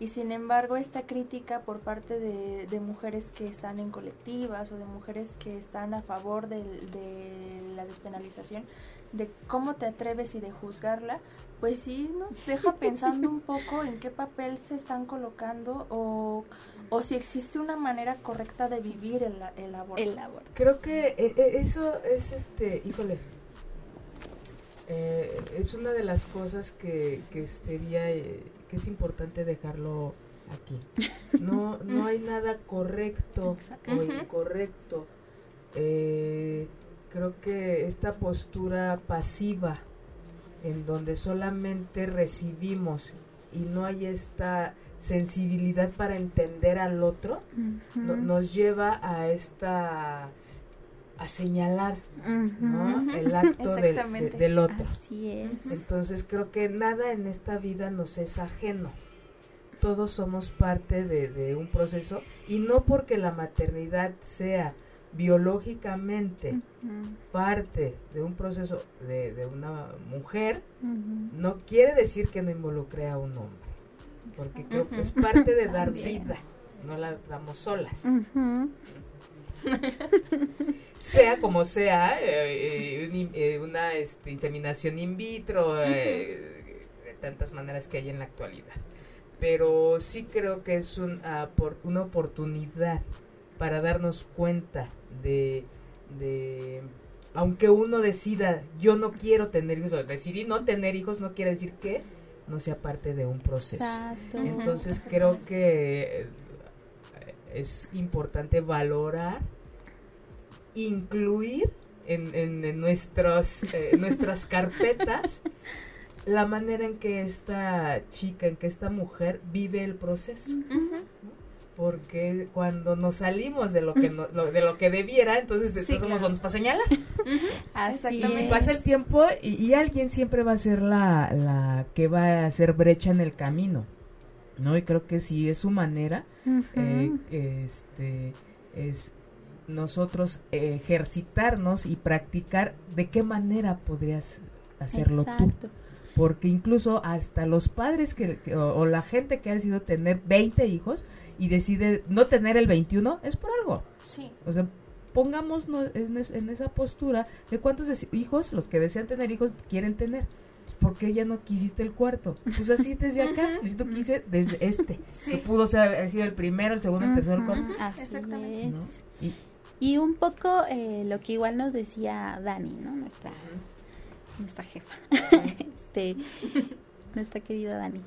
Y 0.00 0.08
sin 0.08 0.32
embargo, 0.32 0.74
esta 0.76 1.02
crítica 1.02 1.60
por 1.60 1.78
parte 1.78 2.18
de, 2.18 2.66
de 2.66 2.80
mujeres 2.80 3.30
que 3.32 3.46
están 3.46 3.78
en 3.78 3.92
colectivas 3.92 4.72
o 4.72 4.76
de 4.78 4.84
mujeres 4.84 5.36
que 5.36 5.56
están 5.56 5.94
a 5.94 6.02
favor 6.02 6.48
del- 6.48 6.90
de 6.90 7.62
la 7.76 7.84
despenalización, 7.86 8.64
de 9.12 9.30
cómo 9.46 9.74
te 9.74 9.86
atreves 9.86 10.34
y 10.34 10.40
de 10.40 10.50
juzgarla, 10.50 11.20
pues 11.60 11.80
sí 11.80 12.10
nos 12.18 12.44
deja 12.46 12.74
pensando 12.76 13.28
un 13.30 13.40
poco 13.40 13.82
en 13.84 13.98
qué 14.00 14.10
papel 14.10 14.58
se 14.58 14.74
están 14.74 15.06
colocando 15.06 15.86
o, 15.90 16.44
o 16.90 17.02
si 17.02 17.14
existe 17.14 17.58
una 17.58 17.76
manera 17.76 18.16
correcta 18.16 18.68
de 18.68 18.80
vivir 18.80 19.22
el, 19.22 19.36
el 19.56 19.74
aborto. 19.74 20.02
El 20.02 20.18
aborto. 20.18 20.50
Creo 20.54 20.80
que 20.80 21.08
eh, 21.16 21.34
eh, 21.36 21.52
eso 21.60 22.02
es 22.04 22.32
este, 22.32 22.82
híjole, 22.84 23.18
eh, 24.88 25.40
es 25.56 25.72
una 25.74 25.92
de 25.92 26.04
las 26.04 26.26
cosas 26.26 26.72
que, 26.72 27.22
que 27.32 27.46
sería, 27.46 28.10
eh, 28.10 28.42
que 28.68 28.76
es 28.76 28.86
importante 28.86 29.44
dejarlo 29.44 30.14
aquí. 30.52 30.78
No, 31.40 31.78
no 31.78 32.04
hay 32.06 32.18
nada 32.18 32.58
correcto 32.66 33.56
Exacto. 33.58 33.92
o 33.92 34.02
incorrecto. 34.02 35.06
Eh, 35.74 36.68
creo 37.12 37.40
que 37.40 37.86
esta 37.86 38.16
postura 38.16 39.00
pasiva 39.06 39.78
en 40.64 40.86
donde 40.86 41.14
solamente 41.16 42.06
recibimos 42.06 43.14
y 43.52 43.60
no 43.60 43.84
hay 43.84 44.06
esta 44.06 44.74
sensibilidad 44.98 45.90
para 45.90 46.16
entender 46.16 46.78
al 46.78 47.02
otro, 47.02 47.42
no- 47.94 48.16
nos 48.16 48.52
lleva 48.54 48.98
a 49.02 49.28
esta 49.28 50.28
a 51.16 51.28
señalar 51.28 51.94
el 53.14 53.34
acto 53.36 53.76
del 54.38 54.58
otro. 54.58 54.84
Así 54.84 55.30
es. 55.30 55.70
Entonces 55.70 56.24
creo 56.28 56.50
que 56.50 56.68
nada 56.68 57.12
en 57.12 57.28
esta 57.28 57.56
vida 57.58 57.90
nos 57.90 58.18
es 58.18 58.38
ajeno. 58.38 58.90
Todos 59.80 60.10
somos 60.10 60.50
parte 60.50 61.04
de, 61.04 61.54
un 61.54 61.68
proceso 61.68 62.22
y 62.48 62.58
no 62.58 62.82
porque 62.84 63.16
la 63.18 63.30
maternidad 63.30 64.12
sea 64.22 64.74
biológicamente 65.16 66.60
parte 67.32 67.94
de 68.12 68.22
un 68.22 68.34
proceso 68.34 68.82
de, 69.06 69.46
una 69.52 69.88
mujer, 70.10 70.62
no 70.80 71.58
quiere 71.66 71.94
decir 71.94 72.28
que 72.28 72.42
no 72.42 72.50
involucre 72.50 73.08
a 73.08 73.18
un 73.18 73.38
hombre. 73.38 73.64
Porque 74.36 74.64
creo 74.64 74.88
que 74.88 75.00
es 75.00 75.12
parte 75.12 75.54
de 75.54 75.66
dar 75.66 75.92
vida, 75.92 76.36
no 76.86 76.96
la 76.96 77.16
damos 77.28 77.58
solas. 77.58 78.04
Sea 80.98 81.38
como 81.38 81.64
sea, 81.64 82.20
eh, 82.20 83.04
eh, 83.04 83.30
eh, 83.34 83.58
una 83.58 83.92
este, 83.94 84.30
inseminación 84.30 84.98
in 84.98 85.16
vitro, 85.16 85.74
de 85.74 86.86
tantas 87.20 87.52
maneras 87.52 87.88
que 87.88 87.98
hay 87.98 88.10
en 88.10 88.18
la 88.18 88.24
actualidad. 88.24 88.74
Pero 89.38 90.00
sí 90.00 90.24
creo 90.24 90.64
que 90.64 90.76
es 90.76 90.98
un, 90.98 91.20
por, 91.56 91.76
una 91.84 92.02
oportunidad 92.02 93.02
para 93.58 93.80
darnos 93.80 94.26
cuenta 94.36 94.88
de, 95.22 95.64
de, 96.18 96.82
aunque 97.34 97.70
uno 97.70 98.00
decida, 98.00 98.62
yo 98.80 98.96
no 98.96 99.12
quiero 99.12 99.48
tener 99.48 99.78
hijos, 99.78 99.92
o 99.92 100.04
decidí 100.04 100.44
no 100.44 100.64
tener 100.64 100.96
hijos, 100.96 101.20
no 101.20 101.34
quiere 101.34 101.52
decir 101.52 101.72
que 101.74 102.02
no 102.46 102.60
sea 102.60 102.76
parte 102.76 103.14
de 103.14 103.26
un 103.26 103.40
proceso. 103.40 103.84
Entonces 104.34 105.02
creo 105.08 105.44
que 105.44 106.26
es 107.54 107.88
importante 107.92 108.60
valorar 108.60 109.40
incluir 110.74 111.70
en, 112.06 112.34
en, 112.34 112.80
nuestros, 112.80 113.62
eh, 113.72 113.96
nuestras 113.98 114.44
carpetas 114.46 115.42
la 116.26 116.46
manera 116.46 116.84
en 116.84 116.98
que 116.98 117.22
esta 117.22 118.02
chica, 118.10 118.46
en 118.46 118.56
que 118.56 118.66
esta 118.66 118.90
mujer 118.90 119.40
vive 119.52 119.84
el 119.84 119.94
proceso. 119.94 120.52
Porque 121.76 122.48
cuando 122.54 122.94
nos 122.94 123.16
salimos 123.16 123.72
de 123.72 123.80
lo 123.80 123.94
que 123.94 124.08
de 124.10 124.60
lo 124.60 124.78
que 124.78 124.90
debiera, 124.90 125.38
entonces 125.38 125.86
sí, 125.86 125.98
somos 125.98 126.20
buenos 126.20 126.38
para 126.38 126.50
señalar. 126.50 126.86
Y 128.46 128.48
pasa 128.48 128.72
el 128.72 128.82
tiempo 128.82 129.24
y, 129.42 129.74
alguien 129.74 130.08
siempre 130.08 130.42
va 130.44 130.52
a 130.52 130.58
ser 130.58 130.82
la, 130.82 131.32
la 131.32 131.86
que 131.94 132.06
va 132.06 132.22
a 132.22 132.46
hacer 132.46 132.74
brecha 132.74 133.10
en 133.10 133.20
el 133.20 133.34
camino. 133.34 133.84
¿No? 134.58 134.76
Y 134.76 134.82
creo 134.82 135.06
que 135.06 135.18
si 135.18 135.48
es 135.48 135.58
su 135.58 135.70
manera, 135.70 136.24
eh, 136.76 137.10
este, 137.32 138.32
es 138.76 139.12
nosotros 139.66 140.42
ejercitarnos 140.52 141.86
y 141.86 141.96
practicar 141.96 142.74
de 142.94 143.08
qué 143.08 143.22
manera 143.22 143.78
podrías 143.78 144.38
hacerlo 144.78 145.24
tú. 145.24 145.52
Porque 146.14 146.48
incluso 146.48 147.04
hasta 147.04 147.44
los 147.46 147.68
padres 147.68 148.14
que, 148.14 148.38
o, 148.54 148.86
la 148.86 149.02
gente 149.02 149.40
que 149.40 149.50
ha 149.50 149.54
decidido 149.54 149.82
tener 149.82 150.20
20 150.24 150.66
hijos 150.66 151.04
y 151.38 151.48
decide 151.48 152.04
no 152.08 152.26
tener 152.26 152.56
el 152.56 152.66
21 152.66 153.20
es 153.22 153.36
por 153.36 153.50
algo. 153.60 153.82
Sí. 154.04 154.30
O 154.46 154.52
sea, 154.52 154.66
pongámonos 155.12 155.66
en, 155.94 156.16
en 156.16 156.48
esa 156.50 156.68
postura 156.68 157.26
de 157.50 157.58
cuántos 157.58 158.06
hijos 158.12 158.52
los 158.52 158.68
que 158.68 158.78
desean 158.78 159.06
tener 159.06 159.30
hijos 159.30 159.52
quieren 159.68 159.94
tener. 159.94 160.26
Pues, 160.64 160.76
¿Por 160.76 160.96
qué 160.96 161.12
ya 161.12 161.24
no 161.24 161.42
quisiste 161.44 161.82
el 161.82 161.92
cuarto? 161.92 162.36
Pues 162.56 162.70
así 162.70 162.94
desde 162.94 163.22
acá, 163.22 163.50
necesito 163.62 163.86
quise 163.86 164.24
desde 164.30 164.64
este. 164.64 164.98
Que 165.24 165.38
pudo 165.38 165.66
ser, 165.66 165.80
haber 165.80 166.10
sido 166.10 166.24
el 166.24 166.32
primero, 166.32 166.74
el 166.74 166.82
segundo, 166.82 167.06
el 167.06 167.14
tercero, 167.14 167.40
el 167.40 167.46
cuarto. 167.46 168.00
Exactamente. 168.00 168.78
Y 169.80 169.98
un 169.98 170.14
poco 170.14 170.64
eh, 170.68 171.04
lo 171.04 171.20
que 171.20 171.34
igual 171.34 171.56
nos 171.56 171.72
decía 171.72 172.40
Dani, 172.42 172.78
¿no? 172.80 172.94
Nuestra, 172.94 173.32
nuestra 174.38 174.64
jefa, 174.64 174.94
este, 175.74 176.16
nuestra 177.14 177.40
querida 177.40 177.76
Dani. 177.76 178.00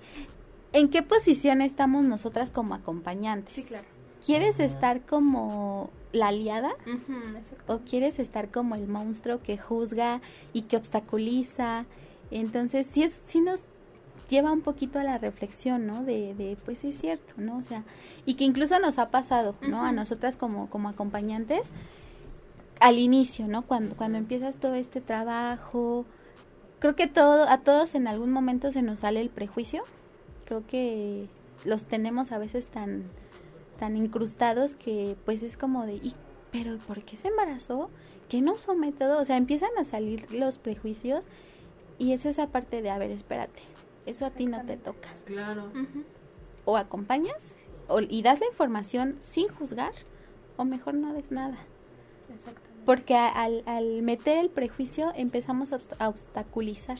¿En 0.73 0.89
qué 0.89 1.01
posición 1.01 1.61
estamos 1.61 2.03
nosotras 2.03 2.51
como 2.51 2.75
acompañantes? 2.75 3.55
Sí, 3.55 3.63
claro. 3.63 3.85
¿Quieres 4.25 4.59
estar 4.59 5.05
como 5.05 5.89
la 6.11 6.27
aliada? 6.27 6.71
¿O 7.67 7.79
quieres 7.79 8.19
estar 8.19 8.49
como 8.49 8.75
el 8.75 8.87
monstruo 8.87 9.39
que 9.41 9.57
juzga 9.57 10.21
y 10.53 10.63
que 10.63 10.75
obstaculiza? 10.75 11.85
Entonces, 12.31 12.87
sí, 12.87 13.03
es, 13.03 13.21
sí 13.25 13.39
nos 13.39 13.61
lleva 14.29 14.51
un 14.51 14.61
poquito 14.61 14.99
a 14.99 15.03
la 15.03 15.17
reflexión, 15.17 15.87
¿no? 15.87 16.03
De, 16.03 16.33
de, 16.33 16.57
pues 16.65 16.83
es 16.83 16.99
cierto, 16.99 17.33
¿no? 17.37 17.57
O 17.57 17.61
sea, 17.61 17.83
y 18.25 18.33
que 18.33 18.43
incluso 18.43 18.79
nos 18.79 18.99
ha 18.99 19.09
pasado, 19.09 19.55
¿no? 19.61 19.85
A 19.85 19.91
nosotras 19.91 20.35
como, 20.35 20.69
como 20.69 20.89
acompañantes, 20.89 21.71
al 22.79 22.99
inicio, 22.99 23.47
¿no? 23.47 23.63
Cuando, 23.63 23.95
cuando 23.95 24.17
empiezas 24.17 24.57
todo 24.57 24.75
este 24.75 24.99
trabajo, 25.01 26.05
creo 26.79 26.95
que 26.95 27.07
todo, 27.07 27.47
a 27.47 27.59
todos 27.59 27.95
en 27.95 28.07
algún 28.07 28.31
momento 28.31 28.71
se 28.71 28.81
nos 28.81 28.99
sale 28.99 29.21
el 29.21 29.29
prejuicio, 29.29 29.83
creo 30.45 30.65
que 30.67 31.27
los 31.65 31.85
tenemos 31.85 32.31
a 32.31 32.37
veces 32.37 32.67
tan, 32.67 33.03
tan 33.79 33.97
incrustados 33.97 34.75
que 34.75 35.15
pues 35.25 35.43
es 35.43 35.57
como 35.57 35.85
de, 35.85 35.95
¿y, 35.95 36.13
pero 36.51 36.77
por 36.79 37.03
qué 37.03 37.17
se 37.17 37.29
embarazó? 37.29 37.89
¿Qué 38.29 38.41
no 38.41 38.53
usó 38.53 38.75
método? 38.75 39.19
O 39.19 39.25
sea, 39.25 39.37
empiezan 39.37 39.69
a 39.79 39.85
salir 39.85 40.31
los 40.31 40.57
prejuicios 40.57 41.25
y 41.97 42.13
es 42.13 42.25
esa 42.25 42.47
parte 42.47 42.81
de, 42.81 42.89
a 42.89 42.97
ver, 42.97 43.11
espérate, 43.11 43.61
eso 44.05 44.25
a 44.25 44.31
ti 44.31 44.45
no 44.45 44.63
te 44.65 44.77
toca. 44.77 45.09
Claro. 45.25 45.71
O 46.65 46.77
acompañas 46.77 47.55
o, 47.87 48.01
y 48.01 48.21
das 48.21 48.39
la 48.39 48.47
información 48.47 49.15
sin 49.19 49.47
juzgar 49.47 49.93
o 50.57 50.65
mejor 50.65 50.93
no 50.93 51.13
des 51.13 51.31
nada. 51.31 51.57
Exactamente. 52.33 52.66
Porque 52.87 53.15
al, 53.15 53.61
al 53.67 54.01
meter 54.01 54.39
el 54.39 54.49
prejuicio 54.49 55.11
empezamos 55.15 55.69
a 55.71 56.09
obstaculizar 56.09 56.97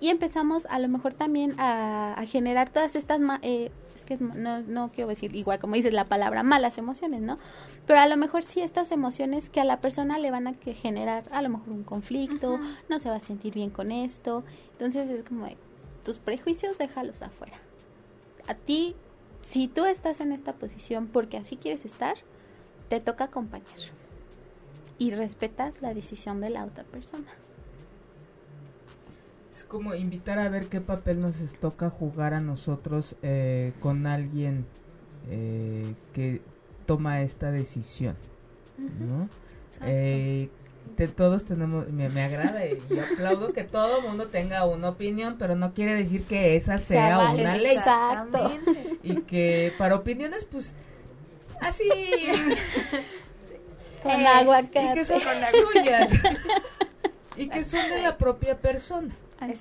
y 0.00 0.08
empezamos 0.08 0.66
a 0.66 0.80
lo 0.80 0.88
mejor 0.88 1.14
también 1.14 1.54
a, 1.58 2.20
generar 2.26 2.68
todas 2.68 2.96
estas 2.96 3.20
eh, 3.42 3.70
es 3.94 4.04
que 4.04 4.18
no, 4.18 4.60
no 4.60 4.90
quiero 4.90 5.08
decir 5.08 5.34
igual 5.34 5.58
como 5.58 5.74
dices 5.74 5.94
la 5.94 6.04
palabra 6.04 6.42
malas 6.42 6.76
emociones 6.76 7.22
no 7.22 7.38
pero 7.86 8.00
a 8.00 8.06
lo 8.06 8.18
mejor 8.18 8.44
sí 8.44 8.60
estas 8.60 8.92
emociones 8.92 9.48
que 9.48 9.58
a 9.58 9.64
la 9.64 9.80
persona 9.80 10.18
le 10.18 10.30
van 10.30 10.48
a 10.48 10.52
que 10.52 10.74
generar 10.74 11.24
a 11.30 11.40
lo 11.40 11.48
mejor 11.48 11.70
un 11.70 11.82
conflicto 11.82 12.60
no 12.90 12.98
se 12.98 13.08
va 13.08 13.16
a 13.16 13.20
sentir 13.20 13.54
bien 13.54 13.70
con 13.70 13.90
esto 13.90 14.44
entonces 14.72 15.08
es 15.08 15.22
como 15.22 15.46
tus 16.06 16.18
prejuicios 16.18 16.78
déjalos 16.78 17.20
afuera. 17.20 17.58
A 18.46 18.54
ti, 18.54 18.94
si 19.42 19.66
tú 19.66 19.84
estás 19.86 20.20
en 20.20 20.30
esta 20.30 20.52
posición 20.52 21.08
porque 21.08 21.36
así 21.36 21.56
quieres 21.56 21.84
estar, 21.84 22.14
te 22.88 23.00
toca 23.00 23.24
acompañar. 23.24 23.66
Y 24.98 25.10
respetas 25.12 25.82
la 25.82 25.92
decisión 25.94 26.40
de 26.40 26.50
la 26.50 26.64
otra 26.64 26.84
persona. 26.84 27.32
Es 29.52 29.64
como 29.64 29.94
invitar 29.94 30.38
a 30.38 30.48
ver 30.48 30.66
qué 30.66 30.80
papel 30.80 31.20
nos 31.20 31.36
toca 31.60 31.90
jugar 31.90 32.34
a 32.34 32.40
nosotros 32.40 33.16
eh, 33.22 33.72
con 33.80 34.06
alguien 34.06 34.66
eh, 35.30 35.94
que 36.12 36.40
toma 36.86 37.22
esta 37.22 37.50
decisión. 37.50 38.16
¿no? 39.00 39.28
todos 41.14 41.44
tenemos, 41.44 41.88
me, 41.88 42.22
agrada 42.22 42.64
y 42.66 42.78
aplaudo 42.98 43.52
que 43.52 43.64
todo 43.64 43.98
el 43.98 44.04
mundo 44.04 44.26
tenga 44.28 44.64
una 44.66 44.90
opinión, 44.90 45.36
pero 45.38 45.54
no 45.54 45.74
quiere 45.74 45.94
decir 45.94 46.22
que 46.24 46.56
esa 46.56 46.78
sea 46.78 47.30
una 47.30 47.56
ley. 47.56 47.76
Exacto. 47.76 48.50
Y 49.02 49.16
que 49.22 49.72
para 49.78 49.96
opiniones, 49.96 50.44
pues, 50.44 50.74
así. 51.60 51.88
con 54.02 54.20
eh, 54.20 54.26
aguacate. 54.26 54.90
Y 54.90 54.94
que 54.94 55.04
son 55.04 55.20
suyas. 55.20 56.10
y 57.36 57.48
que 57.48 57.64
son 57.64 57.88
de 57.90 58.02
la 58.02 58.16
propia 58.16 58.58
persona. 58.58 59.14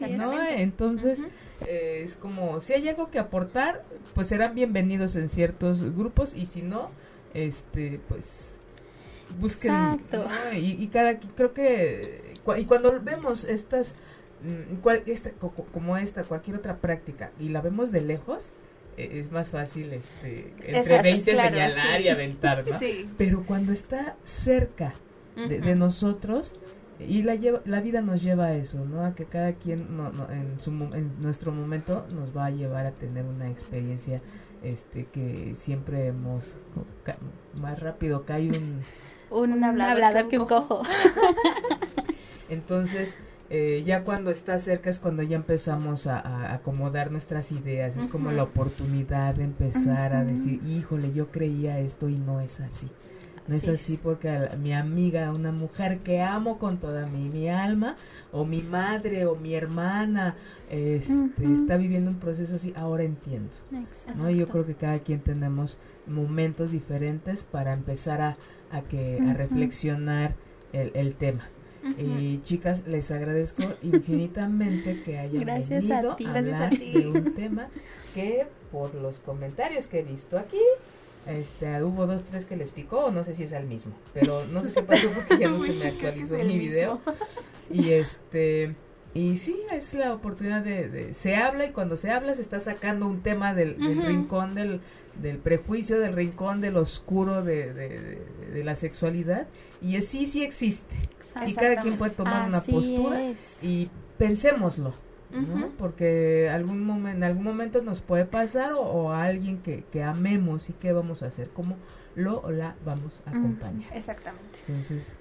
¿no? 0.09 0.41
Entonces, 0.41 1.23
eh, 1.67 2.01
es 2.03 2.15
como, 2.15 2.61
si 2.61 2.73
hay 2.73 2.87
algo 2.87 3.09
que 3.11 3.19
aportar, 3.19 3.83
pues 4.13 4.27
serán 4.27 4.55
bienvenidos 4.55 5.15
en 5.15 5.29
ciertos 5.29 5.95
grupos 5.95 6.33
y 6.33 6.45
si 6.45 6.61
no, 6.61 6.91
este, 7.33 7.99
pues 8.07 8.51
busquen 9.39 9.99
y, 10.53 10.87
cada 10.87 11.19
creo 11.19 11.53
que 11.53 12.35
y 12.57 12.65
cuando 12.65 13.01
vemos 13.01 13.43
estas 13.43 13.95
mm, 14.43 14.75
cual, 14.77 15.01
esta, 15.07 15.31
como 15.31 15.97
esta 15.97 16.23
cualquier 16.23 16.57
otra 16.57 16.77
práctica 16.77 17.31
y 17.39 17.49
la 17.49 17.61
vemos 17.61 17.91
de 17.91 18.01
lejos 18.01 18.51
es 18.97 19.31
más 19.31 19.51
fácil 19.51 19.93
este 19.93 20.53
entre 20.59 21.01
20 21.01 21.35
señalar 21.35 22.01
y 22.01 22.09
aventar 22.09 22.63
¿no? 22.67 22.77
pero 23.17 23.43
cuando 23.45 23.71
está 23.71 24.15
cerca 24.23 24.93
de, 25.35 25.75
nosotros 25.75 26.55
y 26.99 27.23
la, 27.23 27.37
la 27.65 27.81
vida 27.81 27.99
nos 27.99 28.23
lleva 28.23 28.45
a 28.45 28.55
eso, 28.55 28.85
¿no? 28.85 29.03
A 29.03 29.15
que 29.15 29.25
cada 29.25 29.51
quien 29.53 29.97
no, 29.97 30.11
en, 30.31 30.57
su, 30.61 30.71
en 30.71 31.21
nuestro 31.21 31.51
momento 31.51 32.05
nos 32.09 32.35
va 32.35 32.45
a 32.45 32.51
llevar 32.51 32.85
a 32.85 32.91
tener 32.91 33.25
una 33.25 33.51
experiencia 33.51 34.21
este 34.63 35.05
que 35.07 35.51
siempre 35.55 36.07
hemos 36.07 36.53
más 37.53 37.79
rápido 37.81 38.23
cae 38.23 38.49
un 38.49 38.81
un, 39.29 39.63
hablador, 39.63 40.29
que 40.29 40.39
un 40.39 40.47
cojo. 40.47 40.83
Entonces, 42.49 43.17
eh, 43.49 43.83
ya 43.85 44.03
cuando 44.03 44.31
está 44.31 44.57
cerca 44.57 44.89
es 44.89 44.97
cuando 44.97 45.21
ya 45.21 45.35
empezamos 45.35 46.07
a, 46.07 46.53
acomodar 46.53 47.11
nuestras 47.11 47.51
ideas, 47.51 47.95
es 47.95 48.07
como 48.07 48.31
la 48.31 48.43
oportunidad 48.43 49.35
de 49.35 49.43
empezar 49.43 50.15
a 50.15 50.23
decir, 50.23 50.61
híjole, 50.67 51.13
yo 51.13 51.27
creía 51.31 51.79
esto 51.79 52.09
y 52.09 52.15
no 52.15 52.41
es 52.41 52.59
así. 52.59 52.89
No 53.47 53.53
es 53.53 53.67
así 53.67 53.99
porque 54.01 54.49
mi 54.59 54.73
amiga, 54.73 55.31
una 55.31 55.51
mujer 55.51 55.99
que 55.99 56.23
amo 56.23 56.57
con 56.57 56.79
toda 56.79 57.05
mi, 57.05 57.29
mi 57.29 57.47
alma, 57.47 57.95
o 58.31 58.43
mi 58.43 58.63
madre, 58.63 59.27
o 59.27 59.35
mi 59.35 59.53
hermana, 59.53 60.35
este, 60.71 61.53
está 61.53 61.77
viviendo 61.77 62.09
un 62.09 62.17
proceso 62.17 62.55
así, 62.55 62.73
ahora 62.75 63.03
entiendo. 63.03 63.51
¿no? 64.15 64.31
yo 64.31 64.47
creo 64.47 64.65
que 64.65 64.73
cada 64.73 64.97
quien 64.97 65.19
tenemos 65.19 65.77
momentos 66.07 66.71
diferentes 66.71 67.43
para 67.43 67.73
empezar 67.73 68.21
a, 68.21 68.37
a, 68.71 68.81
que, 68.81 69.19
a 69.19 69.35
reflexionar 69.35 70.33
el, 70.73 70.91
el 70.95 71.13
tema. 71.13 71.47
Y 71.97 72.41
chicas, 72.43 72.87
les 72.87 73.11
agradezco 73.11 73.63
infinitamente 73.83 75.01
que 75.03 75.19
hayan 75.19 75.43
Gracias 75.43 75.87
venido 75.87 76.11
a, 76.11 76.15
ti. 76.15 76.25
a 76.25 76.29
hablar 76.29 76.77
de 76.77 77.07
un 77.07 77.33
tema 77.33 77.67
que 78.13 78.47
por 78.71 78.93
los 78.95 79.19
comentarios 79.19 79.87
que 79.87 79.99
he 79.99 80.03
visto 80.03 80.37
aquí, 80.37 80.61
este, 81.27 81.83
hubo 81.83 82.05
dos, 82.07 82.23
tres 82.23 82.45
que 82.45 82.55
les 82.55 82.71
picó, 82.71 83.11
no 83.11 83.23
sé 83.23 83.33
si 83.33 83.43
es 83.43 83.51
el 83.51 83.65
mismo, 83.65 83.93
pero 84.13 84.45
no 84.45 84.63
sé 84.63 84.71
qué 84.73 84.83
pasó 84.83 85.09
porque 85.09 85.37
ya 85.37 85.49
no 85.49 85.59
se 85.63 85.73
me 85.73 85.87
actualizó 85.87 86.35
mi 86.37 86.57
video. 86.59 86.99
Y 87.69 87.91
este, 87.91 88.75
y 89.15 89.37
sí, 89.37 89.55
es 89.71 89.93
la 89.93 90.13
oportunidad 90.13 90.61
de, 90.61 91.13
se 91.13 91.35
habla 91.37 91.65
y 91.65 91.71
cuando 91.71 91.95
se 91.97 92.11
habla 92.11 92.35
se 92.35 92.41
está 92.41 92.59
sacando 92.59 93.07
un 93.07 93.21
tema 93.21 93.53
del, 93.53 93.77
rincón 93.77 94.55
del, 94.55 94.81
del 95.21 95.37
prejuicio, 95.37 95.99
del 95.99 96.13
rincón 96.13 96.61
del 96.61 96.77
oscuro 96.77 97.43
de, 97.43 97.73
de, 97.73 98.63
la 98.63 98.75
sexualidad 98.75 99.47
y 99.81 99.95
es, 99.95 100.07
sí, 100.07 100.25
sí 100.25 100.43
existe. 100.43 100.95
Y 101.45 101.53
cada 101.53 101.81
quien 101.81 101.97
puede 101.97 102.11
tomar 102.13 102.47
una 102.47 102.61
postura 102.61 103.33
y 103.61 103.89
pensémoslo. 104.17 104.93
Porque 105.77 106.49
algún 106.49 106.85
momento, 106.85 107.17
en 107.17 107.23
algún 107.23 107.43
momento 107.43 107.81
nos 107.81 107.99
puede 107.99 108.23
pasar 108.25 108.73
o, 108.73 109.11
a 109.11 109.25
alguien 109.25 109.57
que, 109.57 109.83
que, 109.91 110.01
amemos 110.01 110.69
y 110.69 110.73
qué 110.73 110.93
vamos 110.93 111.23
a 111.23 111.27
hacer, 111.27 111.49
cómo 111.49 111.75
lo 112.15 112.39
o 112.39 112.51
la 112.51 112.75
vamos 112.85 113.21
a 113.25 113.31
acompañar. 113.31 113.91
Exactamente. 113.93 114.59
Entonces, 114.67 115.11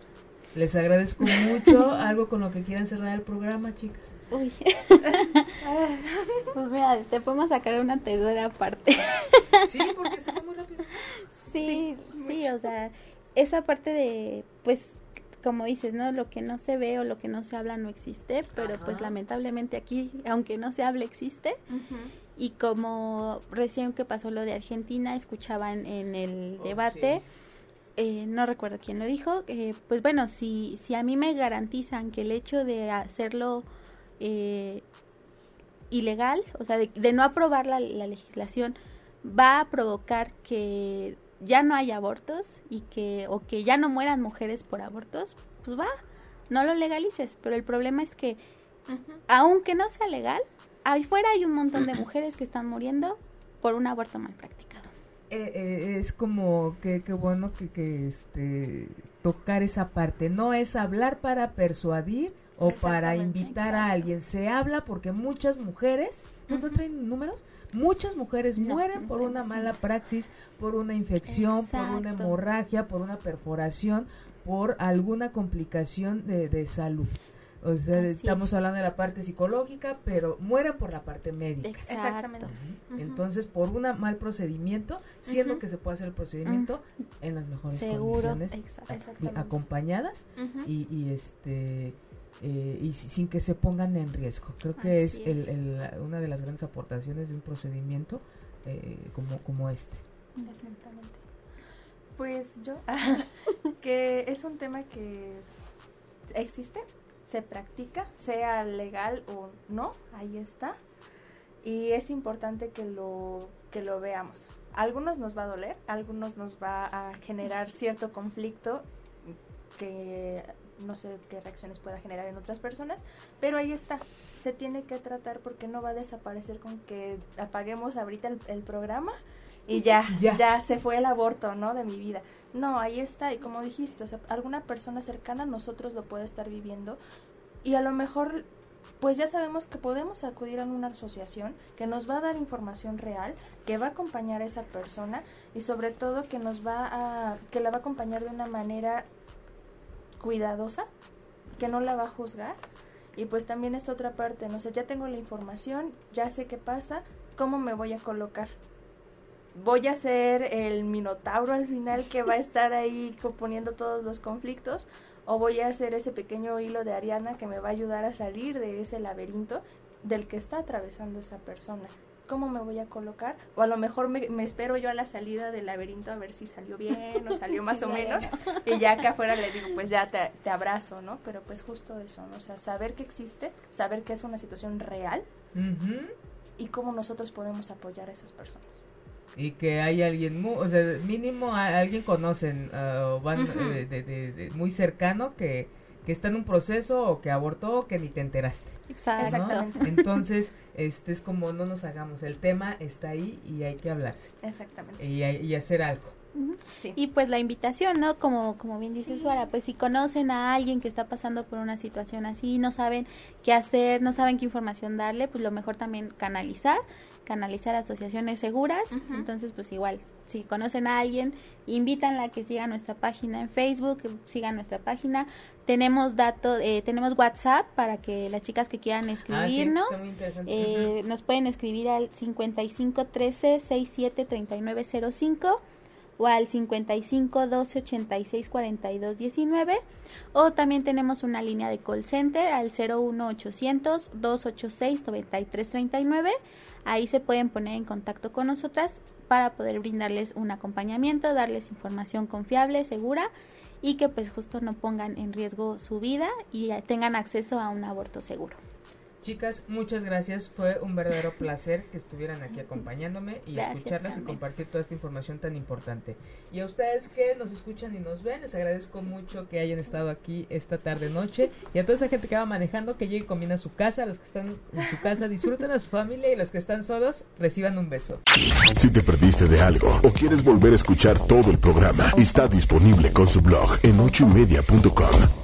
les 0.55 0.77
agradezco 0.77 1.25
mucho. 1.25 1.91
Algo 1.93 2.29
con 2.29 2.41
lo 2.41 2.53
que 2.53 2.63
quieran 2.63 2.87
cerrar 2.87 3.15
el 3.15 3.23
programa, 3.23 3.75
chicas. 3.75 4.14
Uy. 4.35 4.53
pues 6.55 6.69
mira, 6.69 7.01
te 7.03 7.21
podemos 7.21 7.49
sacar 7.51 7.81
una 7.81 7.99
tercera 7.99 8.51
parte. 8.51 8.97
sí, 9.69 9.81
porque 9.97 10.21
se 10.21 10.33
fue 10.33 10.43
muy 10.43 10.55
rápido. 10.55 10.85
Sí, 11.53 11.97
sí, 12.27 12.49
o 12.49 12.59
sea, 12.59 12.91
esa 13.35 13.63
parte 13.63 13.91
de, 13.91 14.45
pues, 14.65 14.89
como 15.43 15.67
dices, 15.67 15.95
¿no? 15.95 16.11
Lo 16.11 16.31
que 16.31 16.43
no 16.43 16.59
se 16.59 16.77
ve 16.77 16.99
o 16.99 17.05
lo 17.05 17.19
que 17.19 17.29
no 17.29 17.45
se 17.45 17.57
habla 17.57 17.77
no 17.77 17.89
existe, 17.89 18.45
pero 18.55 18.79
pues 18.81 19.01
lamentablemente 19.01 19.77
aquí, 19.77 20.11
aunque 20.27 20.57
no 20.57 20.73
se 20.73 20.83
hable, 20.83 21.05
existe. 21.05 21.55
Y 22.37 22.51
como 22.51 23.43
recién 23.51 23.93
que 23.93 24.05
pasó 24.05 24.31
lo 24.31 24.41
de 24.41 24.55
Argentina, 24.55 25.15
escuchaban 25.15 25.87
en 25.87 26.15
el 26.15 26.59
oh, 26.61 26.65
debate, 26.65 27.23
eh, 27.97 28.25
no 28.27 28.47
recuerdo 28.47 28.79
quién 28.85 28.99
lo 28.99 29.05
dijo, 29.05 29.45
eh, 29.47 29.75
pues 29.87 30.03
bueno, 30.03 30.29
si, 30.29 30.79
si 30.83 30.95
a 30.97 31.05
mí 31.05 31.17
me 31.17 31.35
garantizan 31.35 32.11
que 32.11 32.23
el 32.23 32.33
hecho 32.33 32.65
de 32.65 32.91
hacerlo 32.91 33.63
eh, 34.21 34.83
ilegal, 35.91 36.43
o 36.59 36.65
sea, 36.65 36.79
de, 36.79 37.13
no 37.13 37.23
aprobar 37.23 37.67
la, 37.67 37.81
la 37.81 38.07
legislación, 38.07 38.77
va 39.27 39.61
a 39.61 39.71
provocar 39.71 40.33
que 40.43 41.17
ya 41.41 41.63
no 41.63 41.75
hay 41.75 41.91
abortos 41.91 42.59
y 42.71 42.81
que 42.83 43.27
o 43.29 43.41
que 43.41 43.65
ya 43.65 43.77
no 43.77 43.89
mueran 43.89 44.21
mujeres 44.21 44.65
por 44.65 44.81
abortos, 44.81 45.37
pues 45.65 45.79
va, 45.79 45.89
no 46.51 46.65
lo 46.65 46.75
legalices, 46.75 47.39
pero 47.43 47.55
el 47.57 47.65
problema 47.65 48.03
es 48.03 48.15
que 48.15 48.37
aunque 49.29 49.75
no 49.75 49.89
sea 49.89 50.07
legal, 50.09 50.43
ahí 50.85 51.05
fuera 51.05 51.31
hay 51.31 51.45
un 51.45 51.53
montón 51.53 51.87
de 51.87 51.95
mujeres 51.95 52.37
que 52.37 52.45
están 52.45 52.67
muriendo 52.67 53.19
por 53.63 53.75
un 53.75 53.87
aborto 53.87 54.19
mal 54.19 54.33
practicado. 54.33 54.85
Eh, 55.31 55.53
eh, 55.55 55.97
es 55.99 56.13
como 56.13 56.77
que, 56.83 57.03
qué 57.03 57.15
bueno 57.15 57.53
que, 57.55 57.69
que 57.69 58.09
este 58.09 58.89
tocar 59.23 59.63
esa 59.63 59.89
parte, 59.89 60.29
no 60.29 60.53
es 60.53 60.77
hablar 60.77 61.19
para 61.19 61.53
persuadir 61.53 62.35
o 62.59 62.71
para 62.71 63.17
invitar 63.17 63.75
a 63.75 63.91
alguien, 63.91 64.23
se 64.23 64.49
habla 64.49 64.85
porque 64.85 65.13
muchas 65.13 65.59
mujeres, 65.59 66.25
¿no 66.49 66.61
traen 66.71 67.09
números? 67.09 67.43
Muchas 67.73 68.17
mujeres 68.17 68.59
mueren 68.59 69.09
por 69.09 69.21
una 69.21 69.43
mala 69.43 69.73
praxis, 69.73 70.29
por 70.61 70.77
una 70.77 70.95
infección, 70.95 71.67
por 71.67 71.81
una 71.81 72.11
hemorragia, 72.11 72.87
por 72.87 73.01
una 73.01 73.17
perforación, 73.19 74.07
por 74.45 74.77
alguna 74.79 75.33
complicación 75.33 76.27
de, 76.27 76.49
de 76.49 76.67
salud. 76.67 77.09
O 77.65 77.77
sea, 77.77 77.99
estamos 78.01 78.53
hablando 78.53 78.77
de 78.77 78.83
la 78.83 78.95
parte 78.95 79.23
psicológica, 79.23 79.97
pero 80.05 80.37
mueren 80.39 80.75
por 80.75 80.93
la 80.93 81.01
parte 81.01 81.33
médica. 81.33 81.71
Exactamente. 81.71 82.47
Entonces, 82.99 83.47
por 83.47 83.71
un 83.71 83.87
mal 83.99 84.17
procedimiento, 84.17 85.01
siendo 85.23 85.59
que 85.59 85.67
se 85.67 85.79
puede 85.79 85.95
hacer 85.95 86.09
el 86.09 86.13
procedimiento 86.13 86.83
en 87.23 87.35
las 87.35 87.47
mejores 87.49 87.81
condiciones, 87.81 88.53
acompañadas 89.35 90.27
y, 90.67 90.87
y 90.91 91.09
este 91.15 91.95
eh, 92.43 92.79
y 92.81 92.93
sin 92.93 93.29
que 93.29 93.41
se 93.41 93.55
pongan 93.55 93.97
en 93.97 94.13
riesgo. 94.13 94.49
Creo 94.59 94.77
que 94.77 95.03
es, 95.03 95.17
El, 95.17 95.81
una 96.01 96.21
de 96.21 96.29
las 96.29 96.41
grandes 96.41 96.63
aportaciones 96.63 97.29
de 97.29 97.35
un 97.35 97.41
procedimiento 97.41 98.21
eh, 98.67 98.99
como, 99.15 99.39
como 99.39 99.71
este. 99.71 99.97
Exactamente. 100.51 101.09
Pues 102.17 102.55
yo, 102.63 102.77
que 103.81 104.25
es 104.29 104.45
un 104.45 104.59
tema 104.59 104.83
que 104.85 105.33
existe, 106.35 106.81
se 107.27 107.43
practica, 107.43 108.07
sea 108.15 108.65
legal 108.65 109.23
o 109.29 109.49
no, 109.69 109.95
ahí 110.13 110.37
está. 110.37 110.77
Y 111.65 111.93
es 111.93 112.11
importante 112.11 112.69
que 112.69 112.85
lo, 112.85 113.49
que 113.71 113.83
lo 113.83 114.01
veamos. 114.01 114.47
algunos 114.75 115.19
nos 115.19 115.37
va 115.37 115.45
a 115.45 115.47
doler, 115.47 115.77
algunos 115.87 116.37
nos 116.37 116.63
va 116.63 116.85
a 116.85 117.15
generar 117.15 117.71
cierto 117.71 118.13
conflicto 118.13 118.83
que 119.79 120.45
no 120.79 120.95
sé 120.95 121.19
qué 121.29 121.41
reacciones 121.41 121.79
pueda 121.79 122.01
generar 122.01 122.27
en 122.27 122.37
otras 122.37 122.59
personas, 122.59 123.03
pero 123.41 123.59
ahí 123.59 123.73
está, 123.73 123.99
se 124.43 124.53
tiene 124.53 124.83
que 124.83 124.99
tratar 124.99 125.41
porque 125.41 125.69
no 125.69 125.83
va 125.83 125.91
a 125.91 125.95
desaparecer 125.95 126.59
con 126.59 126.79
que 126.81 127.19
apaguemos 127.39 127.97
ahorita 127.97 128.31
el, 128.49 128.63
programa 128.63 129.13
y 129.67 129.81
ya, 129.83 130.07
ya, 130.21 130.61
se 130.61 130.79
fue 130.79 130.99
el 130.99 131.07
aborto, 131.07 131.55
¿no? 131.55 131.75
De 131.75 131.85
mi 131.85 131.97
vida. 131.97 132.23
No, 132.53 132.79
ahí 132.79 133.01
está, 133.01 133.33
y 133.33 133.39
como 133.39 133.63
dijiste, 133.63 134.05
o 134.05 134.07
sea, 134.07 134.21
alguna 134.29 134.63
persona 134.63 135.03
cercana 135.03 135.43
a 135.43 135.47
nosotros 135.47 135.93
lo 135.95 136.03
puede 136.05 136.25
estar 136.25 136.49
viviendo 136.49 136.99
y 137.65 137.75
a 137.75 137.81
lo 137.81 137.93
mejor 137.93 138.45
pues 139.01 139.17
ya 139.17 139.27
sabemos 139.27 139.67
que 139.67 139.77
podemos 139.77 140.25
acudir 140.25 140.61
a 140.61 140.65
una 140.65 140.87
asociación 140.89 141.55
que 141.77 141.87
nos 141.87 142.09
va 142.09 142.19
a 142.19 142.21
dar 142.21 142.37
información 142.37 142.97
real, 142.97 143.35
que 143.67 143.77
va 143.77 143.89
a 143.89 143.91
acompañar 143.91 144.41
a 144.41 144.47
esa 144.47 144.63
persona 144.63 145.23
y 145.55 145.61
sobre 145.61 145.91
todo 145.91 146.29
que 146.29 146.39
nos 146.39 146.67
va 146.67 146.89
a 146.91 147.37
que 147.51 147.61
la 147.61 147.71
va 147.71 147.77
a 147.77 147.81
acompañar 147.81 148.23
de 148.23 148.31
una 148.31 148.47
manera 148.47 149.05
cuidadosa, 150.21 150.87
que 151.59 151.69
no 151.69 151.81
la 151.81 151.97
va 151.97 152.05
a 152.05 152.09
juzgar. 152.09 152.55
Y 153.17 153.27
pues 153.27 153.47
también 153.47 153.75
esta 153.75 153.93
otra 153.93 154.13
parte, 154.13 154.49
no 154.49 154.61
sé, 154.61 154.73
ya 154.73 154.85
tengo 154.85 155.07
la 155.07 155.17
información, 155.17 155.93
ya 156.13 156.31
sé 156.31 156.47
qué 156.47 156.59
pasa, 156.59 157.03
¿cómo 157.37 157.59
me 157.59 157.75
voy 157.75 157.93
a 157.93 157.99
colocar? 157.99 158.49
¿Voy 159.63 159.87
a 159.87 159.95
ser 159.95 160.43
el 160.53 160.83
minotauro 160.83 161.53
al 161.53 161.69
final 161.69 162.05
que 162.09 162.25
va 162.25 162.35
a 162.35 162.39
estar 162.39 162.73
ahí 162.73 163.17
componiendo 163.23 163.73
todos 163.73 164.05
los 164.05 164.19
conflictos? 164.19 164.89
¿O 165.27 165.39
voy 165.39 165.61
a 165.61 165.73
ser 165.73 165.95
ese 165.95 166.11
pequeño 166.11 166.59
hilo 166.59 166.83
de 166.83 166.93
Ariana 166.93 167.39
que 167.39 167.47
me 167.47 167.61
va 167.61 167.69
a 167.69 167.73
ayudar 167.73 168.05
a 168.05 168.15
salir 168.15 168.59
de 168.59 168.81
ese 168.81 168.99
laberinto 168.99 169.63
del 170.03 170.27
que 170.27 170.37
está 170.37 170.59
atravesando 170.59 171.21
esa 171.21 171.39
persona? 171.39 171.89
¿Cómo 172.27 172.49
me 172.49 172.61
voy 172.61 172.79
a 172.79 172.87
colocar? 172.87 173.37
O 173.57 173.63
a 173.63 173.67
lo 173.67 173.77
mejor 173.77 174.09
me, 174.09 174.27
espero 174.43 174.77
yo 174.77 174.91
a 174.91 174.95
la 174.95 175.07
salida 175.07 175.51
del 175.51 175.67
laberinto 175.67 176.11
a 176.11 176.17
ver 176.17 176.33
si 176.33 176.47
salió 176.47 176.77
bien 176.77 177.27
o 177.29 177.35
salió 177.35 177.63
más 177.63 177.83
o 177.83 177.89
menos. 177.89 178.25
Y 178.67 178.79
ya 178.79 178.93
acá 178.93 179.11
afuera 179.11 179.37
le 179.37 179.51
digo, 179.51 179.69
pues 179.75 179.91
ya 179.91 180.11
te, 180.11 180.33
te, 180.43 180.51
abrazo, 180.51 181.03
¿no? 181.03 181.19
Pero 181.25 181.43
pues 181.43 181.63
justo 181.63 181.99
eso, 182.01 182.27
¿no? 182.27 182.37
O 182.37 182.41
sea, 182.41 182.59
saber 182.59 182.95
que 182.95 183.03
existe, 183.03 183.53
saber 183.71 184.03
que 184.03 184.13
es 184.13 184.25
una 184.25 184.39
situación 184.39 184.81
real 184.81 185.23
y 186.59 186.67
cómo 186.67 186.93
nosotros 186.93 187.31
podemos 187.31 187.71
apoyar 187.71 188.09
a 188.09 188.13
esas 188.13 188.33
personas. 188.33 188.67
Y 189.37 189.53
que 189.53 189.81
hay 189.81 190.03
alguien, 190.03 190.41
muy, 190.41 190.55
o 190.55 190.69
sea, 190.69 190.99
mínimo 191.05 191.55
alguien 191.55 192.03
conocen 192.03 192.71
uh, 192.73 193.21
van, 193.21 193.49
eh, 193.73 193.87
de, 193.87 194.51
muy 194.55 194.71
cercano 194.71 195.35
que 195.37 195.69
que 196.05 196.13
está 196.13 196.29
en 196.29 196.37
un 196.37 196.45
proceso 196.45 197.07
o 197.09 197.21
que 197.21 197.31
abortó 197.31 197.81
o 197.81 197.87
que 197.87 197.99
ni 197.99 198.09
te 198.09 198.21
enteraste. 198.21 198.71
Exactamente. 198.89 199.89
Entonces, 199.89 200.53
este 200.75 201.13
es 201.13 201.21
como 201.21 201.53
no 201.53 201.67
nos 201.67 201.85
hagamos, 201.85 202.23
el 202.23 202.39
tema 202.39 202.77
está 202.81 203.11
ahí 203.11 203.41
y 203.45 203.63
hay 203.63 203.77
que 203.77 203.91
hablarse. 203.91 204.31
Exactamente. 204.43 205.05
Y, 205.05 205.23
y 205.23 205.55
hacer 205.55 205.83
algo. 205.83 206.05
Sí. 206.73 206.93
Y 206.97 207.09
pues 207.09 207.29
la 207.29 207.39
invitación, 207.39 208.01
¿no? 208.01 208.19
Como, 208.19 208.59
como 208.59 208.81
bien 208.81 208.93
dices, 208.93 209.21
sí. 209.21 209.27
pues 209.51 209.65
si 209.65 209.73
conocen 209.73 210.33
a 210.33 210.55
alguien 210.55 210.81
que 210.81 210.89
está 210.89 211.07
pasando 211.07 211.45
por 211.45 211.61
una 211.61 211.77
situación 211.77 212.27
así, 212.27 212.59
no 212.59 212.73
saben 212.73 213.07
qué 213.45 213.53
hacer, 213.53 214.03
no 214.03 214.13
saben 214.13 214.37
qué 214.37 214.45
información 214.45 214.97
darle, 214.97 215.29
pues 215.29 215.45
lo 215.45 215.53
mejor 215.53 215.77
también 215.77 216.13
canalizar 216.17 216.79
canalizar 217.25 217.75
asociaciones 217.75 218.39
seguras. 218.39 218.83
Entonces, 219.11 219.53
pues 219.53 219.73
igual, 219.73 219.99
si 220.27 220.43
conocen 220.43 220.87
a 220.87 221.01
alguien, 221.01 221.33
invítanla 221.67 222.25
a 222.25 222.29
que 222.29 222.45
siga 222.45 222.67
nuestra 222.67 222.95
página 222.95 223.41
en 223.41 223.49
Facebook, 223.49 224.03
que 224.03 224.11
sigan 224.27 224.55
nuestra 224.55 224.79
página. 224.79 225.27
Tenemos 225.67 226.17
datos, 226.17 226.61
eh, 226.63 226.83
tenemos 226.85 227.17
WhatsApp 227.17 227.67
para 227.75 227.97
que 227.97 228.29
las 228.29 228.43
chicas 228.43 228.69
que 228.69 228.79
quieran 228.79 229.09
escribirnos, 229.09 229.89
eh, 230.47 231.03
nos 231.07 231.23
pueden 231.23 231.47
escribir 231.47 231.89
al 231.89 232.11
5513 232.13 233.61
673905 233.61 235.63
o 236.19 236.27
al 236.27 236.47
55 236.47 237.49
12 237.49 237.79
86 237.81 238.49
42 238.49 239.19
19 239.19 239.81
o 240.33 240.53
también 240.53 240.85
tenemos 240.85 241.23
una 241.23 241.43
línea 241.43 241.69
de 241.69 241.79
call 241.79 242.05
center 242.05 242.53
al 242.53 242.71
01 242.71 243.29
800 243.29 244.11
286 244.15 245.07
93 245.07 245.71
39 245.71 246.31
ahí 246.85 247.07
se 247.07 247.21
pueden 247.21 247.49
poner 247.49 247.75
en 247.75 247.85
contacto 247.85 248.33
con 248.33 248.47
nosotras 248.47 249.01
para 249.29 249.55
poder 249.55 249.81
brindarles 249.81 250.33
un 250.37 250.51
acompañamiento 250.51 251.33
darles 251.33 251.71
información 251.71 252.27
confiable 252.27 252.85
segura 252.85 253.31
y 253.83 253.95
que 253.95 254.09
pues 254.09 254.31
justo 254.31 254.61
no 254.61 254.75
pongan 254.75 255.19
en 255.19 255.33
riesgo 255.33 255.79
su 255.79 256.01
vida 256.01 256.29
y 256.53 256.71
tengan 256.87 257.17
acceso 257.17 257.61
a 257.61 257.69
un 257.69 257.85
aborto 257.85 258.21
seguro 258.21 258.57
Chicas, 259.25 259.65
muchas 259.69 260.05
gracias. 260.05 260.51
Fue 260.51 260.79
un 260.83 260.95
verdadero 260.95 261.33
placer 261.33 261.87
que 261.87 261.97
estuvieran 261.97 262.43
aquí 262.43 262.61
acompañándome 262.61 263.41
y 263.47 263.55
Gracias, 263.55 263.79
escucharlas 263.79 264.19
y 264.19 264.21
compartir 264.21 264.67
toda 264.67 264.83
esta 264.83 264.93
información 264.93 265.39
tan 265.39 265.57
importante. 265.57 266.15
Y 266.53 266.61
a 266.61 266.67
ustedes 266.67 267.09
que 267.09 267.35
nos 267.35 267.51
escuchan 267.51 267.95
y 267.95 268.01
nos 268.01 268.23
ven, 268.23 268.43
les 268.43 268.55
agradezco 268.55 269.01
mucho 269.01 269.49
que 269.49 269.61
hayan 269.61 269.79
estado 269.79 270.11
aquí 270.11 270.47
esta 270.51 270.77
tarde 270.77 271.09
noche 271.09 271.51
y 271.73 271.79
a 271.79 271.85
toda 271.85 271.95
esa 271.95 272.09
gente 272.09 272.29
que 272.29 272.37
va 272.37 272.45
manejando 272.45 272.99
que 272.99 273.09
llegue 273.09 273.25
comiendo 273.25 273.55
a 273.55 273.59
su 273.59 273.75
casa, 273.75 274.05
los 274.05 274.19
que 274.19 274.27
están 274.27 274.59
en 274.75 274.89
su 274.91 275.01
casa 275.01 275.27
disfruten 275.27 275.71
a 275.71 275.79
su 275.79 275.89
familia 275.89 276.31
y 276.31 276.37
los 276.37 276.51
que 276.51 276.59
están 276.59 276.85
solos 276.85 277.25
reciban 277.39 277.79
un 277.79 277.89
beso. 277.89 278.21
Si 278.77 278.93
te 278.93 279.01
perdiste 279.01 279.47
de 279.47 279.63
algo 279.63 279.89
o 280.03 280.11
quieres 280.11 280.45
volver 280.45 280.75
a 280.75 280.77
escuchar 280.77 281.19
todo 281.19 281.51
el 281.51 281.57
programa, 281.57 282.13
está 282.19 282.47
disponible 282.47 283.11
con 283.11 283.27
su 283.27 283.41
blog 283.41 283.79
en 283.85 283.99
ochoymedia.com. 284.01 285.44